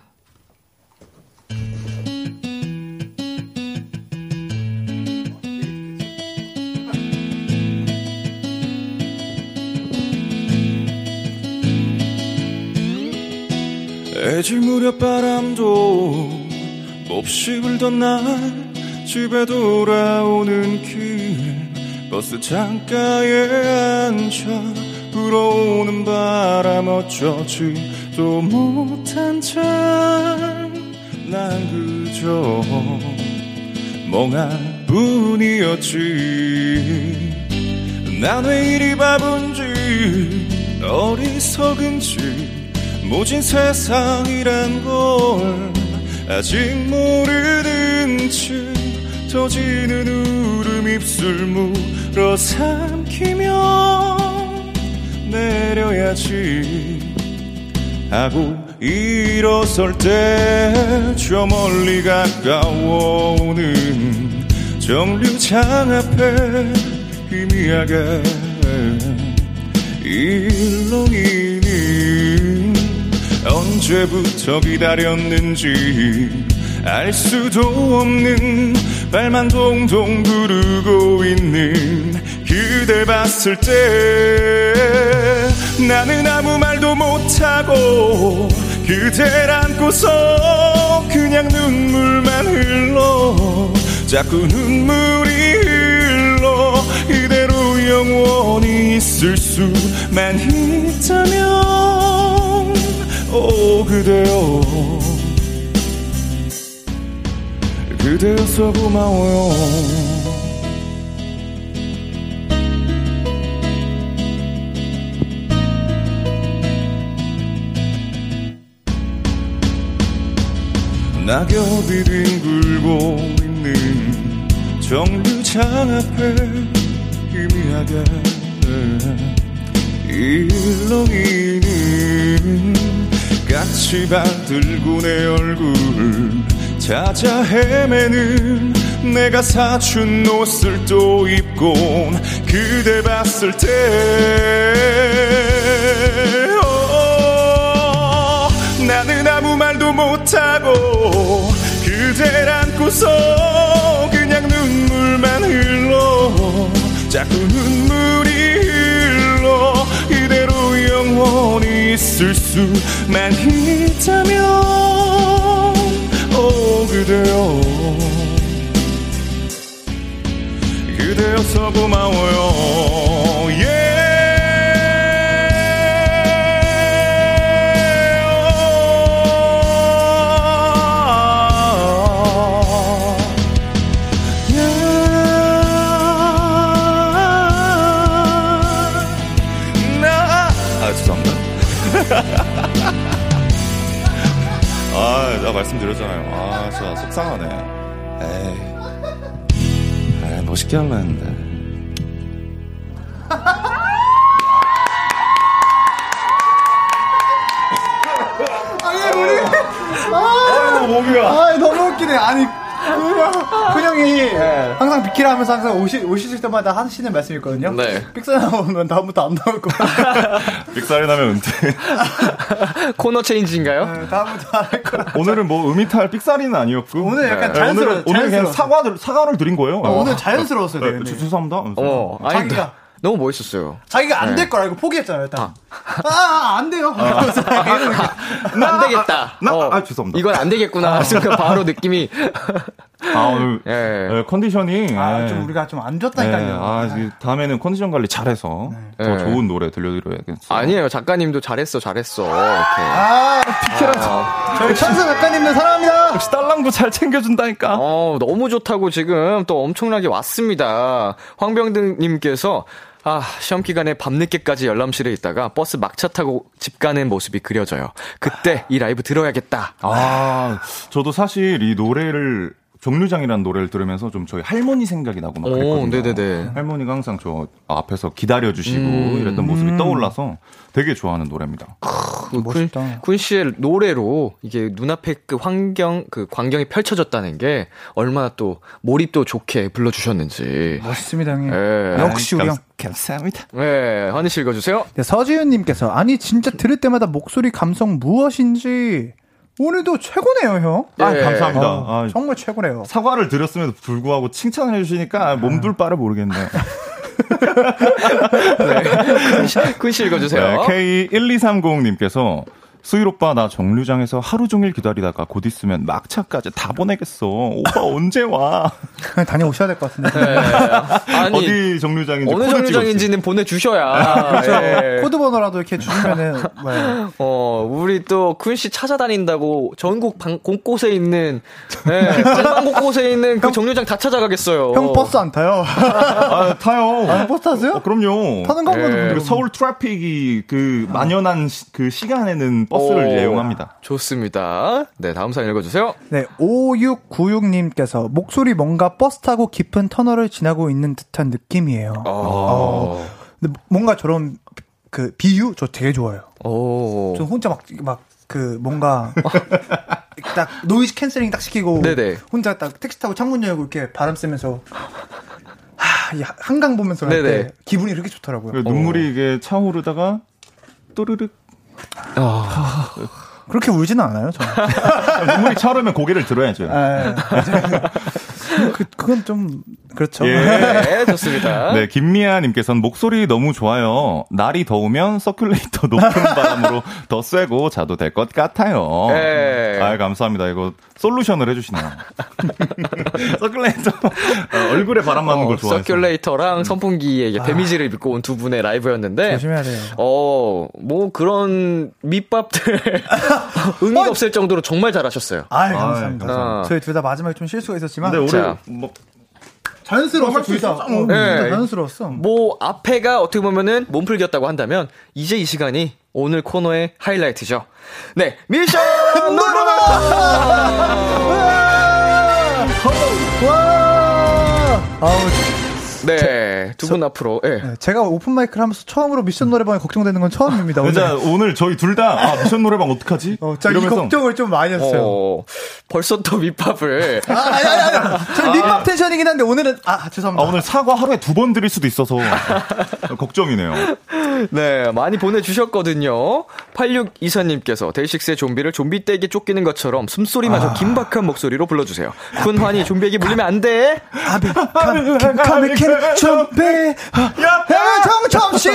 애질 14.28 14.60
무렵 14.60 14.98
바람도 14.98 16.30
몹시 17.08 17.62
불던 17.62 17.98
날 17.98 18.22
집에 19.06 19.46
돌아오는 19.46 20.82
길. 20.82 21.38
버스 22.10 22.38
창가에 22.38 24.06
앉아 24.06 24.74
불어오는 25.12 26.04
바람 26.04 26.88
어쩌지도 26.88 28.42
못한 28.42 29.40
채난 29.40 29.66
그저 31.70 32.62
멍한 34.10 34.84
뿐이었지. 34.86 35.96
난 38.20 38.44
왜 38.44 38.74
이리 38.74 38.94
바본지 38.94 39.62
어리석은지 40.82 42.67
모진 43.08 43.40
세상이란 43.42 44.84
걸 44.84 45.72
아직 46.28 46.58
모르는 46.88 48.28
채 48.30 48.54
터지는 49.30 50.06
울음 50.08 50.88
입술 50.88 51.46
물어 51.46 52.36
삼키며 52.36 54.16
내려야지. 55.30 56.98
하고 58.10 58.56
일어설 58.80 59.96
때 59.98 60.88
저 61.18 61.46
멀리 61.46 62.02
가까워오는 62.02 63.64
정류장 64.78 65.92
앞에 65.92 66.72
희미하게 67.28 68.22
일렁이는 70.02 71.67
언제부터 73.48 74.60
기다렸는지 74.60 76.46
알 76.84 77.12
수도 77.12 77.60
없는 78.00 78.74
발만 79.10 79.48
동동 79.48 80.22
구르고 80.22 81.24
있는 81.24 82.14
그댈 82.46 83.04
봤을 83.04 83.56
때 83.56 85.08
나는 85.86 86.26
아무 86.26 86.58
말도 86.58 86.94
못하고 86.94 88.48
그댈 88.86 89.50
안고서 89.50 91.06
그냥 91.10 91.48
눈물만 91.48 92.46
흘러 92.46 93.72
자꾸 94.06 94.36
눈물이 94.46 95.30
흘러 95.30 96.82
이대로 97.10 97.54
영원히 97.88 98.96
있을 98.96 99.36
수만 99.36 100.38
있다면 100.40 102.17
오 103.30 103.84
그대여. 103.84 104.60
그대여서 107.98 108.72
고마워요. 108.72 109.52
낙엽이 121.26 122.04
뒹굴고 122.04 123.18
있는 123.42 123.74
정류장 124.80 125.62
앞에 125.98 126.34
희미하게 127.30 128.04
일렁이는 130.08 131.68
까치발 133.48 134.44
들고 134.46 135.00
내 135.00 135.26
얼굴 135.26 135.72
찾아 136.78 137.42
헤매는 137.42 138.72
내가 139.14 139.40
사준 139.42 140.26
옷을 140.28 140.84
또 140.86 141.26
입고 141.26 141.74
그대 142.46 143.02
봤을 143.02 143.52
때. 143.56 143.68
어, 146.62 148.48
나는 148.86 149.26
아무 149.26 149.56
말도 149.56 149.92
못하고 149.92 151.48
그댈 151.84 152.48
안고서 152.48 154.10
그냥 154.10 154.46
눈물만 154.46 155.44
흘러 155.44 156.68
자꾸 157.08 157.34
눈물이 157.34 158.77
영원히 160.98 161.94
있을 161.94 162.34
수만 162.34 163.32
있다면 163.32 164.44
오 166.36 166.86
그대여. 166.88 167.60
그대여서 170.96 171.70
고마워요 171.70 173.07
말씀드렸잖아요. 195.58 196.34
아, 196.34 196.70
진짜 196.70 196.94
속상하네. 196.96 197.44
에이. 198.22 198.78
아, 200.22 200.42
멋있게 200.44 200.76
하려 200.76 200.94
했는데. 200.94 201.48
아니 208.84 209.00
우리 209.20 209.40
아. 210.14 210.18
아 211.28 211.56
너무 211.58 211.92
웃기네. 211.92 212.16
아니 212.16 212.46
근형, 213.74 213.98
이 214.06 214.20
항상 214.78 215.02
비키라 215.02 215.30
하면서 215.32 215.54
항상 215.54 215.80
오시, 215.80 215.98
오실 216.04 216.40
때마다 216.40 216.72
하시는 216.76 217.12
말씀이 217.12 217.36
있거든요. 217.38 217.70
네. 217.72 218.04
픽사 218.14 218.38
나오면 218.38 218.88
다음부터 218.88 219.26
안 219.28 219.34
나올 219.34 219.60
거야. 219.60 220.38
빅살이 220.74 221.06
나면 221.06 221.28
은퇴. 221.30 221.76
코너 222.96 223.22
체인지인가요? 223.22 223.84
네, 223.86 224.08
다음부터 224.08 224.58
안 224.58 224.64
할 224.68 224.82
거야. 224.82 225.04
오늘은 225.16 225.48
뭐 225.48 225.70
음이탈 225.72 226.10
삑사리는 226.10 226.54
아니었고. 226.54 227.00
오늘 227.02 227.28
약간 227.28 227.52
네, 227.52 227.60
자연스러워- 227.60 227.72
오늘은, 227.72 228.02
오늘 228.06 228.20
그냥 228.22 228.30
자연스러워. 228.30 228.52
사과를, 228.52 228.98
사과를 228.98 229.36
드린 229.38 229.56
거예요. 229.56 229.78
어, 229.78 230.00
오늘 230.00 230.16
자연스러웠어요, 230.16 230.82
네. 230.84 230.98
저- 231.04 231.16
죄송합니다. 231.16 231.56
어, 231.76 232.18
아니, 232.24 232.48
자기가- 232.48 232.70
너무 233.00 233.16
멋있었어요. 233.16 233.78
자기가 233.88 234.20
안될 234.22 234.36
네. 234.36 234.48
걸 234.48 234.62
알고 234.62 234.76
포기했잖아요, 234.76 235.22
일단. 235.24 235.54
아, 235.70 236.56
안 236.58 236.68
돼요. 236.68 236.92
그러면서 236.92 237.42
안 238.60 238.80
되겠다. 238.80 239.32
나- 239.40 239.54
어, 239.54 239.70
아, 239.72 239.84
죄송합니다. 239.84 240.18
이건 240.18 240.34
안 240.34 240.48
되겠구나. 240.48 241.02
순간 241.04 241.36
바로 241.36 241.62
느낌이. 241.62 242.10
아, 243.14 243.26
오늘 243.26 243.60
예. 243.66 244.14
네, 244.14 244.24
컨디션이. 244.26 244.88
아, 244.96 245.22
예. 245.22 245.28
좀 245.28 245.44
우리가 245.44 245.66
좀안 245.66 245.94
네, 245.94 245.98
좋다니까요. 246.00 246.60
아, 246.60 246.86
이제 246.86 247.10
다음에는 247.20 247.58
컨디션 247.60 247.90
관리 247.90 248.08
잘해서 248.08 248.70
더 248.98 249.04
네. 249.04 249.18
좋은 249.18 249.46
노래 249.46 249.70
들려드려야겠어요. 249.70 250.58
아니에요. 250.58 250.88
작가님도 250.88 251.40
잘했어, 251.40 251.78
잘했어. 251.78 252.24
이렇게. 252.24 252.36
아, 252.42 253.40
비키라. 253.70 253.92
저희 254.58 254.74
천사 254.74 255.06
작가님들 255.06 255.54
사랑합니다. 255.54 256.14
역시 256.14 256.30
딸랑도 256.30 256.70
잘 256.70 256.90
챙겨준다니까. 256.90 257.76
어, 257.78 258.16
너무 258.18 258.48
좋다고 258.48 258.90
지금 258.90 259.44
또 259.46 259.62
엄청나게 259.62 260.08
왔습니다. 260.08 261.14
황병등 261.36 261.98
님께서 262.00 262.64
아, 263.04 263.22
시험 263.38 263.62
기간에 263.62 263.94
밤늦게까지 263.94 264.66
열람실에 264.66 265.12
있다가 265.12 265.50
버스 265.50 265.76
막차 265.76 266.08
타고 266.08 266.46
집 266.58 266.78
가는 266.78 267.08
모습이 267.08 267.38
그려져요. 267.38 267.92
그때 268.18 268.64
이 268.68 268.78
라이브 268.78 269.02
들어야겠다. 269.02 269.74
아, 269.80 270.60
저도 270.90 271.12
사실 271.12 271.62
이 271.62 271.74
노래를 271.74 272.52
정류장이라는 272.80 273.42
노래를 273.42 273.68
들으면서 273.68 274.10
좀 274.10 274.26
저희 274.26 274.40
할머니 274.42 274.86
생각이 274.86 275.20
나고 275.20 275.40
막 275.40 275.48
오, 275.48 275.54
그랬거든요. 275.54 276.02
네네네. 276.02 276.50
할머니가 276.54 276.92
항상 276.92 277.18
저 277.20 277.48
앞에서 277.66 278.10
기다려주시고 278.10 278.80
음. 278.80 279.18
이랬던 279.20 279.46
모습이 279.46 279.76
떠올라서 279.76 280.38
되게 280.72 280.94
좋아하는 280.94 281.26
노래입니다. 281.28 281.76
멋있다. 282.44 282.80
군, 282.80 283.00
군 283.00 283.16
씨의 283.16 283.54
노래로 283.56 284.34
이게 284.42 284.70
눈앞에 284.72 285.16
그 285.26 285.36
환경, 285.36 286.04
그 286.10 286.26
광경이 286.30 286.66
펼쳐졌다는 286.66 287.38
게 287.38 287.68
얼마나 287.94 288.28
또 288.30 288.60
몰입도 288.82 289.24
좋게 289.24 289.68
불러주셨는지. 289.68 290.80
멋있습니다, 290.82 291.32
형님. 291.32 291.52
예. 291.52 291.96
역시 291.98 292.36
우리 292.36 292.46
형. 292.46 292.56
감사합니다. 292.76 293.44
예, 293.56 294.10
환희 294.12 294.28
씨 294.28 294.40
읽어주세요. 294.40 294.86
네, 294.94 295.02
서지윤님께서 295.02 295.90
아니 295.90 296.16
진짜 296.16 296.52
들을 296.52 296.76
때마다 296.76 297.06
목소리 297.06 297.50
감성 297.50 297.98
무엇인지 297.98 299.14
오늘도 299.58 299.98
최고네요, 299.98 300.60
형. 300.60 300.84
아, 300.98 301.16
예. 301.16 301.22
감사합니다. 301.22 301.66
어, 301.66 301.84
아, 301.88 302.08
정말 302.08 302.36
최고네요. 302.36 302.84
사과를 302.86 303.28
드렸음에도 303.28 303.72
불구하고 303.72 304.30
칭찬을 304.30 304.74
해주시니까 304.74 305.36
몸둘 305.36 305.76
바를 305.76 305.96
모르겠네. 305.96 306.34
쿤씨 309.78 310.06
읽어주세요. 310.06 310.64
네, 310.68 311.08
K1230님께서 311.08 312.44
수일 312.82 313.06
오빠 313.06 313.34
나 313.34 313.48
정류장에서 313.48 314.20
하루 314.20 314.48
종일 314.48 314.72
기다리다가 314.72 315.24
곧 315.28 315.44
있으면 315.46 315.84
막차까지 315.84 316.50
다 316.54 316.72
보내겠어. 316.72 317.26
오빠 317.26 317.82
언제 317.84 318.22
와? 318.22 318.70
그냥 319.02 319.26
다녀오셔야 319.26 319.68
될 319.68 319.78
것 319.78 319.90
같은데. 319.94 320.10
네. 320.18 321.14
아니 321.16 321.36
어디 321.36 321.80
정류장인지 321.80 322.32
어느 322.34 322.48
정류장인지는 322.48 323.20
보내 323.20 323.44
주셔야. 323.44 324.30
그렇죠. 324.30 324.52
예. 324.52 325.00
코드 325.02 325.18
번호라도 325.18 325.58
이렇게 325.58 325.76
주시면은 325.78 326.42
뭐, 326.62 326.72
어, 327.18 327.68
우리 327.70 328.04
또, 328.04 328.36
쿤 328.38 328.56
씨 328.56 328.70
찾아다닌다고 328.70 329.74
전국 329.76 330.18
방, 330.18 330.38
곳곳에 330.42 330.90
있는, 330.90 331.40
예, 331.90 332.22
방방 332.22 332.64
곳곳에 332.64 333.10
있는 333.10 333.40
그 333.40 333.52
정류장 333.52 333.84
다 333.84 333.96
찾아가겠어요. 333.96 334.72
형 334.74 334.92
버스 334.92 335.16
안 335.16 335.30
타요? 335.30 335.64
아, 335.66 336.54
타요. 336.58 337.06
아, 337.10 337.26
버스 337.26 337.42
타세요? 337.42 337.72
어, 337.74 337.82
그럼요. 337.82 338.44
타는 338.46 338.64
거 338.64 338.72
한번 338.72 338.90
예. 338.92 339.08
그리고 339.08 339.20
서울 339.20 339.50
traffic이 339.50 340.44
그 340.46 340.86
만연한 340.90 341.48
시- 341.48 341.70
그 341.72 341.90
시간에는 341.90 342.66
버스를 342.68 343.06
오, 343.06 343.20
이용합니다. 343.20 343.76
좋습니다. 343.80 344.84
네, 344.98 345.14
다음 345.14 345.32
사연 345.32 345.50
읽어주세요. 345.50 345.94
네, 346.10 346.24
5696님께서 346.38 348.10
목소리 348.10 348.54
뭔가 348.54 348.96
버스 348.96 349.20
타고 349.20 349.48
깊은 349.48 349.88
터널을 349.88 350.28
지나고 350.28 350.70
있는 350.70 350.94
듯한 350.94 351.30
느낌이에요. 351.30 352.04
어. 352.06 353.06
근데 353.40 353.58
뭔가 353.68 353.96
저런 353.96 354.36
그 354.90 355.12
비유 355.18 355.54
저 355.56 355.66
되게 355.66 355.92
좋아요. 355.92 356.22
오. 356.44 357.14
저 357.16 357.24
혼자 357.24 357.48
막 357.48 357.60
막 357.82 358.08
그 358.28 358.58
뭔가 358.60 359.12
딱 360.36 360.48
noise 360.66 360.94
canceling 360.94 361.30
딱 361.30 361.40
시키고 361.40 361.82
네네. 361.82 362.18
혼자 362.30 362.58
딱 362.58 362.78
택시 362.78 363.00
타고 363.00 363.14
창문 363.14 363.42
열고 363.42 363.62
이렇게 363.62 363.90
바람 363.90 364.14
쐬면서 364.14 364.60
하, 365.76 366.16
이 366.16 366.22
한강 366.38 366.76
보면서 366.76 367.06
할. 367.06 367.22
때 367.22 367.48
기분이 367.64 367.92
그렇게 367.92 368.10
좋더라고요. 368.10 368.52
그 368.52 368.58
눈물이 368.58 369.10
이게 369.10 369.40
차오르다가 369.40 370.20
또르륵 370.94 371.32
아, 372.16 372.90
그렇게 373.48 373.70
울지는 373.70 374.04
않아요, 374.04 374.30
저는. 374.30 374.52
눈물이 375.36 375.54
차오르면 375.56 375.94
고개를 375.94 376.24
들어야죠. 376.26 376.68
아, 376.70 377.14
그, 378.74 378.84
그건 378.96 379.24
좀 379.24 379.62
그렇죠. 379.94 380.26
예. 380.28 380.34
네, 380.40 381.04
좋습니다. 381.06 381.72
네, 381.72 381.86
김미아님께서는 381.88 382.80
목소리 382.80 383.26
너무 383.26 383.52
좋아요. 383.52 384.24
날이 384.30 384.64
더우면 384.64 385.18
서큘레이터 385.18 385.88
높은 385.88 386.08
바람으로 386.22 386.82
더 387.08 387.22
쐬고 387.22 387.70
자도 387.70 387.96
될 387.96 388.12
것 388.14 388.32
같아요. 388.32 389.06
네. 389.10 389.78
아, 389.80 389.96
감사합니다. 389.96 390.48
이거 390.48 390.72
솔루션을 390.96 391.48
해주시네요. 391.50 391.84
서큘레이터 393.40 394.04
어, 394.04 394.72
얼굴에 394.72 395.02
바람 395.02 395.26
맞는 395.26 395.46
걸 395.46 395.56
좋아해서. 395.56 395.84
서큘레이터랑 395.84 396.64
선풍기에 396.64 397.28
이게 397.28 397.42
데미지를 397.42 397.86
입고 397.92 398.10
온 398.12 398.22
두 398.22 398.36
분의 398.36 398.60
라이브였는데. 398.62 399.32
조심해야 399.32 399.62
돼요. 399.62 399.80
어, 399.96 400.68
뭐 400.80 401.10
그런 401.12 401.92
밑밥들 402.02 403.02
의미가 403.80 404.08
없을 404.10 404.32
정도로 404.32 404.60
정말 404.62 404.92
잘하셨어요. 404.92 405.44
아이, 405.48 405.72
감사합니다. 405.72 406.26
감사합니다. 406.26 406.68
저희 406.68 406.80
둘 406.80 406.94
다 406.94 407.02
마지막에 407.02 407.34
좀 407.34 407.46
실수가 407.46 407.76
있었지만 407.76 408.12
뭐 408.66 408.92
자연스러웠어, 409.84 410.42
둘 410.42 410.60
다. 410.60 410.72
어, 410.72 410.86
둘다 410.86 411.06
네. 411.06 411.50
자연스러웠어. 411.50 412.08
뭐 412.08 412.56
앞에가 412.60 413.20
어떻게 413.22 413.40
보면은 413.40 413.86
몸풀기였다고 413.88 414.46
한다면 414.46 414.88
이제 415.14 415.36
이 415.38 415.44
시간이 415.44 415.96
오늘 416.12 416.42
코너의 416.42 416.94
하이라이트죠. 416.98 417.64
네, 418.16 418.36
미션 418.48 418.80
와! 423.46 424.82
아우, 425.00 425.12
네, 426.06 426.16
두 426.76 426.88
분 426.88 427.02
앞으로. 427.02 427.40
예. 427.44 427.48
네, 427.48 427.62
제가 427.78 428.02
오픈 428.02 428.32
마이크를 428.32 428.62
하면서 428.62 428.82
처음으로 428.84 429.22
미션 429.22 429.50
노래방에 429.50 429.78
걱정되는 429.78 430.20
건 430.20 430.30
처음입니다. 430.30 430.82
오늘. 430.82 430.92
진짜 430.94 431.14
오늘 431.14 431.54
저희 431.54 431.76
둘 431.76 431.94
다 431.94 432.12
아, 432.18 432.36
미션 432.42 432.62
노래방 432.62 432.90
어떡하지? 432.90 433.38
어, 433.40 433.56
자, 433.58 433.70
이 433.70 433.74
걱정을 433.74 434.34
좀 434.34 434.50
많이 434.50 434.72
했어요. 434.74 435.00
어, 435.02 435.44
벌써 435.88 436.20
또 436.22 436.36
밑밥을. 436.38 437.22
아, 437.28 437.32
아니, 437.32 437.66
아니, 437.66 437.96
아니. 437.96 438.18
저 438.36 438.52
밑밥 438.52 438.84
텐션이긴 438.84 439.26
한데 439.26 439.42
오늘은, 439.42 439.78
아, 439.84 439.92
아, 440.04 440.08
죄송합니다. 440.10 440.48
오늘 440.48 440.62
사과 440.62 440.94
하루에 440.94 441.18
두 441.18 441.34
번 441.34 441.52
드릴 441.52 441.68
수도 441.70 441.86
있어서 441.86 442.16
걱정이네요. 443.18 443.96
네, 444.50 444.90
많이 444.92 445.18
보내 445.18 445.40
주셨거든요. 445.40 446.44
8624님께서 446.74 447.92
데이식스의 447.92 448.36
좀비를 448.36 448.72
좀비 448.72 449.04
떼에게 449.04 449.28
쫓기는 449.28 449.62
것처럼 449.64 450.06
숨소리마저 450.08 450.74
긴박한 450.74 451.24
목소리로 451.24 451.66
불러 451.66 451.84
주세요. 451.84 452.12
쿤환이 452.44 452.84
좀비에게 452.84 453.18
물리면 453.18 453.44
안 453.46 453.60
돼! 453.60 454.00
아베, 454.12 454.52
캄, 454.52 454.72
캄, 455.18 455.36
카메, 455.36 455.74
캔, 456.58 456.96
점베, 457.14 458.28
정점씨! 458.30 458.70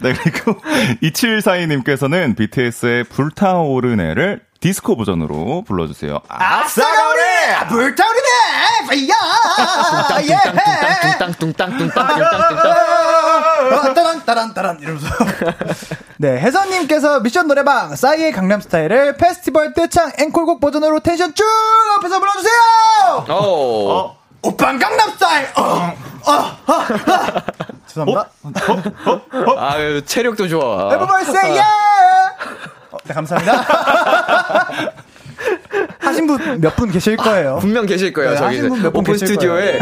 네, 0.00 0.14
그리고 0.14 0.54
2742님께서는 1.02 2.36
BTS의 2.36 3.04
불타오르네를 3.04 4.40
디스코 4.60 4.96
버전으로 4.96 5.64
불러주세요. 5.66 6.20
아, 6.28 6.60
아싸가오네! 6.60 7.68
불타오르네! 7.68 8.28
Fire! 8.86 9.14
예! 10.22 10.36
뚱땅, 11.02 11.32
뚱땅, 11.34 11.78
뚱땅, 11.78 11.78
뚱땅, 11.78 12.18
뚱땅. 12.18 12.72
아, 13.72 13.92
따란, 13.94 14.24
따란, 14.24 14.54
따란, 14.54 14.78
이러면서. 14.80 15.06
네, 16.18 16.38
혜선님께서 16.40 17.20
미션 17.20 17.46
노래방, 17.46 17.94
싸이의 17.94 18.32
강남 18.32 18.60
스타일을 18.60 19.16
페스티벌 19.16 19.74
떼창 19.74 20.12
앵콜곡 20.18 20.60
버전으로 20.60 21.00
텐션 21.00 21.34
쭉 21.34 21.44
up해서 21.98 22.18
불러주세요! 22.18 23.24
어. 23.28 24.19
오빤 24.42 24.78
강남 24.78 25.10
스타일! 25.10 25.48
어, 25.54 25.62
어, 25.62 26.32
어, 26.32 26.32
어. 26.32 26.84
죄송합니다. 27.86 28.28
아유, 29.58 30.02
체력도 30.04 30.48
좋아. 30.48 30.88
Everybody 30.94 31.24
say 31.26 31.50
yeah! 31.58 31.68
어, 32.90 32.96
네, 33.04 33.14
감사합니다. 33.14 33.52
하신 36.00 36.26
분 36.26 36.38
몇 36.60 36.74
분 36.76 36.90
계실 36.90 37.16
거예요. 37.16 37.58
분명 37.60 37.86
계실 37.86 38.12
거예요, 38.12 38.30
네, 38.30 38.36
저기. 38.36 38.56
하신 38.56 38.68
분몇분 38.70 39.00
오픈 39.00 39.12
계실 39.12 39.28
스튜디오에. 39.28 39.74
예! 39.74 39.78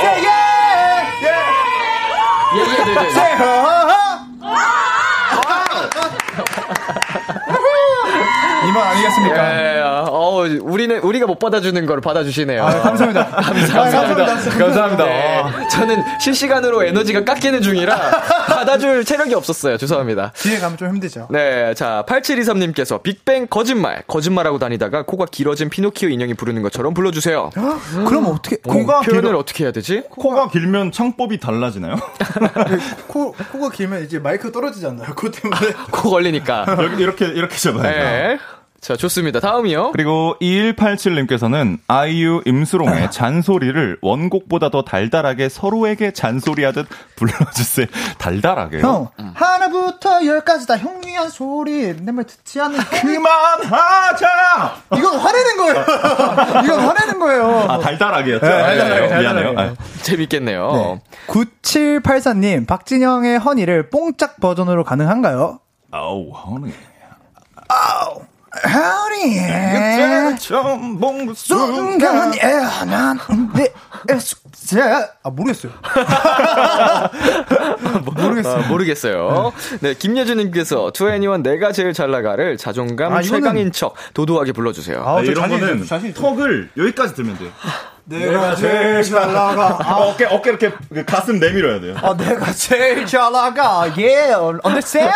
Say 0.00 0.24
yeah! 0.24 1.10
예, 1.24 2.58
예, 2.58 2.62
네, 2.84 2.94
네. 2.94 3.08
Say 3.10 3.34
ho! 3.38 3.80
이만 8.68 8.86
아니겠습니까? 8.88 9.76
예, 9.76 9.80
어, 9.80 10.44
우리는, 10.62 10.98
우리가 11.00 11.26
못 11.26 11.38
받아주는 11.38 11.86
걸 11.86 12.00
받아주시네요. 12.00 12.62
아, 12.64 12.70
감사합니다. 12.80 13.26
감사합니다. 13.40 13.74
감사합니다. 14.26 14.58
감사합니다. 14.58 15.04
네, 15.04 15.44
저는 15.70 16.02
실시간으로 16.20 16.84
에너지가 16.84 17.24
깎이는 17.24 17.62
중이라 17.62 17.96
받아줄 17.96 19.04
체력이 19.04 19.34
없었어요. 19.34 19.76
죄송합니다. 19.78 20.32
뒤에 20.36 20.58
가면 20.58 20.76
좀 20.76 20.88
힘들죠. 20.88 21.28
네, 21.30 21.72
자, 21.74 22.04
8723님께서 22.06 23.02
빅뱅 23.02 23.46
거짓말, 23.48 24.02
거짓말하고 24.06 24.58
다니다가 24.58 25.04
코가 25.04 25.26
길어진 25.30 25.70
피노키오 25.70 26.08
인형이 26.10 26.34
부르는 26.34 26.62
것처럼 26.62 26.92
불러주세요. 26.94 27.50
그럼 28.06 28.26
어떻게, 28.26 28.56
코가 28.56 29.00
표현을 29.00 29.30
길어- 29.30 29.38
어떻게 29.38 29.64
해야 29.64 29.72
되지? 29.72 30.02
코가 30.10 30.48
길면 30.50 30.92
창법이 30.92 31.40
달라지나요? 31.40 31.96
코, 33.08 33.32
코가 33.52 33.70
길면 33.70 34.04
이제 34.04 34.18
마이크 34.18 34.52
떨어지지 34.52 34.86
않나요? 34.86 35.14
코 35.14 35.30
때문에. 35.30 35.72
코 35.90 36.10
걸리니까. 36.10 36.66
여기 36.82 37.02
이렇게 37.02 37.24
이렇게 37.26 37.56
잡아요. 37.56 37.82
네. 37.82 38.38
자, 38.80 38.96
좋습니다. 38.96 39.40
다음이요. 39.40 39.90
그리고 39.92 40.36
2187님께서는 40.40 41.78
아이유 41.86 42.40
임수롱의 42.46 43.10
잔소리를 43.10 43.98
원곡보다 44.00 44.70
더 44.70 44.82
달달하게 44.82 45.50
서로에게 45.50 46.12
잔소리하듯 46.12 46.86
불러주세요. 47.16 47.86
달달하게요? 48.16 48.80
형, 48.80 49.08
하나부터 49.34 50.24
열까지 50.24 50.66
다형 50.66 51.02
위한 51.06 51.28
소리. 51.28 51.94
내 51.94 52.10
말 52.10 52.24
듣지 52.24 52.58
않는 52.58 52.78
그만하자! 52.80 54.76
이건 54.96 55.18
화내는 55.18 55.56
거예요. 55.58 55.84
이건 56.64 56.80
화내는 56.80 57.18
거예요. 57.18 57.66
아, 57.68 57.78
달달하게였죠? 57.80 58.46
네, 58.46 58.50
달달하게, 58.62 59.00
네, 59.08 59.20
미안해요. 59.20 59.44
달달하게. 59.54 59.76
재밌겠네요. 60.02 60.72
네. 60.72 61.00
9784님, 61.26 62.66
박진영의 62.66 63.38
허니를 63.40 63.90
뽕짝 63.90 64.40
버전으로 64.40 64.84
가능한가요? 64.84 65.60
아우, 65.90 66.30
허니. 66.30 66.72
처음 70.38 70.98
본 70.98 71.32
순간에 71.34 72.38
난내 72.42 74.18
숙제. 74.18 74.80
아, 75.22 75.30
모르겠어요. 75.30 75.72
모르겠어요. 78.04 78.64
아, 78.64 78.68
모르겠어요. 78.68 79.52
네, 79.80 79.94
김예준님께서 79.94 80.90
투애니원 80.92 81.42
내가 81.42 81.72
제일 81.72 81.92
잘 81.92 82.10
나가를 82.10 82.56
자존감 82.56 83.12
아, 83.12 83.20
이거는- 83.20 83.28
최강인 83.28 83.72
척 83.72 83.94
도도하게 84.14 84.52
불러주세요. 84.52 85.02
아, 85.04 85.22
저 85.24 85.30
이런 85.30 85.48
거는. 85.48 85.86
턱을 86.14 86.70
여기까지 86.76 87.14
들면 87.14 87.38
돼요. 87.38 87.50
내가 88.10 88.54
제일 88.56 89.02
잘 89.04 89.32
나가. 89.32 89.78
아, 89.80 89.94
어깨, 89.98 90.24
어깨 90.26 90.50
이렇게 90.50 90.72
그 90.92 91.04
가슴 91.04 91.38
내밀어야 91.38 91.80
돼요. 91.80 91.94
아, 92.02 92.14
내가 92.16 92.52
제일 92.52 93.06
잘 93.06 93.30
나가. 93.32 93.80
Yeah, 93.96 94.58
understand? 94.64 95.14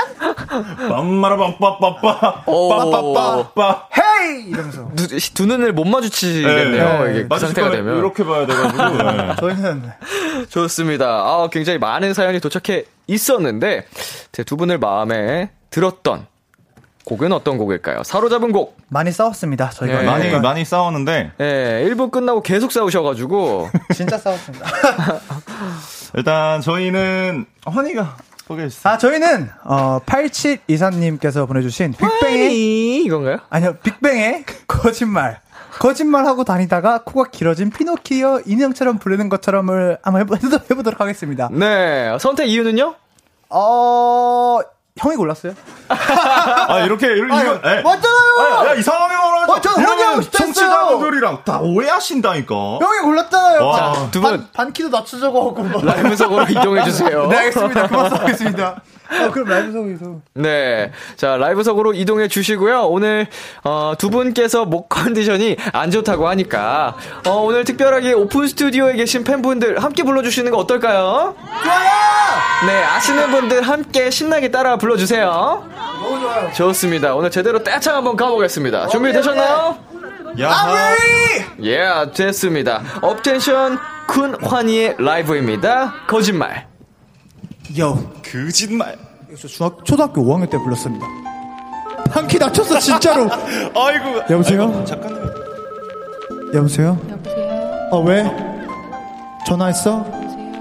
빰마라빰빠빠빠. 0.88 2.42
오. 2.46 2.68
빠빠빠빠. 2.68 3.88
Hey! 3.96 4.44
이러면서. 4.48 4.90
두, 4.96 5.08
두 5.34 5.46
눈을 5.46 5.72
못 5.72 5.84
마주치겠네요. 5.84 7.04
네. 7.04 7.10
이게 7.10 7.28
그 7.28 7.38
상태가 7.38 7.70
되면. 7.70 7.98
이렇게 7.98 8.24
봐야 8.24 8.46
돼가지고. 8.46 9.02
네. 9.02 9.36
저희는 9.40 9.92
좋습니다. 10.48 11.06
아, 11.06 11.48
굉장히 11.50 11.78
많은 11.78 12.14
사연이 12.14 12.40
도착해 12.40 12.84
있었는데 13.06 13.86
제 14.32 14.44
두 14.44 14.56
분을 14.56 14.78
마음에 14.78 15.50
들었던 15.70 16.26
곡은 17.04 17.32
어떤 17.32 17.58
곡일까요? 17.58 18.02
사로잡은 18.02 18.52
곡. 18.52 18.76
많이 18.88 19.12
싸웠습니다. 19.12 19.70
저희가 19.70 19.98
네. 20.00 20.04
많이 20.06 20.24
그러니까 20.24 20.40
많이 20.48 20.64
싸웠는데 20.64 21.32
예, 21.38 21.86
1부 21.88 22.10
끝나고 22.10 22.40
계속 22.42 22.72
싸우셔가지고. 22.72 23.70
진짜 23.94 24.16
싸웠습니다. 24.18 24.66
일단 26.16 26.60
저희는 26.60 27.44
허니가 27.74 28.16
소개해 28.46 28.68
주세요. 28.68 28.92
아 28.92 28.98
저희는 28.98 29.50
어 29.64 30.00
8724님께서 30.06 31.46
보내주신 31.46 31.92
빅뱅의 31.92 32.56
이 32.56 33.04
이건가요? 33.04 33.38
아니요 33.50 33.74
빅뱅의 33.82 34.44
거짓말. 34.66 35.40
거짓말하고 35.78 36.44
다니다가 36.44 37.02
코가 37.04 37.30
길어진 37.30 37.70
피노키오 37.70 38.42
인형처럼 38.46 38.98
부르는 38.98 39.28
것처럼을 39.28 39.98
한번 40.02 40.20
해보, 40.22 40.36
해보도록 40.70 41.00
하겠습니다. 41.00 41.48
네. 41.52 42.16
선택 42.20 42.48
이유는요? 42.48 42.94
어 43.50 44.60
형이 44.96 45.16
골랐어요? 45.16 45.54
아 45.90 46.80
이렇게 46.84 47.08
이런 47.08 47.26
이거 47.40 47.54
에. 47.68 47.82
맞잖아요. 47.82 48.60
아, 48.60 48.66
야, 48.68 48.74
이상하게 48.74 49.14
말하면 49.16 49.50
어, 49.50 49.54
허니하고 49.54 50.22
싶다 50.22 50.44
했어요. 50.44 50.54
청취자분들이랑 50.54 51.42
다 51.44 51.58
오해하신다니까. 51.60 52.54
형이 52.54 53.00
골랐잖아요. 53.02 53.66
와. 53.66 53.76
자, 53.94 54.10
두 54.12 54.20
분. 54.20 54.30
반, 54.30 54.48
반 54.52 54.72
키도 54.72 54.90
낮추자고 54.90 55.50
하고 55.50 55.62
막. 55.64 55.84
라이브석으로 55.84 56.44
이동해 56.48 56.84
주세요. 56.84 57.26
네 57.28 57.38
알겠습니다. 57.38 57.88
그만 57.88 58.08
싸겠습니다. 58.10 58.76
어, 59.10 59.30
그럼 59.30 59.48
라이브석에서. 59.48 60.20
네. 60.34 60.90
자, 61.16 61.36
라이브석으로 61.36 61.92
이동해 61.94 62.28
주시고요. 62.28 62.86
오늘, 62.86 63.26
어, 63.62 63.94
두 63.98 64.10
분께서 64.10 64.64
목 64.64 64.88
컨디션이 64.88 65.56
안 65.72 65.90
좋다고 65.90 66.26
하니까, 66.28 66.96
어, 67.26 67.30
오늘 67.42 67.64
특별하게 67.64 68.12
오픈 68.12 68.46
스튜디오에 68.46 68.94
계신 68.94 69.24
팬분들 69.24 69.82
함께 69.82 70.02
불러주시는 70.02 70.50
거 70.50 70.58
어떨까요? 70.58 71.34
좋아요. 71.62 71.90
네, 72.66 72.82
아시는 72.82 73.30
분들 73.30 73.62
함께 73.62 74.10
신나게 74.10 74.50
따라 74.50 74.76
불러주세요. 74.76 75.68
너무 76.02 76.20
좋아요. 76.20 76.52
좋습니다. 76.52 77.14
오늘 77.14 77.30
제대로 77.30 77.62
떼창 77.62 77.96
한번 77.96 78.16
가보겠습니다. 78.16 78.88
준비되셨나요? 78.88 79.78
야, 80.40 80.96
예, 81.62 81.88
됐습니다. 82.12 82.82
업텐션 83.00 83.78
쿤 84.08 84.42
환희의 84.42 84.96
라이브입니다. 84.98 85.94
거짓말. 86.08 86.73
요. 87.78 88.12
거짓말. 88.22 88.96
저 89.38 89.48
중학 89.48 89.84
초등학교 89.84 90.22
5학년 90.22 90.48
때 90.50 90.58
불렀습니다. 90.58 91.06
한키 92.10 92.38
낮췄어 92.38 92.78
진짜로. 92.78 93.28
아이고. 93.74 94.22
여보세요? 94.30 94.62
아이고, 94.62 94.84
잠깐만. 94.84 95.34
여보세요? 96.54 96.98
여보세요? 97.10 97.88
어 97.90 98.00
왜? 98.00 98.24
전화했어? 99.46 100.04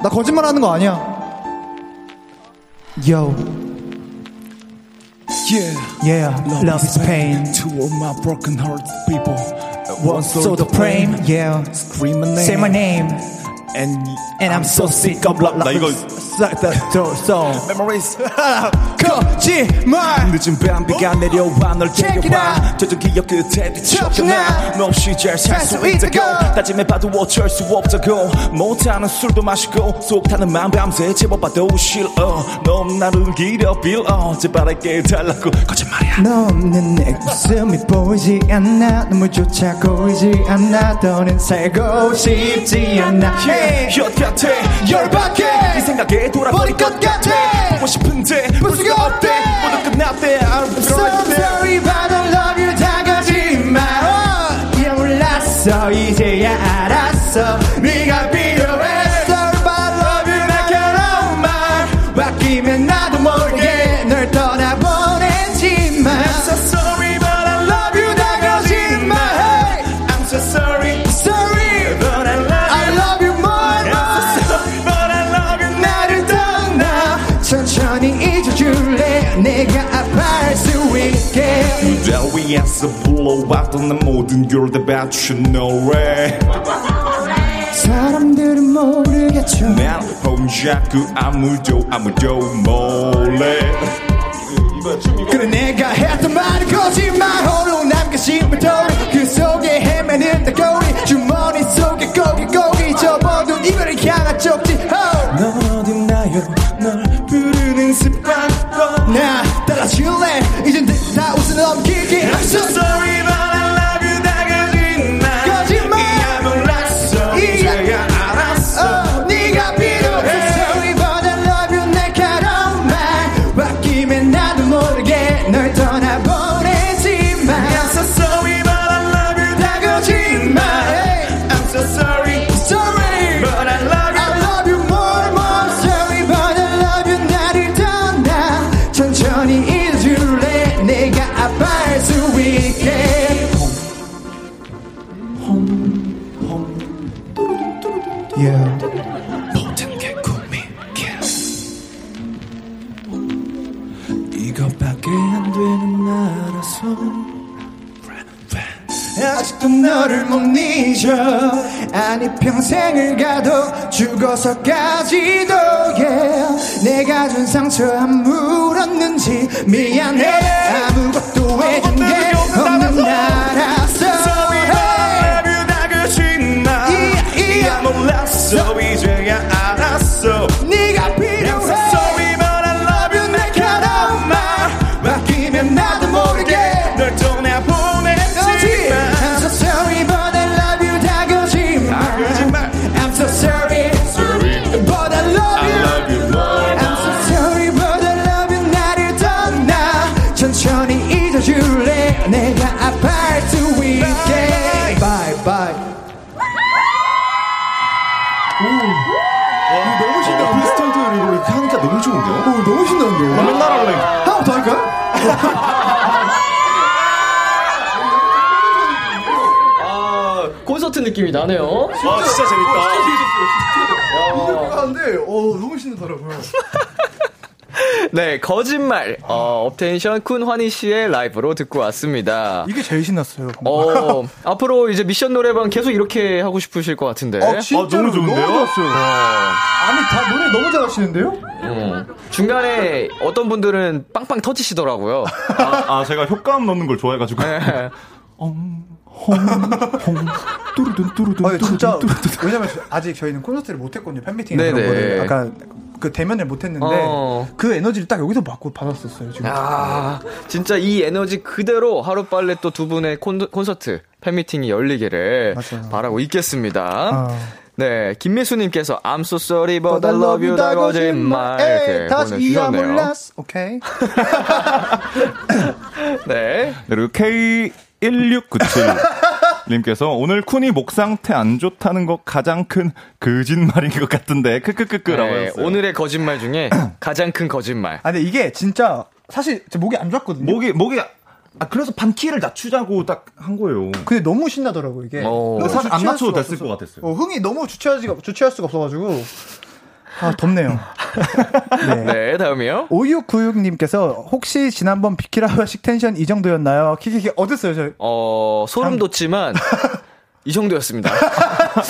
나 0.01 0.09
거짓말 0.09 0.45
하는 0.45 0.61
거 0.61 0.71
아니야. 0.73 1.13
Yo. 3.07 3.33
Yeah, 5.51 5.75
Yeah. 6.03 6.63
Love 6.63 6.83
is 6.83 6.97
pain. 6.99 7.43
to 7.53 7.67
all 7.79 7.89
my 7.99 8.13
broken 8.21 8.57
hearted 8.57 8.87
people. 9.07 9.35
One 10.03 10.23
so 10.23 10.55
the 10.55 10.65
frame. 10.65 11.15
Yeah. 11.25 11.63
Scream 11.73 12.21
my 12.21 12.27
name. 12.27 12.37
Say 12.37 12.55
my 12.55 12.69
name. 12.69 13.07
And, 13.75 14.07
And 14.39 14.53
I'm 14.53 14.63
so 14.63 14.85
sick 14.87 15.25
of 15.27 15.41
love. 15.41 15.57
나 15.57 15.71
이거 15.71 15.87
the 15.89 16.71
door 16.93 17.15
song. 17.15 17.55
memories. 17.67 18.17
거짓말. 19.01 20.31
늦은 20.31 20.57
밤비가 20.59 21.15
내려와 21.15 21.73
널 21.75 21.91
데려와. 21.91 22.77
젖은 22.77 22.99
기억 22.99 23.27
끝에. 23.27 23.73
뒤쫓겨나 23.73 24.73
너 24.77 24.85
없이 24.85 25.15
잘살수 25.17 25.47
살수 25.77 25.87
있다고 25.87 26.07
있다고. 26.07 26.55
다짐해 26.55 26.83
봐도 26.87 27.07
어쩔 27.09 27.49
수 27.49 27.63
없다고 27.65 28.29
못하는 28.51 29.07
술도 29.07 29.41
마시고 29.41 30.01
속 30.01 30.27
타는 30.27 30.51
맘 30.51 30.69
밤새 30.71 31.13
제법봐도 31.13 31.67
싫어 31.77 32.09
넌 32.63 32.99
나를 32.99 33.33
기려 33.35 33.79
빌어 33.81 34.37
제발 34.37 34.69
알게 34.69 34.97
해달라고 34.97 35.51
거짓말이야 35.67 36.21
너 36.21 36.43
없는 36.45 36.95
내 36.95 37.15
웃음이 37.27 37.77
보이지 37.87 38.39
않아 38.49 39.05
눈물조차 39.05 39.75
고이지 39.79 40.45
않아 40.47 40.99
더는 40.99 41.37
살고 41.39 42.13
싶지 42.13 42.99
않아 42.99 43.33
yeah, 43.45 43.62
곁곁에 43.91 44.61
열받게. 44.89 45.43
네 45.73 45.79
생각에 45.81 46.31
돌아버릴 46.31 46.75
것 46.75 46.99
같아. 46.99 47.31
보고 47.71 47.87
싶은데 47.87 48.47
볼 48.59 48.75
수가 48.75 48.93
없대 49.05 49.27
모두 49.63 49.91
끝났대. 49.91 50.39
I'm 50.39 50.67
So 50.81 50.95
sorry 51.33 51.79
but 51.79 52.13
I 52.13 52.27
love 52.31 52.63
you 52.63 52.75
다가지마. 52.75 53.79
이런 54.79 54.95
몰랐어 54.95 55.91
이제 55.91 56.22
위에서 82.47 82.87
불러왔던 83.03 83.87
내 83.89 83.93
모든 84.05 84.47
걸다 84.47 84.79
바친 84.85 85.43
노래 85.51 86.39
사람들은 87.73 88.71
모르겠죠. 88.71 89.69
난 89.69 90.01
혼자 90.23 90.81
그 90.83 91.05
아무도 91.15 91.81
아무도 91.89 92.39
몰래. 92.63 93.59
그래 95.31 95.45
내가 95.47 95.89
했던 95.89 96.33
말은 96.33 96.67
거짓말 96.67 97.27
홀로 97.45 97.83
남겨 97.83 98.15
심은 98.17 98.59
돌이 98.59 99.11
그 99.11 99.25
속에 99.25 99.81
헤매는 99.81 100.43
닭고리. 100.45 101.05
주머니 101.05 101.63
속에 101.63 102.05
고기 102.07 102.45
고기. 102.45 102.95
접어둔 102.95 103.65
이별을 103.65 104.05
향한 104.05 104.37
쪽지. 104.39 104.73
oh. 104.73 105.41
넌 105.41 105.79
어딨나요. 105.79 106.43
널 106.79 107.03
부르는 107.27 107.93
습관 107.93 108.47
나 109.13 109.43
따라줄래 109.65 110.41
I'm 112.21 112.43
so 112.43 112.59
sorry 112.59 113.12
너를 160.03 160.25
못 160.25 160.57
잊어. 160.57 161.13
아니 161.93 162.27
평생을 162.35 163.15
가도 163.15 163.89
죽어서까지도 163.89 165.53
yeah. 165.95 166.83
내가 166.83 167.29
준 167.29 167.45
상처 167.47 167.89
안 167.89 168.23
물었는지 168.23 169.47
미안해. 169.65 170.25
아무것도 170.87 171.63
해준 171.63 171.95
게 171.95 172.31
없는 172.59 172.95
나라서 172.97 174.13
몰랐어 177.83 178.79
이제야 178.79 179.62
아, 219.81 220.49
콘서트 220.65 220.99
느낌이 220.99 221.31
나네요. 221.31 221.89
아, 221.91 222.23
진짜 222.23 222.49
재밌다. 222.49 222.73
하는데, 224.77 225.17
어, 225.17 225.57
너무 225.59 225.77
신나더라고요. 225.77 226.37
네, 228.13 228.39
거짓말. 228.39 229.17
어, 229.23 229.65
업텐션 229.65 230.21
쿤 230.21 230.45
환희 230.45 230.69
씨의 230.69 231.09
라이브로 231.09 231.55
듣고 231.55 231.79
왔습니다. 231.79 232.63
이게 232.69 232.83
제일 232.83 233.03
신났어요. 233.03 233.49
어, 233.65 234.23
앞으로 234.45 234.89
이제 234.91 235.03
미션 235.03 235.33
노래방 235.33 235.71
계속 235.71 235.89
이렇게 235.89 236.39
하고 236.39 236.59
싶으실 236.59 236.95
것 236.95 237.07
같은데. 237.07 237.39
어, 237.39 237.59
진짜로 237.59 238.03
너무 238.03 238.11
좋은데요? 238.13 238.45
너무 238.47 238.53
좋았어요. 238.67 238.85
아니, 238.87 240.01
다 240.09 240.31
노래 240.31 240.51
너무 240.51 240.71
잘하시는데요? 240.71 241.29
음. 241.63 242.05
중간에 242.29 243.07
어떤 243.21 243.49
분들은 243.49 244.05
빵빵 244.13 244.41
터지시더라고요. 244.41 245.25
아, 245.57 245.83
아, 245.87 246.05
제가 246.05 246.25
효과음 246.25 246.67
넣는 246.67 246.85
걸 246.85 246.97
좋아해가지고. 246.99 247.41
네. 247.41 247.89
뚜루둔 250.75 251.09
뚜루둔. 251.15 251.45
아, 251.47 251.57
진짜 251.57 251.97
왜냐면 252.43 252.67
저- 252.67 252.81
아직 252.91 253.15
저희는 253.15 253.41
콘서트를 253.41 253.79
못 253.79 253.95
했거든요. 253.95 254.21
팬미팅 254.21 254.57
네네. 254.57 254.71
그런 254.71 254.87
거를 254.87 255.21
아까 255.21 255.51
그 255.99 256.11
대면을 256.11 256.45
못 256.45 256.63
했는데 256.63 256.85
어. 256.89 257.47
그 257.57 257.73
에너지를 257.73 258.07
딱 258.07 258.19
여기서 258.19 258.41
받고 258.41 258.73
받았었어요. 258.73 259.31
지금. 259.31 259.49
아, 259.51 260.19
진짜 260.47 260.77
이 260.77 261.01
에너지 261.01 261.43
그대로 261.43 262.01
하루빨래 262.01 262.55
또두 262.61 262.87
분의 262.87 263.17
콘, 263.17 263.39
콘서트, 263.49 264.01
팬미팅이 264.21 264.69
열리기를 264.69 265.55
맞아요. 265.55 265.89
바라고 265.89 266.19
있겠습니다. 266.19 267.09
아. 267.11 267.37
네, 267.75 268.13
김미수님께서 268.19 268.99
I'm 269.01 269.21
so 269.21 269.37
sorry 269.37 269.79
but 269.79 270.05
I 270.05 270.13
love 270.13 270.45
you 270.45 270.55
다 270.55 270.75
거짓말 270.75 271.59
이렇게 271.59 272.07
보내주셨네요. 272.07 273.13
오케이. 273.37 273.79
네. 276.27 276.73
그리고 276.87 277.07
K1697 277.11 278.51
님께서 279.69 280.09
오늘 280.09 280.41
쿤이 280.41 280.71
목 280.71 280.91
상태 280.91 281.33
안 281.33 281.57
좋다는 281.59 282.05
거 282.05 282.19
가장 282.25 282.65
큰 282.65 282.91
거짓말인 283.19 283.91
것 283.91 284.09
같은데 284.09 284.59
크크크크라고 284.59 285.31
네, 285.31 285.45
했어요. 285.45 285.65
오늘의 285.65 285.93
거짓말 285.93 286.39
중에 286.39 286.69
가장 286.99 287.31
큰 287.31 287.47
거짓말. 287.47 287.95
아 288.03 288.11
근데 288.11 288.21
이게 288.21 288.51
진짜 288.51 289.05
사실 289.29 289.63
제 289.69 289.79
목이 289.79 289.95
안 289.97 290.09
좋았거든요. 290.09 290.51
목이 290.51 290.73
목이 290.73 290.99
아 291.59 291.67
그래서 291.69 291.93
반 291.95 292.13
키를 292.13 292.39
낮추자고 292.39 293.05
딱 293.05 293.25
한 293.37 293.57
거예요. 293.57 293.91
근데 294.05 294.21
너무 294.23 294.47
신나더라고 294.49 295.03
이게. 295.05 295.21
어. 295.25 295.59
사실 295.69 295.91
안 295.91 295.99
주체할 295.99 296.05
낮춰도 296.13 296.25
수가 296.31 296.41
됐을 296.41 296.53
없어서. 296.55 296.63
것 296.65 296.69
같았어요. 296.79 297.05
어, 297.05 297.13
흥이 297.13 297.39
너무 297.41 297.67
주체하지가 297.67 298.15
주체할 298.21 298.51
수가 298.51 298.65
없어가지고 298.65 299.23
아 300.21 300.31
덥네요. 300.37 300.79
네. 301.87 301.95
네, 302.05 302.37
다음이요. 302.37 302.87
5696님께서 302.89 304.25
혹시 304.31 304.71
지난번 304.71 305.15
비키라식 305.15 305.81
텐션 305.81 306.15
이 306.17 306.25
정도였나요? 306.25 306.97
키키키 306.99 307.31
어땠어요 307.35 307.73
저? 307.75 307.89
어, 307.99 308.65
소름 308.67 308.97
돋지만 308.99 309.53
이 310.45 310.51
정도였습니다. 310.51 311.09
아, 311.09 311.81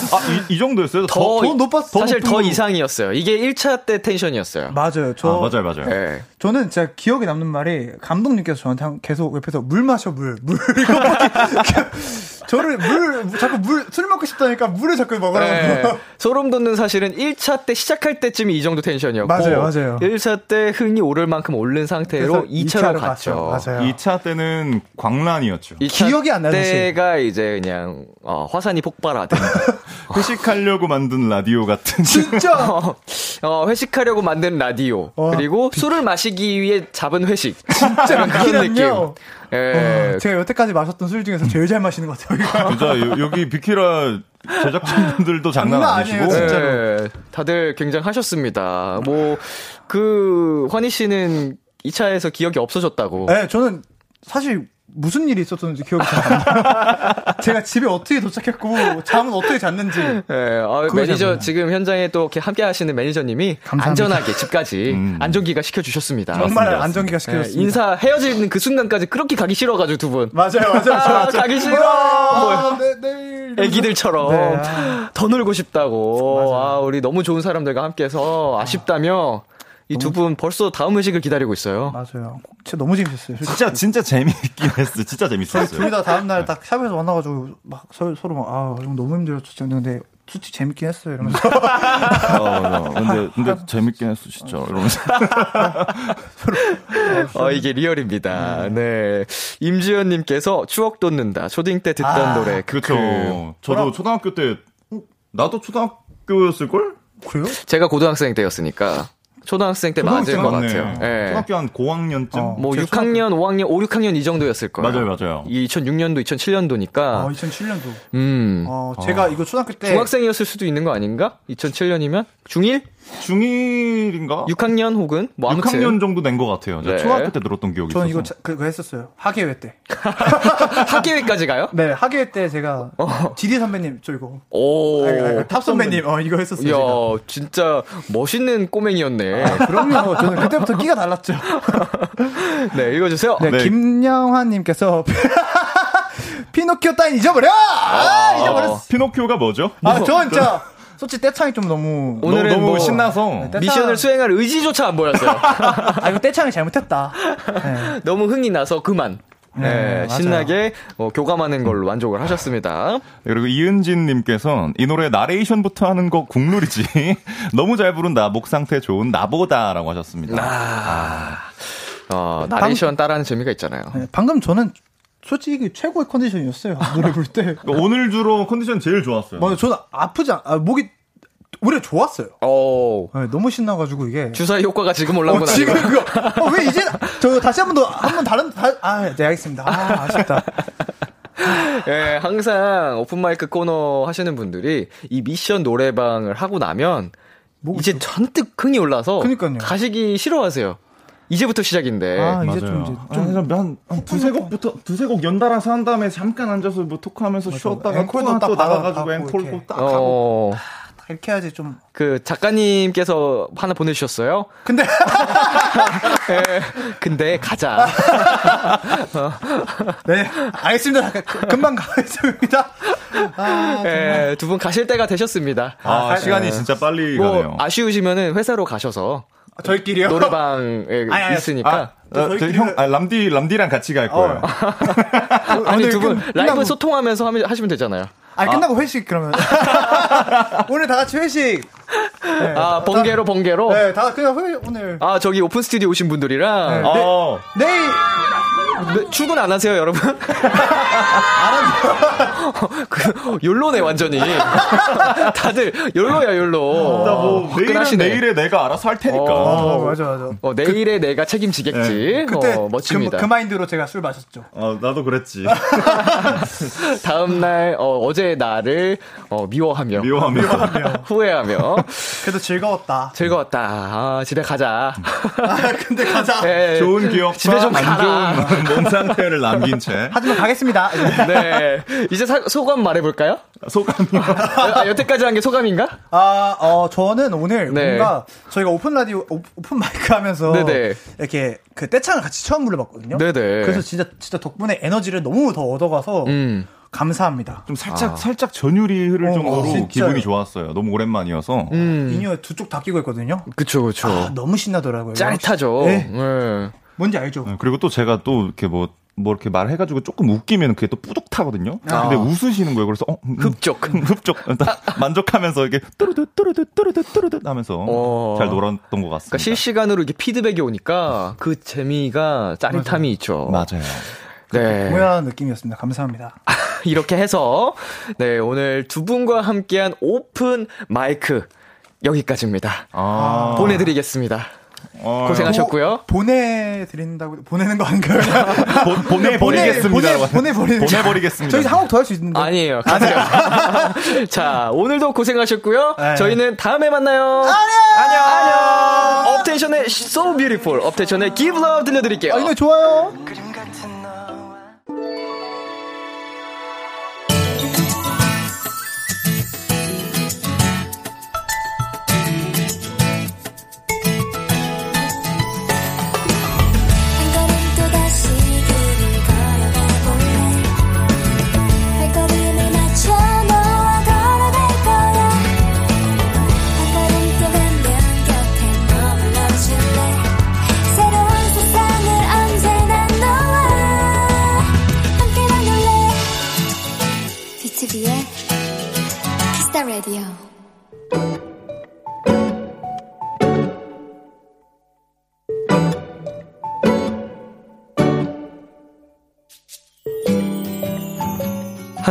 이, 0.50 0.54
이 0.54 0.58
정도였어요? 0.60 1.08
더, 1.08 1.42
더 1.42 1.42
높았- 1.56 1.88
사실 1.88 2.20
더더 2.22 2.42
이상이었어요. 2.42 3.14
이게 3.14 3.38
1차 3.40 3.86
때 3.86 4.02
텐션이었어요. 4.02 4.72
맞아요. 4.74 5.14
저 5.18 5.38
아, 5.38 5.40
맞아요, 5.50 5.64
맞아요. 5.64 5.86
네. 5.90 6.22
저는 6.44 6.64
진짜 6.64 6.90
기억에 6.94 7.26
남는 7.26 7.48
말이 7.48 7.92
감독님께서 8.02 8.60
저한테 8.60 8.84
한- 8.84 9.00
계속 9.02 9.34
옆에서 9.38 9.62
물 9.62 9.82
마셔 9.82 10.12
물 10.12 10.36
물. 10.42 10.58
이거밖에 10.78 11.30
저를 12.48 12.78
물 12.78 13.30
자꾸 13.40 13.58
물 13.60 13.86
술 13.92 14.08
먹고 14.08 14.26
싶다니까 14.26 14.68
물을 14.68 14.98
자꾸 14.98 15.18
먹으라고. 15.20 15.50
네. 15.50 15.84
소름 16.18 16.50
돋는 16.52 16.76
사실은 16.76 17.16
1차 17.16 17.66
때 17.66 17.74
시작할 17.74 18.20
때쯤이 18.20 18.58
이 18.58 18.62
정도 18.62 18.82
텐션이었고 18.82 19.28
맞아요, 19.28 19.60
맞아요. 19.62 19.98
1차 20.02 20.42
때 20.50 20.74
흥이 20.76 21.00
오를 21.00 21.28
만큼 21.28 21.56
오른 21.56 21.88
상태로 21.88 22.28
그래서 22.44 22.48
2차로 22.48 22.66
2차로 22.96 23.00
갔죠. 23.00 23.48
갔죠. 23.50 23.72
맞아요. 23.72 23.94
2차 23.94 24.22
때는 24.24 24.82
광란이었죠. 24.98 25.76
2차 25.78 26.08
기억이 26.08 26.30
안 26.32 26.42
나요, 26.42 26.52
사실. 26.52 26.74
때가 26.74 27.18
이제 27.18 27.62
그냥 27.62 28.06
어, 28.22 28.46
화산이 28.52 28.82
폭발하던 28.82 29.40
회식하려고 30.18 30.88
만든 30.88 31.30
라디오 31.30 31.66
같은. 31.66 32.04
진짜 32.04 32.52
어, 33.42 33.68
회식하려고 33.70 34.22
만든 34.22 34.58
라디오 34.58 35.12
와, 35.16 35.32
그리고 35.32 35.72
술을 35.74 36.02
마시 36.02 36.33
기 36.36 36.62
위해 36.62 36.86
잡은 36.92 37.26
회식 37.28 37.56
진짜 37.74 38.26
그런 38.28 38.62
느낌. 38.74 38.84
예. 39.54 40.14
어, 40.16 40.18
제가 40.18 40.40
여태까지 40.40 40.74
마셨던 40.74 41.08
술 41.08 41.24
중에서 41.24 41.48
제일 41.48 41.68
잘 41.68 41.80
마시는 41.80 42.08
것 42.10 42.18
같아요. 42.18 42.70
진짜 42.70 43.00
여- 43.00 43.20
여기 43.20 43.48
비키라 43.50 44.20
제작진분들도 44.64 45.52
장난 45.54 45.84
아니시고. 45.84 46.24
아니에요, 46.24 46.30
진짜. 46.40 46.60
네, 46.60 47.08
다들 47.32 47.76
굉장하셨습니다. 47.76 49.02
뭐 49.06 49.38
그 49.88 50.68
환희 50.72 50.90
씨는 50.90 51.58
2차에서 51.86 52.32
기억이 52.34 52.58
없어졌다고. 52.58 53.26
네, 53.28 53.48
저는 53.48 53.84
사실 54.24 54.68
무슨 54.86 55.28
일이 55.28 55.42
있었는지 55.42 55.84
기억이 55.84 56.06
잘 56.06 56.24
안 56.24 56.44
나요. 56.44 57.24
제가 57.42 57.64
집에 57.64 57.88
어떻게 57.88 58.20
도착했고 58.20 59.04
잠은 59.04 59.34
어떻게 59.34 59.58
잤는지. 59.58 60.00
네, 60.00 60.24
아, 60.62 60.82
그거 60.82 60.94
매니저. 60.94 61.40
지금 61.40 61.72
현장에 61.72 62.10
또 62.10 62.22
이렇게 62.22 62.40
함께 62.40 62.64
하시는 62.64 62.94
매니저님이 62.94 63.58
감사합니다. 63.64 63.90
안전하게 64.06 64.34
집까지 64.38 64.92
음. 64.96 65.18
안전기가 65.20 65.62
시켜 65.62 65.82
주셨습니다. 65.82 66.34
정말 66.34 66.54
맞습니다. 66.66 66.84
안정기가 66.84 67.18
네, 67.18 67.20
시켜 67.20 67.38
줬습니다. 67.38 67.62
인사 67.62 67.94
헤어지는 67.96 68.50
그 68.50 68.60
순간까지 68.60 69.08
그렇게 69.08 69.36
가기 69.36 69.56
싫어 69.56 69.78
가지고 69.78 69.98
두 69.98 70.10
분. 70.10 70.30
맞아요, 70.32 70.74
맞아요. 70.74 70.94
아, 70.94 71.08
맞아요. 71.10 71.28
가기 71.32 71.60
싫어. 71.60 71.84
아, 71.84 72.78
네. 73.02 73.56
애기들처럼 73.58 74.32
네, 74.32 74.38
아. 74.66 75.10
더 75.14 75.28
놀고 75.28 75.54
싶다고. 75.54 76.54
아, 76.56 76.80
우리 76.80 77.02
너무 77.02 77.24
좋은 77.24 77.42
사람들과 77.42 77.84
함께해서 77.84 78.60
아쉽다며 78.62 79.44
이 79.94 79.98
두 79.98 80.12
분 80.12 80.36
벌써 80.36 80.72
다음 80.72 80.98
회식을 80.98 81.22
기다리고 81.22 81.54
있어요. 81.54 81.92
맞아요. 81.92 82.40
진짜 82.64 82.78
너무 82.78 82.96
재밌었어요. 82.96 83.38
솔직히. 83.38 83.58
진짜 83.58 83.74
진짜 83.74 84.02
재미있긴 84.02 84.70
했어. 84.78 85.04
진짜 85.04 85.28
재밌었어요. 85.30 85.68
둘이 85.68 85.92
다 85.92 86.02
다음 86.04 86.28
날 86.28 86.46
딱 86.46 86.64
샵에서 86.66 86.96
만나가지고 86.96 87.50
막 87.64 87.86
서로, 87.92 88.16
서로 88.16 88.36
막, 88.36 88.48
아, 88.50 88.76
형 88.84 88.96
너무 88.96 89.16
힘들었죠. 89.16 89.68
근데 89.68 90.00
솔직히 90.28 90.54
재밌긴 90.58 90.88
했어요. 90.88 91.16
이러면서. 91.16 91.38
어, 92.40 92.62
맞아. 92.62 92.90
근데 92.90 93.30
근데 93.36 93.56
재밌긴 93.66 94.10
했어 94.10 94.30
진짜. 94.30 94.58
이러면서. 94.58 95.00
어, 97.36 97.52
이게 97.52 97.74
리얼입니다. 97.74 98.70
네. 98.70 99.26
임지연님께서 99.60 100.66
추억 100.68 101.00
돋는다. 101.00 101.48
초딩 101.50 101.82
때 101.82 101.94
듣던 101.94 102.12
아, 102.12 102.34
노래. 102.36 102.62
그렇죠. 102.62 102.94
크크. 102.96 103.54
저도 103.62 103.92
초등학교 103.92 104.34
때 104.34 104.58
어, 104.92 105.00
나도 105.32 105.62
초등학교였을 105.62 106.68
걸? 106.70 106.96
그래요? 107.28 107.46
제가 107.66 107.88
고등학생 107.88 108.34
때였으니까. 108.34 109.10
초등학생 109.46 109.94
때 109.94 110.02
맞을 110.02 110.38
것 110.38 110.50
같아요. 110.50 110.94
예. 111.02 111.28
초등학교 111.28 111.56
한 111.56 111.70
고학년쯤. 111.70 112.40
어. 112.40 112.56
뭐 112.60 112.76
제가 112.76 112.86
6학년, 112.88 113.32
5학년, 113.32 113.66
5, 113.68 113.80
6학년 113.82 114.16
이 114.16 114.24
정도였을 114.24 114.70
거예요. 114.70 114.92
맞아요, 114.92 115.06
맞아요. 115.06 115.44
2006년도, 115.48 116.24
2007년도니까. 116.24 116.98
아, 116.98 117.28
2007년도. 117.32 117.82
음. 118.14 118.66
어, 118.68 118.94
제가 119.04 119.28
이거 119.30 119.44
초등학교 119.46 119.74
때. 119.74 119.88
중학생이었을 119.88 120.46
수도 120.46 120.66
있는 120.66 120.84
거 120.84 120.94
아닌가? 120.94 121.38
2007년이면? 121.50 122.26
중1? 122.48 122.82
중1인가? 123.22 124.48
6학년 124.48 124.96
혹은 124.96 125.28
뭐 125.36 125.52
아무튼 125.52 125.72
6학년 125.80 126.00
정도 126.00 126.22
된 126.22 126.38
것 126.38 126.48
같아요. 126.48 126.82
제가 126.82 126.96
네. 126.96 127.02
초등학교 127.02 127.32
때 127.32 127.40
들었던 127.40 127.74
기억이 127.74 127.94
저는 127.94 128.08
있어서. 128.08 128.20
이거 128.20 128.24
자- 128.24 128.36
그거 128.42 128.64
했었어요. 128.66 129.10
학예회 129.18 129.60
때. 129.60 129.76
학예회까지 130.88 131.48
가요? 131.48 131.68
네, 131.74 131.92
학예회 131.92 132.32
때 132.32 132.50
제가 132.50 132.92
지디 133.36 133.60
선배님 133.60 134.00
저 134.02 134.14
이거 134.14 134.40
오. 134.50 135.06
아니, 135.06 135.20
아니, 135.20 135.48
탑 135.48 135.64
선배님 135.64 136.08
어 136.08 136.20
이거 136.22 136.38
했었어요. 136.38 136.68
이야, 136.68 136.76
제가. 136.76 137.24
진짜 137.28 137.84
멋있는 138.14 138.68
꼬맹이였네. 138.70 139.58
그럼요. 139.68 140.16
저는 140.18 140.40
그때부터 140.42 140.78
끼가 140.78 140.96
달랐죠. 140.96 141.34
네, 142.76 142.96
읽어 142.96 143.10
주세요. 143.10 143.38
네, 143.42 143.52
네. 143.52 143.58
김영환 143.64 144.50
님께서 144.50 145.04
피노키오 146.52 146.96
따윈 146.96 147.16
잊어버려! 147.18 147.50
아, 147.50 148.36
잊어버렸어. 148.38 148.82
피노키오가 148.88 149.38
뭐죠? 149.38 149.72
아, 149.84 150.04
저 150.04 150.22
진짜 150.22 150.62
솔직히 151.04 151.22
떼창이 151.22 151.52
좀 151.52 151.68
너무 151.68 152.18
오늘은 152.22 152.50
너무, 152.52 152.68
뭐 152.68 152.80
신나서. 152.80 153.50
떼창- 153.52 153.60
미션을 153.60 153.98
수행할 153.98 154.32
의지조차 154.32 154.88
안 154.88 154.96
보였어요. 154.96 155.30
아 156.02 156.10
이거 156.10 156.18
떼창이 156.20 156.50
잘못했다. 156.50 157.12
네. 157.62 158.00
너무 158.06 158.26
흥이 158.32 158.50
나서 158.52 158.82
그만. 158.82 159.20
네, 159.56 160.08
네. 160.08 160.10
신나게 160.10 160.74
어, 160.98 161.10
교감하는 161.10 161.64
걸로 161.66 161.86
만족을 161.86 162.22
하셨습니다. 162.22 163.00
그리고 163.24 163.46
이은진님께서 163.48 164.72
이 164.78 164.88
노래 164.88 165.10
나레이션부터 165.10 165.88
하는 165.88 166.10
거 166.10 166.26
국룰이지. 166.26 167.18
너무 167.54 167.76
잘 167.78 167.94
부른다. 167.94 168.30
목 168.30 168.48
상태 168.48 168.80
좋은 168.80 169.12
나보다라고 169.12 169.92
하셨습니다. 169.92 170.42
아, 170.42 171.38
어, 172.16 172.46
나레이션 172.50 172.96
따라하는 172.96 173.26
재미가 173.26 173.52
있잖아요. 173.52 173.84
네, 173.94 174.08
방금 174.14 174.40
저는 174.40 174.72
솔직히 175.26 175.72
최고의 175.74 176.08
컨디션이었어요. 176.10 176.78
노래 176.96 177.12
부를 177.12 177.28
때. 177.28 177.56
오늘 177.68 178.12
주로 178.12 178.46
컨디션 178.48 178.80
제일 178.80 179.04
좋았어요. 179.04 179.40
맞아, 179.40 179.56
저는 179.56 179.76
아프지 179.92 180.32
않, 180.32 180.42
아, 180.44 180.58
목이 180.58 180.90
오히려 181.62 181.80
좋았어요. 181.82 182.28
오, 182.42 183.10
네, 183.16 183.28
너무 183.32 183.50
신나가지고 183.50 184.08
이게. 184.08 184.32
주사위 184.34 184.64
효과가 184.64 184.92
지금 184.92 185.18
올라온 185.18 185.38
어, 185.38 185.46
건 185.46 185.48
지금 185.56 185.74
아니고. 185.74 185.90
그거. 186.04 186.44
어, 186.46 186.50
왜 186.50 186.66
이제 186.66 186.82
저 187.22 187.40
다시 187.40 187.62
한 187.62 187.70
번 187.74 187.76
더 187.76 187.86
한 187.90 188.16
번 188.16 188.24
다른 188.26 188.50
다, 188.52 188.68
아, 188.82 189.16
네 189.16 189.24
알겠습니다. 189.26 189.64
아, 189.66 190.04
아쉽다. 190.04 190.44
예, 191.88 192.20
항상 192.22 193.00
오픈마이크 193.00 193.48
코너 193.48 194.04
하시는 194.06 194.36
분들이 194.36 194.88
이 195.10 195.22
미션 195.22 195.64
노래방을 195.64 196.34
하고 196.36 196.60
나면 196.60 197.12
목이 197.62 197.80
이제 197.80 197.92
좀- 197.94 198.00
잔뜩 198.00 198.52
흥이 198.58 198.78
올라서 198.78 199.20
그러니까요. 199.20 199.58
가시기 199.60 200.18
싫어하세요. 200.18 200.78
이제부터 201.34 201.62
시작인데. 201.64 202.20
아, 202.20 202.44
이제 202.44 202.60
맞아요. 202.60 202.60
좀 202.60 202.84
이제 202.84 202.94
아, 203.10 203.14
좀 203.14 203.52
한, 203.52 203.78
한 203.90 204.06
두세 204.06 204.32
곡부터 204.32 204.74
두세 204.84 205.06
곡 205.06 205.24
연달아서 205.24 205.72
한 205.72 205.84
다음에 205.84 206.10
잠깐 206.10 206.50
앉아서 206.50 206.82
뭐 206.82 207.00
토크하면서 207.00 207.52
쉬었다가 207.52 208.00
앵콜도 208.02 208.40
또, 208.40 208.56
딱 208.56 208.68
나가가지고 208.70 209.06
받고 209.06 209.14
앵콜 209.14 209.42
이렇게. 209.42 209.58
또딱 209.68 209.78
하고 209.78 210.54
어, 210.54 210.58
이렇게 211.10 211.32
해야지 211.32 211.52
좀. 211.52 211.78
그 211.92 212.24
작가님께서 212.24 213.50
하나 213.56 213.74
보내주셨어요. 213.74 214.46
근데 214.64 214.84
예, 214.84 216.62
근데 217.02 217.38
가자. 217.40 217.88
네 220.08 220.30
알겠습니다. 220.54 221.12
그- 221.12 221.48
금방 221.48 221.76
가겠습니다. 221.76 222.70
아, 223.36 223.84
예, 223.86 224.36
두분 224.40 224.58
가실 224.58 224.88
때가 224.88 225.06
되셨습니다. 225.08 225.76
아, 225.84 226.16
시간이 226.16 226.52
진짜 226.52 226.76
빨리 226.76 227.18
뭐 227.18 227.32
가네요. 227.32 227.56
아쉬우시면은 227.60 228.36
회사로 228.36 228.66
가셔서 228.66 229.26
저희끼리요. 229.64 230.10
노래방에 230.10 230.86
아니, 231.12 231.24
아니, 231.24 231.36
있으니까. 231.36 231.94
아, 232.16 232.20
어, 232.20 232.38
저 232.38 232.50
형, 232.52 232.74
아, 232.78 232.86
람디, 232.86 233.30
람디랑 233.30 233.70
같이 233.70 233.94
갈 233.94 234.08
거예요. 234.10 234.42
아니 235.66 235.84
오늘 235.84 235.90
두분 235.90 236.20
끝- 236.20 236.32
라이브 236.36 236.64
소통하면서 236.66 237.26
하면, 237.28 237.46
하시면 237.46 237.68
되잖아요. 237.70 238.06
아 238.36 238.46
끝나고 238.48 238.80
회식 238.82 239.06
그러면 239.06 239.32
오늘 240.70 240.88
다 240.88 240.96
같이 240.96 241.18
회식. 241.18 241.62
네. 242.24 242.54
아 242.58 242.84
번개로 242.84 243.24
번개로. 243.26 243.72
네, 243.74 243.94
다 243.94 244.14
그냥 244.14 244.38
회 244.40 244.56
오늘 244.68 244.98
아 245.00 245.20
저기 245.20 245.42
오픈 245.42 245.62
스튜디오 245.62 245.90
오신 245.90 246.10
분들이랑 246.10 246.82
네. 246.82 246.82
어, 246.86 247.40
내일 247.58 247.82
네, 248.96 249.10
출근 249.12 249.38
안 249.38 249.52
하세요 249.52 249.78
여러분? 249.78 250.02
그 252.90 253.38
욜로네 253.44 253.80
완전히. 253.80 254.20
다들 255.36 255.72
욜로야 255.96 256.36
욜로. 256.38 257.04
나뭐 257.06 257.56
내일은. 257.58 257.98
내일에 257.98 258.34
내가 258.34 258.66
알아서 258.66 258.90
할 258.90 258.98
테니까. 258.98 259.24
어. 259.24 259.78
어, 259.78 259.86
맞아 259.86 260.04
맞아. 260.04 260.30
어, 260.42 260.54
내일에 260.54 261.00
내가 261.00 261.26
책임지겠지. 261.26 262.26
그때 262.28 262.54
어, 262.56 262.68
멋집니다. 262.72 263.18
그, 263.18 263.22
그 263.24 263.28
마인드로 263.28 263.66
제가 263.68 263.86
술 263.88 264.02
마셨죠. 264.02 264.44
어, 264.52 264.78
나도 264.82 265.04
그랬지. 265.04 265.46
다음 267.04 267.40
날 267.40 267.76
어, 267.80 268.12
제 268.14 268.36
나를 268.36 268.98
어, 269.30 269.48
미워하며 269.48 270.02
미워하며. 270.02 270.42
후회하며 271.06 271.76
그래도 272.24 272.40
즐거웠다. 272.40 273.12
즐거웠다. 273.16 273.60
아, 273.60 274.24
집에 274.26 274.42
가자. 274.42 274.94
아, 275.38 275.56
근데 275.86 276.06
가자. 276.06 276.42
예, 276.46 276.78
좋은 276.80 277.10
기억과 277.10 277.38
집에 277.38 277.60
좀 277.60 277.72
가라. 277.74 278.28
안 278.30 278.48
좋은 278.48 278.64
몸 278.84 278.90
상태를 278.90 279.40
남긴 279.42 279.80
채. 279.80 280.10
하지만 280.12 280.38
가겠습니다. 280.38 280.90
네. 281.28 281.84
이제 282.12 282.26
사- 282.26 282.42
소감 282.48 282.84
말해볼까요? 282.84 283.38
소감이요. 283.68 284.22
아, 284.76 284.86
여태까지 284.88 285.24
한 285.26 285.34
게 285.34 285.42
소감인가? 285.42 285.88
아, 286.12 286.56
어, 286.60 286.90
저는 286.92 287.34
오늘 287.34 287.74
네. 287.74 287.86
뭔가 287.98 288.26
저희가 288.50 288.70
오픈 288.70 288.94
라디오, 288.94 289.26
오- 289.30 289.42
오픈 289.56 289.80
마이크 289.80 290.14
하면서 290.14 290.52
네네. 290.52 290.94
이렇게 291.20 291.58
그 291.76 291.90
떼창을 291.90 292.22
같이 292.22 292.46
처음 292.46 292.66
불러봤거든요. 292.66 293.18
네네. 293.18 293.34
그래서 293.64 293.82
진짜, 293.82 294.06
진짜 294.20 294.38
덕분에 294.40 294.80
에너지를 294.84 295.24
너무 295.24 295.54
더 295.54 295.64
얻어가서 295.64 296.26
음. 296.28 296.68
감사합니다. 296.94 297.64
좀 297.68 297.76
살짝, 297.76 298.18
살짝 298.18 298.54
전율이 298.54 299.10
흐를 299.10 299.30
어, 299.30 299.34
정도로 299.34 299.64
진짜요. 299.64 299.88
기분이 299.90 300.22
좋았어요. 300.22 300.74
너무 300.74 300.92
오랜만이어서. 300.92 301.68
음. 301.74 302.12
인이어 302.14 302.38
두 302.42 302.56
쪽 302.56 302.70
다 302.70 302.80
끼고 302.80 303.00
있거든요. 303.00 303.42
그쵸, 303.58 303.84
그쵸. 303.84 304.08
아, 304.08 304.32
너무 304.34 304.56
신나더라고요. 304.56 305.16
짜릿하죠. 305.16 305.84
네. 305.86 306.10
네. 306.10 306.70
뭔지 306.96 307.18
알죠? 307.18 307.44
네, 307.46 307.56
그리고 307.60 307.78
또 307.80 307.90
제가 307.90 308.22
또 308.24 308.46
이렇게 308.46 308.68
뭐, 308.68 308.90
뭐 309.16 309.34
이렇게 309.34 309.50
말해가지고 309.50 310.02
조금 310.02 310.30
웃기면 310.30 310.76
그게 310.76 310.88
또 310.88 310.96
뿌듯하거든요. 310.98 311.80
아. 311.90 312.02
근데 312.08 312.16
웃으시는 312.16 312.74
거예요. 312.76 312.86
그래서 312.86 313.04
어, 313.08 313.18
음, 313.26 313.36
흡족. 313.40 313.88
흡족. 313.90 314.38
만족하면서 315.00 315.66
이게 315.66 315.80
뚜르드 315.98 316.26
뚜르드 316.36 316.66
뚜르드 316.76 317.04
뚜르드 317.04 317.40
하면서 317.44 317.78
어. 317.90 318.36
잘 318.38 318.48
놀았던 318.50 318.78
것 319.02 319.10
같습니다. 319.10 319.10
그러니까 319.30 319.38
실시간으로 319.40 320.02
이렇게 320.04 320.14
피드백이 320.18 320.62
오니까 320.62 321.36
그 321.40 321.60
재미가 321.60 322.58
짜릿함이 322.60 323.12
있죠. 323.14 323.50
맞아요. 323.52 323.84
네. 324.52 324.90
모양 324.92 325.26
느낌이었습니다. 325.26 325.78
감사합니다. 325.78 326.36
이렇게 326.86 327.18
해서 327.18 327.74
네 328.18 328.38
오늘 328.40 328.88
두 328.88 329.06
분과 329.06 329.42
함께한 329.42 329.94
오픈 330.02 330.68
마이크 330.88 331.48
여기까지입니다. 332.04 332.88
아. 332.92 333.56
보내드리겠습니다. 333.58 334.46
어, 335.00 335.26
고생하셨고요. 335.28 336.02
보 336.08 336.24
내드린다고, 336.24 337.44
보내는 337.46 337.78
거 337.78 337.84
아닌가요? 337.86 338.20
보, 338.84 338.96
보내버리겠습니다. 339.16 339.90
보내, 339.90 340.28
보내버리는. 340.32 340.80
보내버리겠습니다. 340.86 341.58
저희 341.58 341.66
한곡 341.66 341.90
더할 341.90 342.06
수 342.06 342.14
있는데. 342.14 342.40
아니에요. 342.40 342.82
가세요. 342.82 343.18
자, 344.30 344.70
오늘도 344.72 345.14
고생하셨고요. 345.14 345.96
네. 345.98 346.16
저희는 346.16 346.58
다음에 346.58 346.90
만나요. 346.90 347.44
안녕. 347.44 348.24
안녕. 348.24 349.40
업텐션의 349.40 349.86
So 349.88 350.36
Beautiful, 350.38 350.82
업텐션의 350.86 351.34
Give 351.36 351.58
Love 351.60 351.86
들려드릴게요. 351.86 352.36
아, 352.36 352.38
이 352.38 352.42
노래 352.42 352.56
좋아요. 352.56 353.14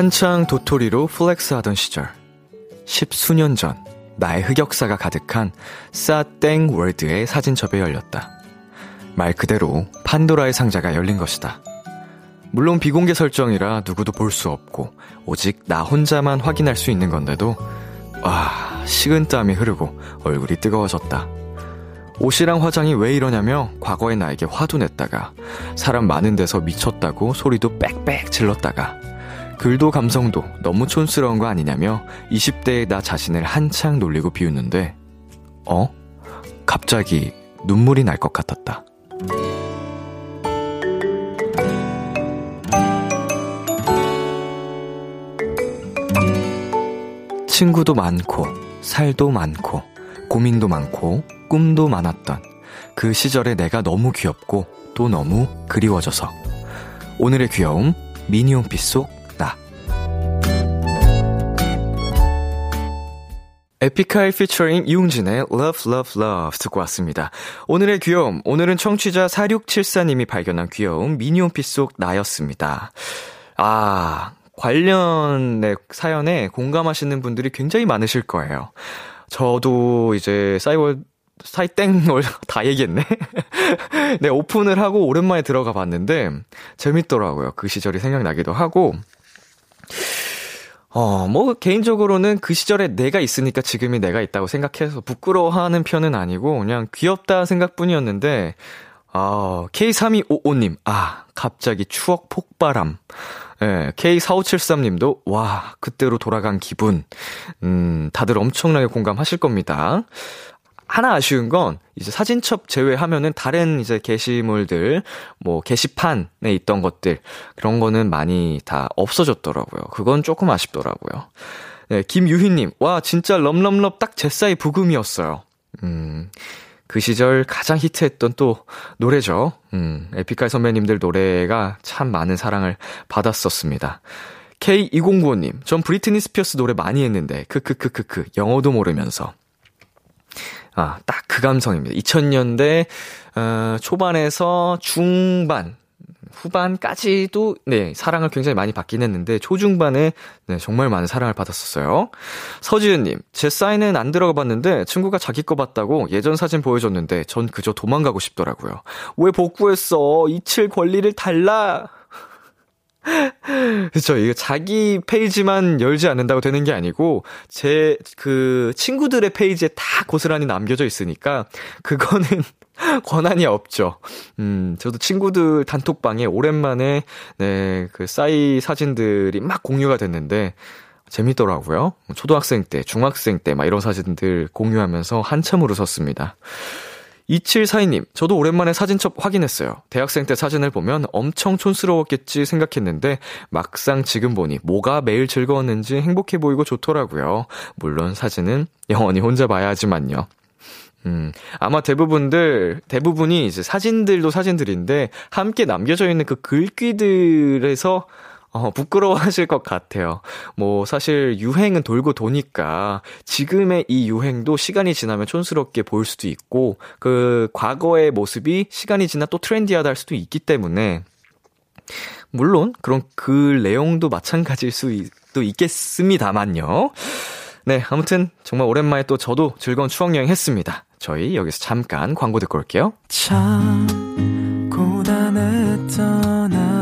한창 0.02 0.48
도토리로 0.48 1.06
플렉스 1.06 1.54
하던 1.54 1.76
시절. 1.76 2.08
십수년 2.86 3.54
전, 3.54 3.76
나의 4.16 4.42
흑역사가 4.42 4.96
가득한 4.96 5.52
싸땡 5.92 6.70
월드의 6.72 7.24
사진첩이 7.28 7.78
열렸다. 7.78 8.28
말 9.14 9.32
그대로 9.32 9.86
판도라의 10.02 10.54
상자가 10.54 10.96
열린 10.96 11.18
것이다. 11.18 11.60
물론 12.50 12.80
비공개 12.80 13.14
설정이라 13.14 13.82
누구도 13.86 14.10
볼 14.10 14.32
수 14.32 14.50
없고, 14.50 14.92
오직 15.24 15.60
나 15.66 15.82
혼자만 15.82 16.40
확인할 16.40 16.74
수 16.74 16.90
있는 16.90 17.08
건데도, 17.08 17.54
와, 18.24 18.50
식은땀이 18.84 19.54
흐르고 19.54 20.00
얼굴이 20.24 20.60
뜨거워졌다. 20.60 21.28
옷이랑 22.18 22.60
화장이 22.60 22.94
왜 22.94 23.14
이러냐며 23.14 23.70
과거의 23.78 24.16
나에게 24.16 24.46
화도 24.46 24.78
냈다가, 24.78 25.30
사람 25.76 26.08
많은 26.08 26.34
데서 26.34 26.58
미쳤다고 26.58 27.34
소리도 27.34 27.78
빽빽 27.78 28.32
질렀다가, 28.32 29.00
글도 29.62 29.92
감성도 29.92 30.42
너무 30.60 30.88
촌스러운 30.88 31.38
거 31.38 31.46
아니냐며 31.46 32.02
20대의 32.32 32.88
나 32.88 33.00
자신을 33.00 33.44
한창 33.44 34.00
놀리고 34.00 34.30
비웃는데, 34.30 34.96
어? 35.66 35.88
갑자기 36.66 37.32
눈물이 37.68 38.02
날 38.02 38.16
것 38.16 38.32
같았다. 38.32 38.84
친구도 47.46 47.94
많고, 47.94 48.46
살도 48.80 49.30
많고, 49.30 49.80
고민도 50.28 50.66
많고, 50.66 51.22
꿈도 51.48 51.86
많았던 51.86 52.42
그 52.96 53.12
시절에 53.12 53.54
내가 53.54 53.80
너무 53.80 54.10
귀엽고 54.10 54.66
또 54.96 55.08
너무 55.08 55.46
그리워져서. 55.68 56.28
오늘의 57.20 57.50
귀여움, 57.50 57.94
미니홈피 58.26 58.76
속 58.76 59.21
에픽하이 63.82 64.30
피처링 64.30 64.84
이웅진의 64.86 65.46
Love 65.52 65.92
Love 65.92 66.22
Love 66.22 66.56
듣고 66.60 66.78
왔습니다. 66.80 67.32
오늘의 67.66 67.98
귀여움, 67.98 68.40
오늘은 68.44 68.76
청취자 68.76 69.26
4674님이 69.26 70.24
발견한 70.24 70.68
귀여움 70.72 71.18
미니홈피 71.18 71.62
속 71.62 71.92
나였습니다. 71.96 72.92
아, 73.56 74.34
관련의 74.56 75.74
사연에 75.90 76.46
공감하시는 76.46 77.20
분들이 77.22 77.50
굉장히 77.50 77.84
많으실 77.84 78.22
거예요. 78.22 78.70
저도 79.30 80.14
이제 80.14 80.58
싸이월, 80.60 80.98
사이땡을 81.42 82.22
다 82.46 82.64
얘기했네. 82.64 83.02
네, 84.22 84.28
오픈을 84.28 84.78
하고 84.78 85.08
오랜만에 85.08 85.42
들어가 85.42 85.72
봤는데 85.72 86.30
재밌더라고요. 86.76 87.54
그 87.56 87.66
시절이 87.66 87.98
생각나기도 87.98 88.52
하고. 88.52 88.94
어, 90.94 91.26
뭐, 91.26 91.54
개인적으로는 91.54 92.38
그 92.40 92.52
시절에 92.52 92.88
내가 92.88 93.18
있으니까 93.18 93.62
지금이 93.62 93.98
내가 93.98 94.20
있다고 94.20 94.46
생각해서 94.46 95.00
부끄러워하는 95.00 95.84
편은 95.84 96.14
아니고, 96.14 96.58
그냥 96.58 96.86
귀엽다 96.94 97.46
생각뿐이었는데, 97.46 98.54
아, 99.12 99.66
K3255님, 99.72 100.76
아, 100.84 101.24
갑자기 101.34 101.86
추억 101.86 102.28
폭발함. 102.28 102.98
예, 103.62 103.92
K4573님도, 103.96 105.20
와, 105.24 105.76
그때로 105.80 106.18
돌아간 106.18 106.58
기분. 106.58 107.04
음, 107.62 108.10
다들 108.12 108.36
엄청나게 108.36 108.86
공감하실 108.86 109.38
겁니다. 109.38 110.04
하나 110.92 111.14
아쉬운 111.14 111.48
건 111.48 111.78
이제 111.96 112.10
사진첩 112.10 112.68
제외하면은 112.68 113.32
다른 113.34 113.80
이제 113.80 113.98
게시물들 113.98 115.02
뭐 115.38 115.62
게시판에 115.62 116.26
있던 116.42 116.82
것들 116.82 117.18
그런 117.56 117.80
거는 117.80 118.10
많이 118.10 118.60
다 118.66 118.88
없어졌더라고요. 118.96 119.84
그건 119.90 120.22
조금 120.22 120.50
아쉽더라고요. 120.50 121.28
네, 121.88 122.02
김유희님, 122.02 122.72
와 122.78 123.00
진짜 123.00 123.38
럼럼럽 123.38 123.98
딱 123.98 124.16
제 124.16 124.28
사이 124.28 124.54
부금이었어요. 124.54 125.42
음. 125.82 126.30
그 126.86 127.00
시절 127.00 127.44
가장 127.44 127.78
히트했던 127.78 128.34
또 128.36 128.66
노래죠. 128.98 129.52
음, 129.72 130.10
에픽할 130.14 130.50
선배님들 130.50 130.98
노래가 131.00 131.78
참 131.80 132.10
많은 132.10 132.36
사랑을 132.36 132.76
받았었습니다. 133.08 134.02
K2095님, 134.60 135.64
전 135.64 135.80
브리트니 135.80 136.20
스피어스 136.20 136.58
노래 136.58 136.74
많이 136.74 137.02
했는데, 137.02 137.44
크크크크크, 137.48 138.26
영어도 138.36 138.72
모르면서. 138.72 139.32
아, 140.74 140.98
딱 141.06 141.22
그 141.32 141.40
감성입니다. 141.40 141.94
2000년대, 141.96 142.86
어, 143.36 143.76
초반에서 143.80 144.76
중반, 144.82 145.76
후반까지도, 146.30 147.56
네, 147.64 147.94
사랑을 147.94 148.28
굉장히 148.28 148.54
많이 148.54 148.72
받긴 148.72 149.02
했는데, 149.02 149.38
초중반에, 149.38 150.12
네, 150.46 150.58
정말 150.58 150.90
많은 150.90 151.06
사랑을 151.06 151.32
받았었어요. 151.32 152.10
서지은님, 152.60 153.20
제 153.32 153.48
사인은 153.48 153.96
안 153.96 154.12
들어가 154.12 154.34
봤는데, 154.34 154.84
친구가 154.84 155.16
자기 155.16 155.42
거 155.42 155.54
봤다고 155.54 156.08
예전 156.10 156.36
사진 156.36 156.60
보여줬는데, 156.60 157.24
전 157.24 157.46
그저 157.46 157.72
도망가고 157.72 158.20
싶더라고요. 158.20 158.82
왜 159.16 159.30
복구했어? 159.30 160.26
이칠 160.28 160.68
권리를 160.68 161.10
달라! 161.14 161.88
그쵸. 163.92 164.16
이거 164.16 164.32
자기 164.32 165.00
페이지만 165.06 165.80
열지 165.80 166.08
않는다고 166.08 166.40
되는 166.40 166.64
게 166.64 166.72
아니고, 166.72 167.24
제, 167.48 167.96
그, 168.16 168.72
친구들의 168.76 169.30
페이지에 169.30 169.68
다 169.68 170.04
고스란히 170.06 170.46
남겨져 170.46 170.84
있으니까, 170.84 171.46
그거는 171.82 172.26
권한이 173.04 173.46
없죠. 173.46 173.98
음, 174.38 174.76
저도 174.78 174.98
친구들 174.98 175.64
단톡방에 175.64 176.26
오랜만에, 176.26 177.02
네, 177.38 177.88
그 177.92 178.06
싸이 178.06 178.60
사진들이 178.60 179.40
막 179.40 179.62
공유가 179.62 179.96
됐는데, 179.96 180.54
재밌더라고요. 181.08 181.92
초등학생 182.14 182.64
때, 182.64 182.82
중학생 182.82 183.38
때, 183.38 183.54
막 183.54 183.66
이런 183.66 183.80
사진들 183.80 184.48
공유하면서 184.52 185.20
한참 185.20 185.60
울었었습니다. 185.62 186.36
2742님, 187.32 188.04
저도 188.12 188.36
오랜만에 188.36 188.72
사진첩 188.72 189.14
확인했어요. 189.16 189.82
대학생 189.88 190.26
때 190.26 190.34
사진을 190.34 190.70
보면 190.70 191.06
엄청 191.12 191.56
촌스러웠겠지 191.56 192.44
생각했는데, 192.44 193.18
막상 193.48 194.04
지금 194.04 194.34
보니 194.34 194.58
뭐가 194.62 195.00
매일 195.00 195.26
즐거웠는지 195.26 195.96
행복해 195.96 196.38
보이고 196.38 196.62
좋더라고요. 196.64 197.46
물론 197.76 198.14
사진은 198.14 198.66
영원히 198.90 199.20
혼자 199.20 199.46
봐야 199.46 199.68
하지만요. 199.68 200.26
음, 201.06 201.32
아마 201.58 201.80
대부분들, 201.80 202.82
대부분이 202.86 203.46
이제 203.46 203.62
사진들도 203.62 204.30
사진들인데, 204.30 205.10
함께 205.30 205.64
남겨져 205.64 206.08
있는 206.10 206.26
그 206.26 206.36
글귀들에서 206.36 208.06
어, 208.52 208.70
부끄러워하실 208.70 209.46
것 209.46 209.62
같아요. 209.62 210.20
뭐, 210.56 210.84
사실 210.84 211.38
유행은 211.38 211.82
돌고 211.82 212.12
도니까 212.12 213.02
지금의 213.24 213.86
이 213.88 214.10
유행도 214.10 214.56
시간이 214.56 214.94
지나면 214.94 215.26
촌스럽게 215.26 215.82
보일 215.82 216.04
수도 216.04 216.28
있고, 216.28 216.76
그 216.98 217.48
과거의 217.54 218.10
모습이 218.10 218.66
시간이 218.70 219.08
지나 219.08 219.26
또 219.26 219.38
트렌디하다 219.38 219.88
할 219.88 219.96
수도 219.96 220.14
있기 220.14 220.38
때문에, 220.38 221.02
물론 222.30 222.72
그런 222.80 223.02
글 223.14 223.62
내용도 223.62 224.08
마찬가지일 224.08 224.72
수도 224.72 225.42
있겠습니다만요. 225.42 226.90
네, 227.64 227.84
아무튼 227.90 228.30
정말 228.42 228.68
오랜만에 228.68 229.04
또 229.04 229.16
저도 229.16 229.54
즐거운 229.58 229.88
추억 229.88 230.14
여행 230.14 230.28
했습니다. 230.28 230.84
저희 230.98 231.36
여기서 231.36 231.58
잠깐 231.58 232.14
광고 232.14 232.38
듣고 232.38 232.58
올게요. 232.58 232.92
참 233.08 233.86
고단했던 234.70 236.52
하 236.52 236.81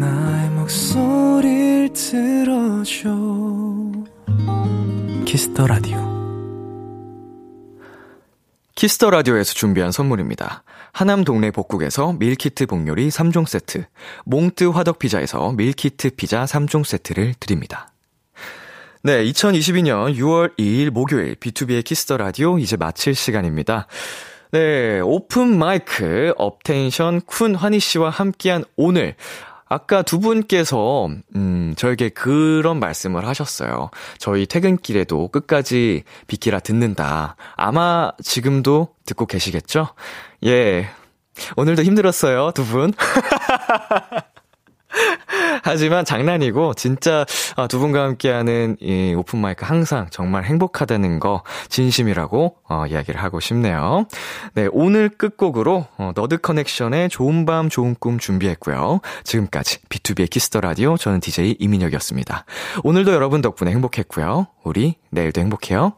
나의 0.00 0.48
목소리를 0.50 1.92
들어줘 1.92 3.10
키스터 5.26 5.66
라디오 5.66 5.98
키스 8.74 8.97
더 8.97 9.10
라디오에서 9.10 9.52
준비한 9.52 9.92
선물입니다. 9.92 10.62
하남 10.92 11.24
동네 11.24 11.50
복국에서 11.50 12.14
밀키트 12.14 12.64
복요리 12.64 13.10
3종 13.10 13.46
세트, 13.46 13.84
몽뜨 14.24 14.70
화덕 14.70 14.98
피자에서 14.98 15.52
밀키트 15.52 16.16
피자 16.16 16.46
3종 16.46 16.84
세트를 16.84 17.34
드립니다. 17.38 17.92
네, 19.02 19.22
2022년 19.24 20.16
6월 20.16 20.56
2일 20.58 20.88
목요일 20.88 21.34
비투비의 21.34 21.84
키스 21.84 22.04
더 22.04 22.16
라디오 22.16 22.58
이제 22.58 22.78
마칠 22.78 23.14
시간입니다. 23.14 23.86
네, 24.52 25.00
오픈 25.00 25.58
마이크 25.58 26.32
업텐션 26.36 27.20
쿤 27.20 27.54
환희 27.54 27.78
씨와 27.78 28.10
함께한 28.10 28.64
오늘 28.76 29.14
아까 29.70 30.02
두 30.02 30.18
분께서 30.18 31.08
음 31.36 31.74
저에게 31.76 32.08
그런 32.08 32.80
말씀을 32.80 33.26
하셨어요. 33.26 33.90
저희 34.18 34.44
퇴근길에도 34.44 35.28
끝까지 35.28 36.02
비키라 36.26 36.58
듣는다. 36.58 37.36
아마 37.56 38.10
지금도 38.20 38.88
듣고 39.06 39.26
계시겠죠? 39.26 39.90
예. 40.44 40.88
오늘도 41.56 41.84
힘들었어요, 41.84 42.50
두 42.52 42.66
분. 42.66 42.92
하지만 45.62 46.04
장난이고 46.04 46.74
진짜 46.74 47.24
아, 47.56 47.66
두 47.66 47.78
분과 47.78 48.02
함께하는 48.02 48.76
이 48.80 49.14
오픈 49.16 49.40
마이크 49.40 49.64
항상 49.64 50.08
정말 50.10 50.44
행복하다는 50.44 51.20
거 51.20 51.42
진심이라고 51.68 52.56
어, 52.68 52.86
이야기를 52.86 53.22
하고 53.22 53.40
싶네요. 53.40 54.06
네 54.54 54.68
오늘 54.72 55.08
끝곡으로 55.08 55.86
어, 55.98 56.12
Nerd 56.14 56.38
Connection의 56.38 57.08
좋은 57.08 57.46
밤 57.46 57.68
좋은 57.68 57.94
꿈 57.98 58.18
준비했고요. 58.18 59.00
지금까지 59.24 59.82
B2B의 59.88 60.30
키스터 60.30 60.60
라디오 60.60 60.96
저는 60.96 61.20
DJ 61.20 61.56
이민혁이었습니다. 61.58 62.44
오늘도 62.84 63.12
여러분 63.12 63.40
덕분에 63.40 63.70
행복했고요. 63.70 64.46
우리 64.64 64.96
내일도 65.10 65.40
행복해요. 65.40 65.94